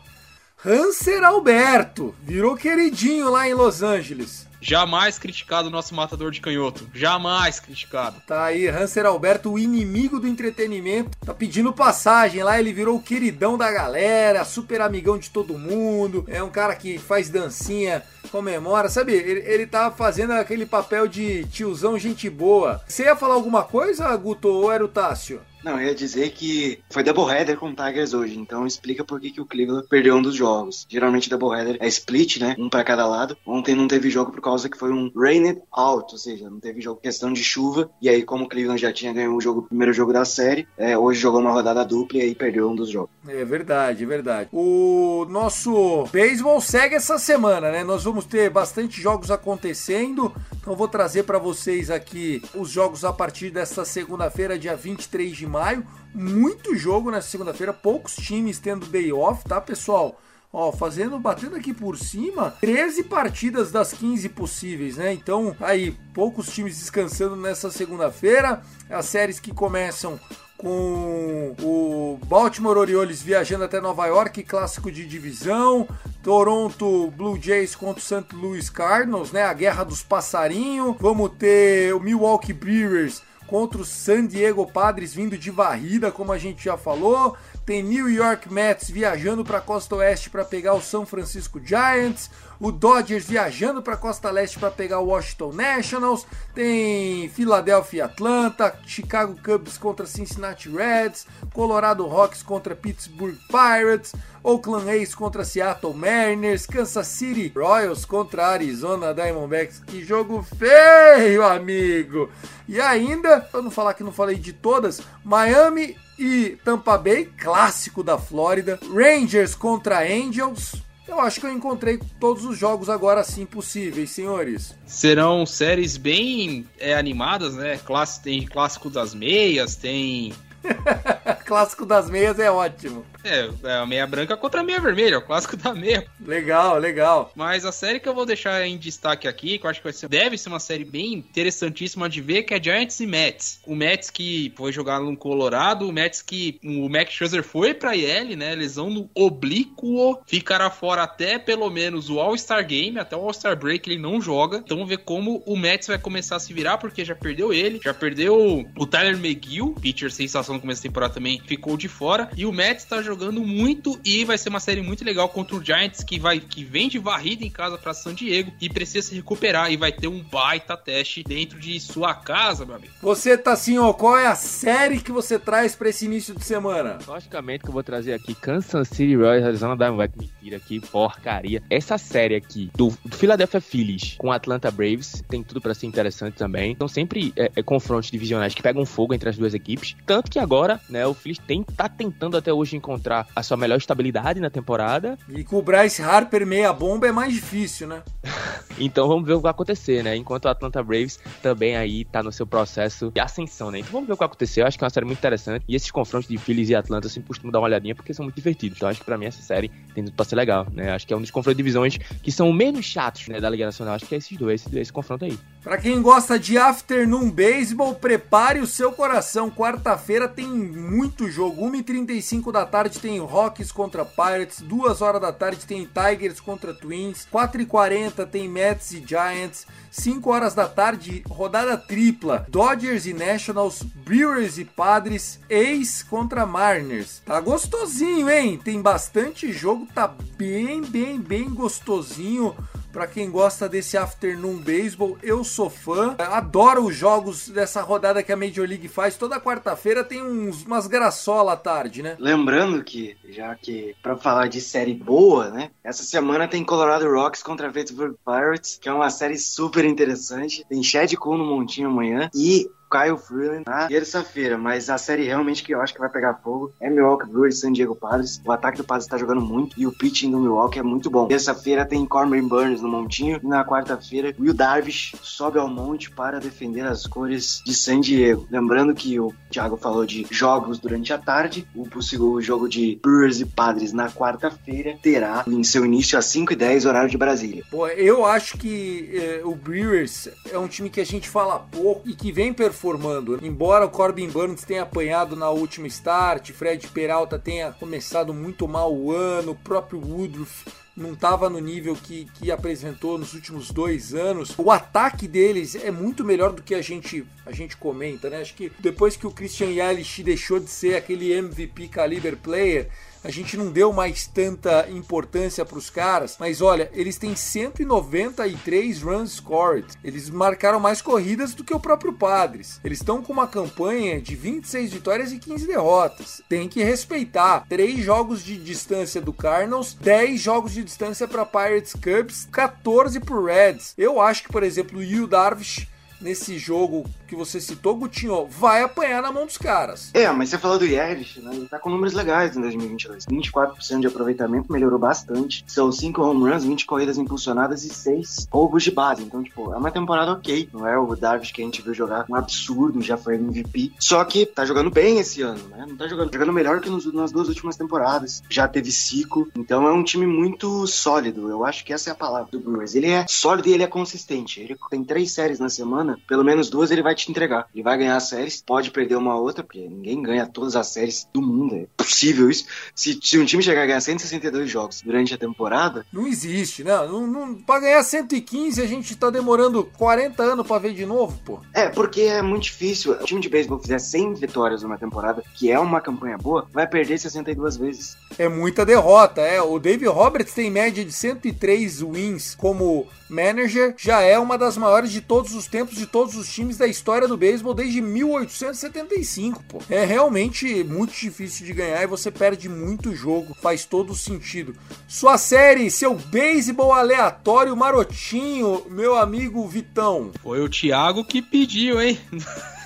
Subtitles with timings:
[0.66, 4.46] Hanser Alberto, virou queridinho lá em Los Angeles.
[4.62, 6.90] Jamais criticado o nosso matador de canhoto.
[6.94, 8.22] Jamais criticado.
[8.28, 11.18] Tá aí, Hanser Alberto, o inimigo do entretenimento.
[11.26, 16.26] Tá pedindo passagem lá, ele virou o queridão da galera, super amigão de todo mundo.
[16.28, 18.90] É um cara que faz dancinha, comemora.
[18.90, 22.82] Sabe, ele, ele tá fazendo aquele papel de tiozão, gente boa.
[22.88, 25.42] Você ia falar alguma coisa, Guto, ou era o Tássio?
[25.64, 29.42] Não, eu ia dizer que foi doubleheader com Tigers hoje, então explica por que, que
[29.42, 30.86] o Cleveland perdeu um dos jogos.
[30.90, 32.56] Geralmente doubleheader é split, né?
[32.58, 33.38] Um para cada lado.
[33.46, 36.82] Ontem não teve jogo por causa que foi um rained out, ou seja, não teve
[36.82, 37.90] jogo questão de chuva.
[38.02, 40.98] E aí, como o Cleveland já tinha ganho o, jogo, primeiro jogo da série, é,
[40.98, 43.10] hoje jogou uma rodada dupla e aí perdeu um dos jogos.
[43.28, 44.50] É verdade, é verdade.
[44.54, 47.84] O nosso beisebol segue essa semana, né?
[47.84, 50.34] Nós vamos ter bastante jogos acontecendo.
[50.62, 55.49] Então vou trazer para vocês aqui os jogos a partir desta segunda-feira, dia 23 de
[55.50, 55.86] maio.
[56.14, 60.20] Muito jogo nessa segunda-feira, poucos times tendo day off, tá, pessoal?
[60.52, 65.14] Ó, fazendo, batendo aqui por cima, 13 partidas das 15 possíveis, né?
[65.14, 68.62] Então, aí, poucos times descansando nessa segunda-feira.
[68.90, 70.20] As séries que começam
[70.58, 75.88] com o Baltimore Orioles viajando até Nova York, clássico de divisão,
[76.22, 78.36] Toronto Blue Jays contra o St.
[78.36, 79.44] Louis Cardinals, né?
[79.44, 80.98] A guerra dos passarinhos.
[81.00, 86.38] Vamos ter o Milwaukee Brewers contra o San Diego Padres vindo de varrida, como a
[86.38, 87.36] gente já falou.
[87.66, 92.30] Tem New York Mets viajando para a costa oeste para pegar o São Francisco Giants.
[92.60, 96.26] O Dodgers viajando para a costa leste para pegar o Washington Nationals.
[96.54, 105.16] Tem Philadelphia Atlanta, Chicago Cubs contra Cincinnati Reds, Colorado Rocks contra Pittsburgh Pirates, Oakland A's
[105.16, 109.80] contra Seattle Mariners, Kansas City Royals contra Arizona Diamondbacks.
[109.80, 112.30] Que jogo feio, amigo!
[112.68, 118.04] E ainda, para não falar que não falei de todas, Miami e Tampa Bay, clássico
[118.04, 120.76] da Flórida, Rangers contra Angels,
[121.10, 124.76] Eu acho que eu encontrei todos os jogos agora sim possíveis, senhores.
[124.86, 127.80] Serão séries bem é, animadas, né?
[127.84, 130.32] Classe, tem clássico das meias, tem
[131.50, 133.04] clássico das meias é ótimo.
[133.24, 136.06] É, é a meia branca contra a meia vermelha, o clássico da meia.
[136.24, 137.32] Legal, legal.
[137.36, 140.08] Mas a série que eu vou deixar em destaque aqui, que eu acho que ser,
[140.08, 143.60] deve ser uma série bem interessantíssima de ver, que é Giants e Mets.
[143.66, 147.96] O Mets que foi jogar no Colorado, o Mets que o Max Scherzer foi pra
[147.96, 153.22] IL, né, lesão no oblíquo, ficará fora até pelo menos o All-Star Game, até o
[153.22, 154.58] All-Star Break ele não joga.
[154.58, 157.82] Então vamos ver como o Mets vai começar a se virar, porque já perdeu ele,
[157.84, 160.12] já perdeu o Tyler McGill, pitcher
[160.50, 164.00] sensação no começo da temporada também, ficou de fora, e o Mets tá jogando muito
[164.04, 166.98] e vai ser uma série muito legal contra o Giants que vai que vem de
[166.98, 170.76] varrida em casa para San Diego e precisa se recuperar e vai ter um baita
[170.76, 172.94] teste dentro de sua casa, meu amigo.
[173.02, 176.44] Você tá assim, ó, qual é a série que você traz para esse início de
[176.44, 176.98] semana?
[177.06, 180.18] Logicamente que eu vou trazer aqui Kansas City Royals Arizona Diamondbacks.
[180.18, 181.62] Mentira, que porcaria.
[181.70, 186.36] Essa série aqui do, do Philadelphia Phillies com Atlanta Braves tem tudo para ser interessante
[186.36, 186.72] também.
[186.72, 189.96] Então sempre é, é confrontos divisionais que pegam fogo entre as duas equipes.
[190.06, 193.78] Tanto que agora, né, o Phillies tem, tá tentando até hoje encontrar a sua melhor
[193.78, 195.18] estabilidade na temporada.
[195.30, 198.02] E com o Bryce Harper meia bomba é mais difícil, né?
[198.80, 200.16] então vamos ver o que vai acontecer, né?
[200.16, 203.80] Enquanto o Atlanta Braves também aí tá no seu processo de ascensão, né?
[203.80, 204.62] Então vamos ver o que vai acontecer.
[204.62, 205.66] Eu acho que é uma série muito interessante.
[205.68, 208.24] E esses confrontos de Phillies e Atlanta eu sempre costumo dar uma olhadinha porque são
[208.24, 208.78] muito divertidos.
[208.78, 210.92] Então acho que pra mim essa série tem tudo pra ser legal, né?
[210.92, 213.66] Acho que é um dos confrontos de divisões que são menos chatos, né, da Liga
[213.66, 213.96] Nacional.
[213.96, 215.38] Acho que é esses dois, esse, esse confronto aí.
[215.62, 219.52] Para quem gosta de afternoon baseball, prepare o seu coração.
[219.52, 221.70] Quarta-feira tem muito jogo.
[221.70, 224.62] 1h35 da tarde tem Rockies contra Pirates.
[224.62, 227.28] 2 horas da tarde tem Tigers contra Twins.
[227.32, 229.68] 4h40 tem Mets e Giants.
[229.92, 232.46] 5 horas da tarde, rodada tripla.
[232.48, 237.22] Dodgers e Nationals, Brewers e Padres, Ace contra Mariners.
[237.26, 238.58] Tá gostosinho, hein?
[238.64, 240.08] Tem bastante jogo, tá
[240.38, 242.56] bem, bem, bem gostosinho.
[242.92, 246.16] Para quem gosta desse afternoon baseball, eu sou fã.
[246.18, 249.16] Adoro os jogos dessa rodada que a Major League faz.
[249.16, 252.16] Toda quarta-feira tem uns, umas graçola à tarde, né?
[252.20, 255.70] Lembrando que, já que para falar de série boa, né?
[255.84, 260.66] Essa semana tem Colorado Rocks contra Pittsburgh Pirates, que é uma série super interessante.
[260.68, 265.64] Tem Chad Cole no montinho amanhã e Kyle Freeland na terça-feira, mas a série realmente
[265.64, 268.42] que eu acho que vai pegar fogo é Milwaukee Brewers e San Diego Padres.
[268.44, 271.28] O ataque do Padres está jogando muito e o pitching do Milwaukee é muito bom.
[271.28, 276.40] Terça-feira tem Corbin Burns no montinho e na quarta-feira Will Darvish sobe ao monte para
[276.40, 278.48] defender as cores de San Diego.
[278.50, 283.40] Lembrando que o Thiago falou de jogos durante a tarde, o possível jogo de Brewers
[283.40, 287.64] e Padres na quarta-feira terá em seu início às 5h10, horário de Brasília.
[287.70, 292.08] Pô, eu acho que eh, o Brewers é um time que a gente fala pouco
[292.10, 293.40] e que vem formando.
[293.46, 298.96] Embora o Corbin Burns tenha apanhado na última start, Fred Peralta tenha começado muito mal
[298.96, 300.66] o ano, o próprio Woodruff
[301.00, 304.54] não estava no nível que, que apresentou nos últimos dois anos.
[304.58, 308.42] O ataque deles é muito melhor do que a gente, a gente comenta, né?
[308.42, 312.90] Acho que depois que o Christian Yelich deixou de ser aquele MVP caliber player,
[313.24, 319.02] a gente não deu mais tanta importância para os caras, mas olha, eles têm 193
[319.02, 319.88] runs scored.
[320.04, 322.80] Eles marcaram mais corridas do que o próprio Padres.
[322.84, 326.42] Eles estão com uma campanha de 26 vitórias e 15 derrotas.
[326.48, 327.66] Tem que respeitar.
[327.68, 333.42] 3 jogos de distância do Cardinals, 10 jogos de distância para Pirates Cubs, 14 para
[333.42, 333.94] Reds.
[333.98, 335.88] Eu acho que, por exemplo, o Yu Darvish
[336.22, 340.10] nesse jogo que você citou, Gutinho, vai apanhar na mão dos caras.
[340.14, 341.52] É, mas você falou do Yelich, né?
[341.54, 343.26] Ele tá com números legais em 2022.
[343.26, 345.64] 24% de aproveitamento, melhorou bastante.
[345.68, 349.24] São 5 home runs, 20 corridas impulsionadas e 6 roubos de base.
[349.24, 350.70] Então, tipo, é uma temporada ok.
[350.74, 353.94] Não é o Darvish que a gente viu jogar um absurdo, já foi MVP.
[354.00, 355.86] Só que tá jogando bem esse ano, né?
[355.88, 358.42] Não tá jogando, jogando melhor que nos, nas duas últimas temporadas.
[358.50, 359.50] Já teve ciclo.
[359.56, 361.50] Então é um time muito sólido.
[361.50, 362.96] Eu acho que essa é a palavra do Brewers.
[362.96, 364.60] Ele é sólido e ele é consistente.
[364.60, 367.68] Ele tem três séries na semana, pelo menos duas ele vai te entregar.
[367.74, 371.28] Ele vai ganhar as séries, pode perder uma outra, porque ninguém ganha todas as séries
[371.34, 371.76] do mundo.
[371.76, 372.66] É possível isso.
[372.96, 376.06] Se, se um time chegar a ganhar 162 jogos durante a temporada.
[376.12, 376.96] Não existe, né?
[377.08, 381.40] Não, não, pra ganhar 115 a gente tá demorando 40 anos pra ver de novo,
[381.44, 381.60] pô.
[381.74, 383.14] É, porque é muito difícil.
[383.14, 386.88] O time de beisebol fizer 100 vitórias numa temporada, que é uma campanha boa, vai
[386.88, 388.18] perder 62 vezes.
[388.38, 389.62] É muita derrota, é.
[389.62, 395.12] O Dave Roberts tem média de 103 wins como manager, já é uma das maiores
[395.12, 399.80] de todos os tempos de todos os times da história do beisebol desde 1875, pô.
[399.90, 404.76] É realmente muito difícil de ganhar e você perde muito jogo, faz todo sentido.
[405.08, 410.32] Sua série, seu beisebol aleatório marotinho, meu amigo Vitão.
[410.42, 412.20] Foi o Thiago que pediu, hein?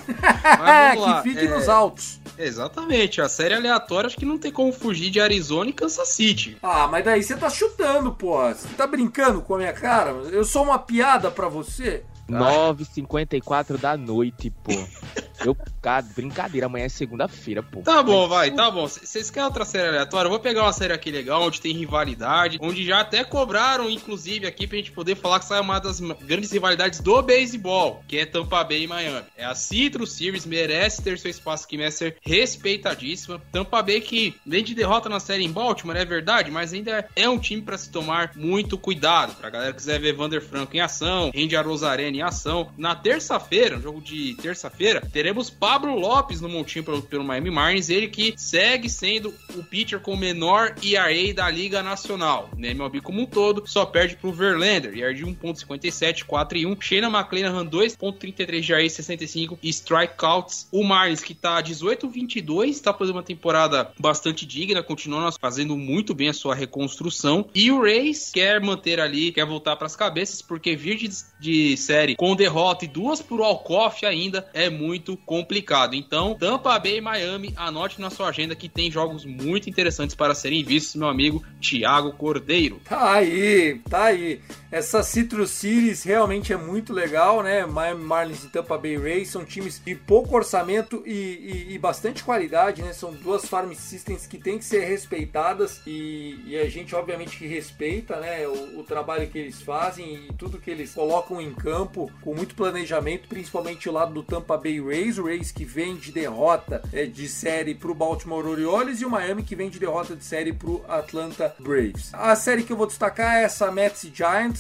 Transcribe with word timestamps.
que 0.03 1.23
fique 1.23 1.45
é... 1.45 1.49
nos 1.49 1.69
altos. 1.69 2.22
Exatamente, 2.45 3.21
a 3.21 3.29
série 3.29 3.53
aleatória 3.53 4.07
acho 4.07 4.17
que 4.17 4.25
não 4.25 4.37
tem 4.37 4.51
como 4.51 4.71
fugir 4.71 5.09
de 5.09 5.19
Arizona 5.19 5.69
e 5.69 5.73
Kansas 5.73 6.09
City. 6.09 6.57
Ah, 6.61 6.87
mas 6.87 7.05
daí 7.05 7.23
você 7.23 7.35
tá 7.35 7.49
chutando, 7.49 8.11
pô. 8.13 8.37
Você 8.47 8.67
tá 8.75 8.85
brincando 8.85 9.41
com 9.41 9.55
a 9.55 9.57
minha 9.57 9.73
cara? 9.73 10.11
Eu 10.11 10.43
sou 10.43 10.63
uma 10.63 10.79
piada 10.79 11.31
pra 11.31 11.47
você? 11.47 12.03
9h54 12.29 13.77
da 13.77 13.97
noite, 13.97 14.49
pô. 14.49 14.71
Eu, 15.45 15.57
cara, 15.81 16.05
brincadeira, 16.15 16.67
amanhã 16.67 16.85
é 16.85 16.89
segunda-feira, 16.89 17.61
pô. 17.61 17.81
Tá 17.81 18.01
bom, 18.01 18.27
vai, 18.27 18.51
tá 18.51 18.69
bom. 18.71 18.87
Vocês 18.87 19.29
querem 19.29 19.47
outra 19.47 19.65
série 19.65 19.89
aleatória? 19.89 20.27
Eu 20.27 20.31
vou 20.31 20.39
pegar 20.39 20.63
uma 20.63 20.73
série 20.73 20.93
aqui 20.93 21.11
legal, 21.11 21.43
onde 21.43 21.61
tem 21.61 21.73
rivalidade, 21.73 22.57
onde 22.61 22.85
já 22.85 23.01
até 23.01 23.23
cobraram, 23.23 23.89
inclusive, 23.89 24.45
aqui 24.45 24.65
pra 24.67 24.77
gente 24.77 24.91
poder 24.91 25.15
falar 25.15 25.39
que 25.39 25.45
sai 25.45 25.59
uma 25.59 25.79
das 25.79 25.99
grandes 25.99 26.51
rivalidades 26.51 26.99
do 26.99 27.21
beisebol, 27.21 28.03
que 28.07 28.17
é 28.17 28.25
Tampa 28.25 28.63
Bay 28.63 28.83
e 28.83 28.87
Miami. 28.87 29.25
É 29.37 29.45
a 29.45 29.55
Citrus 29.55 30.13
Series, 30.13 30.45
merece 30.45 31.01
ter 31.01 31.17
seu 31.19 31.31
espaço 31.31 31.65
aqui, 31.65 31.77
merece 31.77 31.97
ser 31.97 32.17
respeitadíssima. 32.21 33.41
Tampa 33.51 33.81
Bay 33.81 34.01
que 34.01 34.35
vem 34.45 34.63
de 34.63 34.73
derrota 34.73 35.09
na 35.09 35.19
série 35.19 35.43
em 35.43 35.51
Baltimore, 35.51 35.97
é 35.97 36.05
verdade, 36.05 36.51
mas 36.51 36.73
ainda 36.73 37.07
é 37.15 37.27
um 37.27 37.39
time 37.39 37.61
pra 37.61 37.77
se 37.77 37.89
tomar 37.89 38.31
muito 38.35 38.77
cuidado. 38.77 39.35
Pra 39.35 39.49
galera 39.49 39.71
que 39.71 39.77
quiser 39.77 39.99
ver 39.99 40.13
Vander 40.13 40.41
Franco 40.41 40.75
em 40.75 40.79
ação, 40.79 41.31
Randy 41.35 41.55
Arozarena 41.55 42.17
em 42.17 42.21
ação. 42.21 42.71
Na 42.77 42.95
terça-feira, 42.95 43.75
no 43.75 43.81
jogo 43.81 44.01
de 44.01 44.35
terça-feira, 44.35 45.01
teremos 45.11 45.32
Pablo 45.49 45.95
Lopes 45.95 46.41
no 46.41 46.49
montinho 46.49 46.83
pelo, 46.83 47.01
pelo 47.01 47.23
Miami 47.23 47.51
Marlins, 47.51 47.89
ele 47.89 48.07
que 48.07 48.33
segue 48.37 48.89
sendo 48.89 49.33
o 49.55 49.63
pitcher 49.63 49.99
com 49.99 50.15
menor 50.15 50.75
ERA 50.83 51.33
da 51.33 51.49
Liga 51.49 51.81
Nacional. 51.81 52.49
Né, 52.57 52.71
MLB 52.71 53.01
como 53.01 53.21
um 53.21 53.25
todo, 53.25 53.63
só 53.65 53.85
perde 53.85 54.15
pro 54.15 54.31
Verlander, 54.31 54.97
ERA 54.97 55.13
de 55.13 55.25
1.57, 55.25 56.23
4 56.23 56.57
e 56.57 56.65
1. 56.65 56.81
Shane 56.81 57.07
McClanahan 57.07 57.65
2.33 57.65 58.59
de 58.61 58.73
ERA 58.73 58.89
65 58.89 59.59
e 59.61 59.69
strikeouts. 59.69 60.67
O 60.71 60.83
Marlins 60.83 61.21
que 61.21 61.33
tá 61.33 61.61
18-22, 61.61 62.81
tá 62.81 62.93
fazendo 62.93 63.15
uma 63.15 63.23
temporada 63.23 63.91
bastante 63.99 64.45
digna, 64.45 64.83
continua 64.83 65.31
fazendo 65.31 65.77
muito 65.77 66.13
bem 66.13 66.29
a 66.29 66.33
sua 66.33 66.55
reconstrução. 66.55 67.47
E 67.53 67.71
o 67.71 67.81
Rays 67.81 68.31
quer 68.31 68.61
manter 68.61 68.99
ali, 68.99 69.31
quer 69.31 69.45
voltar 69.45 69.75
para 69.75 69.87
as 69.87 69.95
cabeças, 69.95 70.41
porque 70.41 70.75
vir 70.75 70.97
de, 70.97 71.09
de 71.39 71.77
série 71.77 72.15
com 72.15 72.35
derrota 72.35 72.85
e 72.85 72.87
duas 72.87 73.21
por 73.21 73.39
walk-off 73.39 74.05
ainda 74.05 74.47
é 74.53 74.69
muito 74.69 75.17
complicado. 75.25 75.95
Então, 75.95 76.35
Tampa 76.35 76.77
Bay 76.79 76.97
e 76.97 77.01
Miami, 77.01 77.53
anote 77.55 77.99
na 77.99 78.09
sua 78.09 78.29
agenda 78.29 78.55
que 78.55 78.69
tem 78.69 78.91
jogos 78.91 79.25
muito 79.25 79.69
interessantes 79.69 80.15
para 80.15 80.35
serem 80.35 80.63
vistos, 80.63 80.95
meu 80.95 81.07
amigo 81.07 81.43
Thiago 81.61 82.13
Cordeiro. 82.13 82.79
Tá 82.85 83.13
aí, 83.13 83.81
tá 83.89 84.05
aí. 84.05 84.41
Essa 84.73 85.03
Citrus 85.03 85.51
Series 85.51 86.01
realmente 86.01 86.51
é 86.51 86.57
muito 86.57 86.91
legal, 86.91 87.43
né? 87.43 87.63
Miami 87.63 88.03
Marlins 88.03 88.43
e 88.43 88.49
Tampa 88.49 88.75
Bay 88.75 88.97
Rays 88.97 89.29
são 89.29 89.45
times 89.45 89.79
de 89.85 89.93
pouco 89.93 90.35
orçamento 90.35 91.03
e, 91.05 91.11
e- 91.11 91.73
e 91.75 91.77
bastante 91.77 92.23
qualidade, 92.23 92.81
né? 92.81 92.91
São 92.91 93.13
duas 93.13 93.45
farm 93.45 93.71
systems 93.73 94.25
que 94.25 94.39
têm 94.39 94.57
que 94.57 94.65
ser 94.65 94.79
respeitadas 94.85 95.79
e, 95.85 96.39
e 96.47 96.57
a 96.57 96.67
gente 96.67 96.95
obviamente 96.95 97.37
que 97.37 97.45
respeita, 97.45 98.19
né? 98.19 98.47
O, 98.47 98.79
o 98.79 98.83
trabalho 98.83 99.27
que 99.27 99.37
eles 99.37 99.61
fazem 99.61 100.15
e 100.27 100.33
tudo 100.39 100.57
que 100.57 100.71
eles 100.71 100.91
colocam 100.95 101.39
em 101.39 101.53
campo 101.53 102.11
com 102.23 102.33
muito 102.33 102.55
planejamento, 102.55 103.27
principalmente 103.29 103.87
o 103.87 103.91
lado 103.91 104.11
do 104.11 104.23
Tampa 104.23 104.57
Bay 104.57 104.81
Rays, 104.81 105.19
o 105.19 105.25
Rays 105.25 105.51
que 105.51 105.63
vem 105.65 105.97
de 105.97 106.11
derrota 106.11 106.81
é, 106.91 107.05
de 107.05 107.29
série 107.29 107.75
pro 107.75 107.93
Baltimore 107.93 108.47
Orioles 108.47 109.01
e 109.01 109.05
o 109.05 109.09
Miami 109.11 109.43
que 109.43 109.55
vem 109.55 109.69
de 109.69 109.77
derrota 109.77 110.15
de 110.15 110.23
série 110.25 110.51
pro 110.51 110.83
Atlanta 110.87 111.53
Braves. 111.59 112.09
A 112.11 112.35
série 112.35 112.63
que 112.63 112.73
eu 112.73 112.77
vou 112.77 112.87
destacar 112.87 113.35
é 113.37 113.43
essa 113.43 113.71
Mets 113.71 114.03
e 114.05 114.09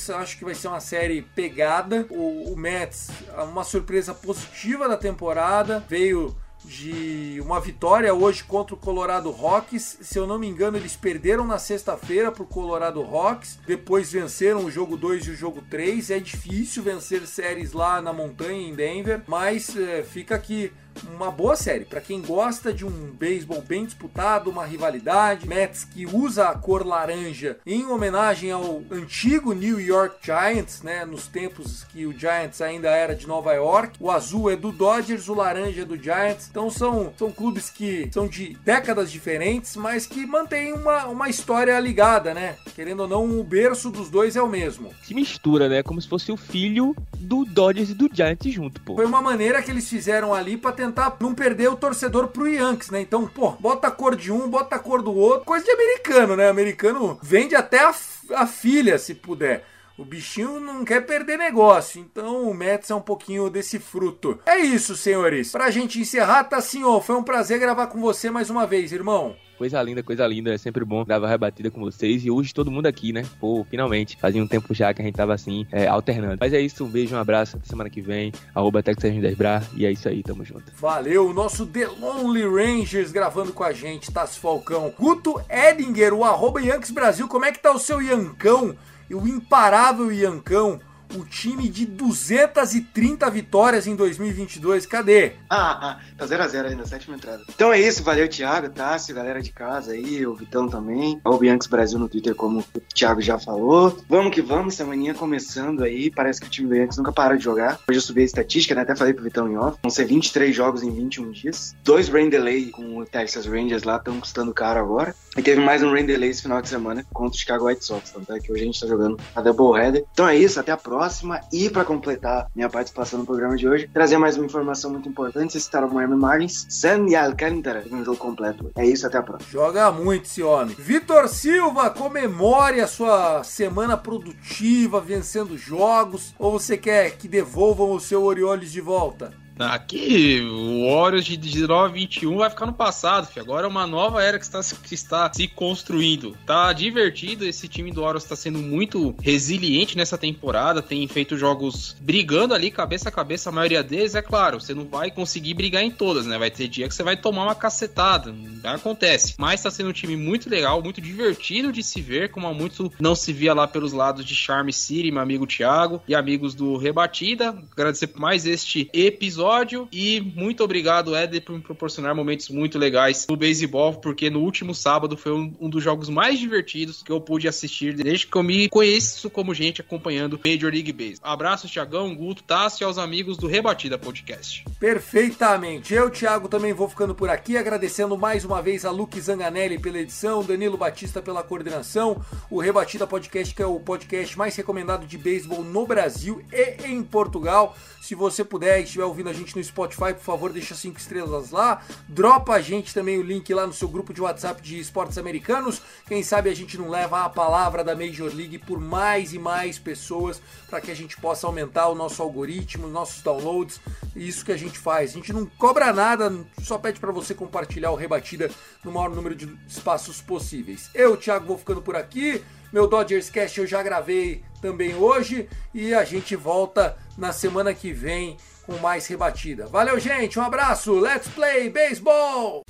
Giants, 0.03 0.09
acho 0.09 0.37
que 0.37 0.45
vai 0.45 0.55
ser 0.55 0.67
uma 0.67 0.79
série 0.79 1.21
pegada. 1.21 2.05
O, 2.09 2.53
o 2.53 2.57
Mets, 2.57 3.09
uma 3.51 3.63
surpresa 3.63 4.13
positiva 4.13 4.87
da 4.87 4.97
temporada, 4.97 5.83
veio 5.87 6.35
de 6.65 7.41
uma 7.41 7.59
vitória 7.59 8.13
hoje 8.13 8.43
contra 8.43 8.73
o 8.73 8.77
Colorado 8.77 9.29
Rocks. 9.31 9.97
Se 10.01 10.17
eu 10.17 10.25
não 10.25 10.39
me 10.39 10.47
engano, 10.47 10.77
eles 10.77 10.95
perderam 10.95 11.45
na 11.45 11.59
sexta-feira 11.59 12.31
para 12.31 12.43
o 12.43 12.47
Colorado 12.47 13.01
Rocks, 13.01 13.59
depois 13.67 14.11
venceram 14.11 14.63
o 14.63 14.71
jogo 14.71 14.95
2 14.95 15.27
e 15.27 15.31
o 15.31 15.35
jogo 15.35 15.61
3. 15.69 16.09
É 16.11 16.19
difícil 16.19 16.83
vencer 16.83 17.25
séries 17.27 17.73
lá 17.73 18.01
na 18.01 18.13
montanha 18.13 18.67
em 18.67 18.73
Denver, 18.73 19.21
mas 19.27 19.75
é, 19.75 20.03
fica 20.03 20.35
aqui 20.35 20.71
uma 21.15 21.31
boa 21.31 21.55
série 21.55 21.85
para 21.85 22.01
quem 22.01 22.21
gosta 22.21 22.73
de 22.73 22.85
um 22.85 23.11
beisebol 23.11 23.61
bem 23.61 23.85
disputado, 23.85 24.49
uma 24.49 24.65
rivalidade. 24.65 25.47
Mets 25.47 25.83
que 25.83 26.05
usa 26.05 26.49
a 26.49 26.55
cor 26.55 26.85
laranja 26.85 27.57
em 27.65 27.85
homenagem 27.85 28.51
ao 28.51 28.81
antigo 28.91 29.53
New 29.53 29.79
York 29.79 30.17
Giants, 30.21 30.81
né, 30.81 31.05
nos 31.05 31.27
tempos 31.27 31.83
que 31.85 32.05
o 32.05 32.17
Giants 32.17 32.61
ainda 32.61 32.89
era 32.89 33.15
de 33.15 33.27
Nova 33.27 33.53
York. 33.53 33.97
O 33.99 34.11
azul 34.11 34.49
é 34.49 34.55
do 34.55 34.71
Dodgers, 34.71 35.27
o 35.27 35.33
laranja 35.33 35.81
é 35.81 35.85
do 35.85 35.97
Giants. 35.97 36.47
Então 36.49 36.69
são, 36.69 37.13
são 37.17 37.31
clubes 37.31 37.69
que 37.69 38.09
são 38.11 38.27
de 38.27 38.57
décadas 38.63 39.11
diferentes, 39.11 39.75
mas 39.75 40.05
que 40.05 40.25
mantêm 40.25 40.73
uma, 40.73 41.05
uma 41.07 41.29
história 41.29 41.79
ligada, 41.79 42.33
né? 42.33 42.55
Querendo 42.75 43.01
ou 43.01 43.07
não, 43.07 43.39
o 43.39 43.43
berço 43.43 43.89
dos 43.89 44.09
dois 44.09 44.35
é 44.35 44.41
o 44.41 44.47
mesmo. 44.47 44.91
Se 45.03 45.13
mistura, 45.13 45.69
né? 45.69 45.83
Como 45.83 46.01
se 46.01 46.07
fosse 46.07 46.31
o 46.31 46.37
filho 46.37 46.95
do 47.23 47.45
Dodgers 47.45 47.89
e 47.89 47.93
do 47.93 48.09
Giants 48.11 48.53
junto, 48.53 48.81
pô. 48.81 48.95
Foi 48.95 49.05
uma 49.05 49.21
maneira 49.21 49.61
que 49.61 49.71
eles 49.71 49.89
fizeram 49.89 50.33
ali 50.33 50.57
para 50.57 50.71
tentar 50.71 51.15
não 51.19 51.33
perder 51.33 51.69
o 51.69 51.75
torcedor 51.75 52.27
pro 52.27 52.47
Yankees, 52.47 52.91
né? 52.91 53.01
Então, 53.01 53.25
pô, 53.27 53.51
bota 53.51 53.87
a 53.87 53.91
cor 53.91 54.15
de 54.15 54.31
um, 54.31 54.47
bota 54.49 54.75
a 54.75 54.79
cor 54.79 55.01
do 55.01 55.15
outro. 55.15 55.45
Coisa 55.45 55.65
de 55.65 55.71
americano, 55.71 56.35
né? 56.35 56.49
Americano 56.49 57.17
vende 57.21 57.55
até 57.55 57.79
a, 57.79 57.93
a 58.35 58.45
filha, 58.45 58.97
se 58.99 59.15
puder. 59.15 59.65
O 59.95 60.03
bichinho 60.03 60.59
não 60.59 60.83
quer 60.83 61.05
perder 61.05 61.37
negócio, 61.37 62.01
então 62.01 62.49
o 62.49 62.53
Mets 62.53 62.89
é 62.89 62.95
um 62.95 63.01
pouquinho 63.01 63.47
desse 63.47 63.77
fruto. 63.77 64.39
É 64.43 64.57
isso, 64.57 64.97
senhores. 64.97 65.51
Pra 65.51 65.69
gente 65.69 65.99
encerrar, 65.99 66.45
tá 66.45 66.59
senhor. 66.59 66.99
Foi 67.03 67.15
um 67.15 67.23
prazer 67.23 67.59
gravar 67.59 67.87
com 67.87 68.01
você 68.01 68.31
mais 68.31 68.49
uma 68.49 68.65
vez, 68.65 68.91
irmão. 68.91 69.35
Coisa 69.57 69.81
linda, 69.81 70.03
coisa 70.03 70.25
linda. 70.25 70.53
É 70.53 70.57
sempre 70.57 70.83
bom 70.83 71.03
gravar 71.05 71.27
rebatida 71.27 71.69
com 71.69 71.81
vocês. 71.81 72.25
E 72.25 72.31
hoje 72.31 72.53
todo 72.53 72.71
mundo 72.71 72.85
aqui, 72.85 73.13
né? 73.13 73.23
Pô, 73.39 73.65
finalmente. 73.69 74.17
Fazia 74.19 74.43
um 74.43 74.47
tempo 74.47 74.73
já 74.73 74.93
que 74.93 75.01
a 75.01 75.05
gente 75.05 75.15
tava 75.15 75.33
assim, 75.33 75.65
é, 75.71 75.87
alternando. 75.87 76.37
Mas 76.39 76.53
é 76.53 76.59
isso, 76.59 76.83
um 76.83 76.89
beijo, 76.89 77.15
um 77.15 77.19
abraço. 77.19 77.57
Até 77.57 77.67
semana 77.67 77.89
que 77.89 78.01
vem. 78.01 78.31
Arroba 78.53 78.81
TexasRs10Bra. 78.81 79.63
E 79.75 79.85
é 79.85 79.91
isso 79.91 80.07
aí, 80.07 80.23
tamo 80.23 80.43
junto. 80.43 80.71
Valeu, 80.75 81.27
o 81.27 81.33
nosso 81.33 81.65
The 81.65 81.87
Lonely 81.87 82.43
Rangers 82.43 83.11
gravando 83.11 83.53
com 83.53 83.63
a 83.63 83.71
gente, 83.71 84.11
Tassi 84.11 84.39
Falcão. 84.39 84.93
Guto 84.97 85.41
Edinger, 85.49 86.13
o 86.13 86.23
arroba 86.23 86.61
Yankees 86.61 86.91
Brasil. 86.91 87.27
Como 87.27 87.45
é 87.45 87.51
que 87.51 87.59
tá 87.59 87.71
o 87.71 87.79
seu 87.79 88.01
Yancão? 88.01 88.75
E 89.09 89.15
o 89.15 89.27
imparável 89.27 90.11
Yancão? 90.11 90.79
O 91.15 91.23
time 91.25 91.69
de 91.69 91.85
230 91.85 93.29
vitórias 93.29 93.85
em 93.85 93.95
2022. 93.95 94.87
Cadê? 94.87 95.33
Ah, 95.47 95.91
ah, 95.91 95.99
tá 96.17 96.25
0x0 96.25 96.65
aí 96.65 96.75
na 96.75 96.87
sétima 96.87 97.15
entrada. 97.15 97.43
Então 97.53 97.71
é 97.71 97.79
isso, 97.79 98.03
valeu, 98.03 98.27
Thiago, 98.27 98.69
Tássio, 98.69 99.13
galera 99.13 99.39
de 99.39 99.51
casa 99.51 99.91
aí, 99.91 100.25
o 100.25 100.33
Vitão 100.33 100.67
também. 100.67 101.21
O 101.23 101.37
Bianx 101.37 101.67
Brasil 101.67 101.99
no 101.99 102.09
Twitter, 102.09 102.33
como 102.33 102.61
o 102.61 102.79
Thiago 102.95 103.21
já 103.21 103.37
falou. 103.37 103.95
Vamos 104.09 104.33
que 104.33 104.41
vamos, 104.41 104.73
semaninha 104.73 105.13
começando 105.13 105.83
aí. 105.83 106.09
Parece 106.09 106.41
que 106.41 106.47
o 106.47 106.49
time 106.49 106.67
do 106.67 106.75
Yankees 106.75 106.97
nunca 106.97 107.11
para 107.11 107.37
de 107.37 107.43
jogar. 107.43 107.79
Hoje 107.87 107.99
eu 107.99 108.01
subi 108.01 108.21
a 108.21 108.25
estatística, 108.25 108.73
né? 108.73 108.81
Até 108.81 108.95
falei 108.95 109.13
pro 109.13 109.23
Vitão 109.23 109.47
em 109.47 109.55
off. 109.55 109.77
Vão 109.83 109.91
ser 109.91 110.05
23 110.05 110.55
jogos 110.55 110.81
em 110.81 110.89
21 110.89 111.29
dias. 111.29 111.75
Dois 111.83 112.09
rain 112.09 112.29
delay 112.29 112.71
com 112.71 112.97
o 112.97 113.05
Texas 113.05 113.45
Rangers 113.45 113.83
lá, 113.83 113.97
estão 113.97 114.19
custando 114.19 114.51
caro 114.51 114.79
agora. 114.79 115.13
E 115.37 115.43
teve 115.43 115.61
mais 115.61 115.83
um 115.83 115.91
rain 115.91 116.07
delay 116.07 116.31
esse 116.31 116.41
final 116.41 116.59
de 116.59 116.69
semana 116.69 117.05
contra 117.13 117.35
o 117.35 117.39
Chicago 117.39 117.67
White 117.67 117.85
Sox. 117.85 118.09
Tanto 118.09 118.33
é 118.33 118.39
que 118.39 118.51
hoje 118.51 118.63
a 118.63 118.65
gente 118.65 118.79
tá 118.79 118.87
jogando 118.87 119.19
a 119.35 119.41
doubleheader. 119.41 120.03
Então 120.11 120.27
é 120.27 120.35
isso, 120.35 120.59
até 120.59 120.71
a 120.71 120.77
próxima. 120.77 121.02
E 121.51 121.69
pra 121.69 121.83
completar 121.83 122.47
minha 122.55 122.69
participação 122.69 123.19
no 123.19 123.25
programa 123.25 123.55
de 123.55 123.67
hoje, 123.67 123.89
trazer 123.93 124.17
mais 124.17 124.37
uma 124.37 124.45
informação 124.45 124.91
muito 124.91 125.09
importante. 125.09 125.59
Citaram 125.59 125.87
o 125.87 125.93
Miami 125.93 126.15
Marlins, 126.15 126.65
San 126.69 127.05
e 127.07 127.15
Alcântara, 127.15 127.81
teve 127.81 127.95
um 127.95 128.05
jogo 128.05 128.17
completo. 128.17 128.71
É 128.75 128.85
isso, 128.85 129.05
até 129.05 129.17
a 129.17 129.23
próxima. 129.23 129.51
Joga 129.51 129.91
muito 129.91 130.25
esse 130.25 130.41
homem. 130.41 130.75
Vitor 130.77 131.27
Silva, 131.27 131.89
comemore 131.89 132.79
a 132.79 132.87
sua 132.87 133.43
semana 133.43 133.97
produtiva, 133.97 135.01
vencendo 135.01 135.57
jogos. 135.57 136.33
Ou 136.39 136.51
você 136.51 136.77
quer 136.77 137.17
que 137.17 137.27
devolvam 137.27 137.91
o 137.91 137.99
seu 137.99 138.23
Orioles 138.23 138.71
de 138.71 138.81
volta? 138.81 139.42
Aqui, 139.59 140.41
o 140.41 140.89
Warriors 140.89 141.25
de 141.25 141.37
19-21 141.37 142.37
vai 142.37 142.49
ficar 142.49 142.65
no 142.65 142.73
passado, 142.73 143.27
filho. 143.27 143.43
agora 143.43 143.67
é 143.67 143.69
uma 143.69 143.85
nova 143.85 144.23
era 144.23 144.39
que 144.39 144.45
está, 144.45 144.61
que 144.61 144.95
está 144.95 145.31
se 145.31 145.47
construindo. 145.47 146.35
Tá 146.45 146.73
divertido, 146.73 147.45
esse 147.45 147.67
time 147.67 147.91
do 147.91 148.01
Warriors 148.01 148.23
está 148.23 148.35
sendo 148.35 148.59
muito 148.59 149.15
resiliente 149.21 149.95
nessa 149.95 150.17
temporada, 150.17 150.81
tem 150.81 151.07
feito 151.07 151.37
jogos 151.37 151.95
brigando 152.01 152.53
ali 152.53 152.71
cabeça 152.71 153.09
a 153.09 153.11
cabeça, 153.11 153.49
a 153.49 153.51
maioria 153.51 153.83
deles, 153.83 154.15
é 154.15 154.21
claro, 154.21 154.59
você 154.59 154.73
não 154.73 154.85
vai 154.85 155.11
conseguir 155.11 155.53
brigar 155.53 155.83
em 155.83 155.91
todas, 155.91 156.25
né? 156.25 156.37
Vai 156.37 156.49
ter 156.49 156.67
dia 156.67 156.87
que 156.87 156.95
você 156.95 157.03
vai 157.03 157.15
tomar 157.15 157.43
uma 157.43 157.55
cacetada, 157.55 158.33
acontece. 158.63 159.35
Mas 159.37 159.61
tá 159.61 159.69
sendo 159.69 159.89
um 159.89 159.93
time 159.93 160.15
muito 160.15 160.49
legal, 160.49 160.81
muito 160.81 160.99
divertido 160.99 161.71
de 161.71 161.83
se 161.83 162.01
ver, 162.01 162.31
como 162.31 162.47
há 162.47 162.53
muito 162.53 162.91
não 162.99 163.15
se 163.15 163.31
via 163.31 163.53
lá 163.53 163.67
pelos 163.67 163.93
lados 163.93 164.25
de 164.25 164.35
Charm 164.35 164.69
City, 164.71 165.11
meu 165.11 165.21
amigo 165.21 165.45
Thiago 165.45 166.01
e 166.07 166.15
amigos 166.15 166.55
do 166.55 166.77
Rebatida. 166.77 167.55
Agradecer 167.71 168.07
por 168.07 168.19
mais 168.19 168.45
este 168.45 168.89
episódio 168.93 169.42
episódio 169.43 169.89
e 169.91 170.21
muito 170.35 170.63
obrigado, 170.63 171.13
Éder, 171.13 171.41
por 171.41 171.53
me 171.53 171.61
proporcionar 171.61 172.15
momentos 172.15 172.47
muito 172.47 172.79
legais 172.79 173.27
no 173.29 173.35
beisebol, 173.35 173.93
porque 173.95 174.29
no 174.29 174.39
último 174.39 174.73
sábado 174.73 175.17
foi 175.17 175.33
um, 175.33 175.53
um, 175.59 175.69
dos 175.69 175.83
jogos 175.83 176.07
mais 176.07 176.39
divertidos 176.39 177.03
que 177.03 177.11
eu 177.11 177.19
pude 177.19 177.47
assistir 177.47 177.93
desde 177.93 178.25
que 178.25 178.37
eu 178.37 178.41
me 178.41 178.69
conheço 178.69 179.29
como 179.29 179.53
gente 179.53 179.81
acompanhando 179.81 180.39
Major 180.45 180.71
League 180.71 180.93
Baseball. 180.93 181.29
Abraço, 181.29 181.67
Tiagão, 181.67 182.15
Guto, 182.15 182.41
Tassi 182.43 182.83
e 182.83 182.85
aos 182.85 182.97
amigos 182.97 183.35
do 183.35 183.47
Rebatida 183.47 183.97
Podcast. 183.97 184.63
Perfeitamente. 184.79 185.93
Eu, 185.93 186.09
Thiago, 186.09 186.47
também 186.47 186.71
vou 186.71 186.87
ficando 186.87 187.13
por 187.13 187.29
aqui, 187.29 187.57
agradecendo 187.57 188.17
mais 188.17 188.45
uma 188.45 188.61
vez 188.61 188.85
a 188.85 188.91
Luke 188.91 189.19
Zanganelli 189.19 189.77
pela 189.77 189.99
edição, 189.99 190.43
Danilo 190.43 190.77
Batista 190.77 191.21
pela 191.21 191.43
coordenação, 191.43 192.21
o 192.49 192.61
Rebatida 192.61 193.05
Podcast, 193.05 193.53
que 193.53 193.61
é 193.61 193.65
o 193.65 193.79
podcast 193.79 194.37
mais 194.37 194.55
recomendado 194.55 195.05
de 195.05 195.17
beisebol 195.17 195.63
no 195.63 195.85
Brasil 195.85 196.41
e 196.51 196.87
em 196.87 197.03
Portugal. 197.03 197.75
Se 198.01 198.15
você 198.15 198.43
puder 198.43 198.79
e 198.79 198.83
estiver 198.83 199.05
ouvindo 199.05 199.32
a 199.33 199.35
gente 199.35 199.55
no 199.55 199.63
Spotify, 199.63 200.13
por 200.13 200.23
favor, 200.23 200.53
deixa 200.53 200.75
cinco 200.75 200.99
estrelas 200.99 201.49
lá. 201.51 201.81
Dropa 202.07 202.53
a 202.53 202.61
gente 202.61 202.93
também 202.93 203.17
o 203.17 203.23
link 203.23 203.51
lá 203.53 203.65
no 203.65 203.73
seu 203.73 203.87
grupo 203.87 204.13
de 204.13 204.21
WhatsApp 204.21 204.61
de 204.61 204.79
esportes 204.79 205.17
americanos. 205.17 205.81
Quem 206.07 206.21
sabe 206.21 206.49
a 206.49 206.55
gente 206.55 206.77
não 206.77 206.87
leva 206.89 207.23
a 207.23 207.29
palavra 207.29 207.83
da 207.83 207.95
Major 207.95 208.31
League 208.33 208.59
por 208.59 208.79
mais 208.79 209.33
e 209.33 209.39
mais 209.39 209.79
pessoas 209.79 210.41
para 210.69 210.79
que 210.79 210.91
a 210.91 210.95
gente 210.95 211.17
possa 211.17 211.47
aumentar 211.47 211.87
o 211.89 211.95
nosso 211.95 212.21
algoritmo, 212.21 212.87
nossos 212.87 213.21
downloads. 213.23 213.81
Isso 214.15 214.45
que 214.45 214.51
a 214.51 214.57
gente 214.57 214.77
faz. 214.77 215.11
A 215.11 215.13
gente 215.13 215.33
não 215.33 215.45
cobra 215.45 215.91
nada, 215.91 216.31
só 216.61 216.77
pede 216.77 216.99
para 216.99 217.11
você 217.11 217.33
compartilhar 217.33 217.91
o 217.91 217.95
Rebatida 217.95 218.49
no 218.83 218.91
maior 218.91 219.09
número 219.09 219.35
de 219.35 219.51
espaços 219.67 220.21
possíveis. 220.21 220.89
Eu, 220.93 221.17
Thiago, 221.17 221.47
vou 221.47 221.57
ficando 221.57 221.81
por 221.81 221.95
aqui. 221.95 222.43
Meu 222.71 222.87
Dodgers 222.87 223.29
Cast 223.29 223.59
eu 223.59 223.67
já 223.67 223.83
gravei 223.83 224.43
também 224.59 224.95
hoje 224.95 225.47
e 225.73 225.93
a 225.93 226.03
gente 226.03 226.35
volta 226.35 226.97
na 227.15 227.31
semana 227.31 227.71
que 227.71 227.93
vem 227.93 228.35
com 228.65 228.77
mais 228.77 229.07
rebatida. 229.07 229.67
Valeu, 229.67 229.99
gente, 229.99 230.39
um 230.39 230.43
abraço, 230.43 230.99
let's 230.99 231.27
play 231.29 231.69
baseball! 231.69 232.63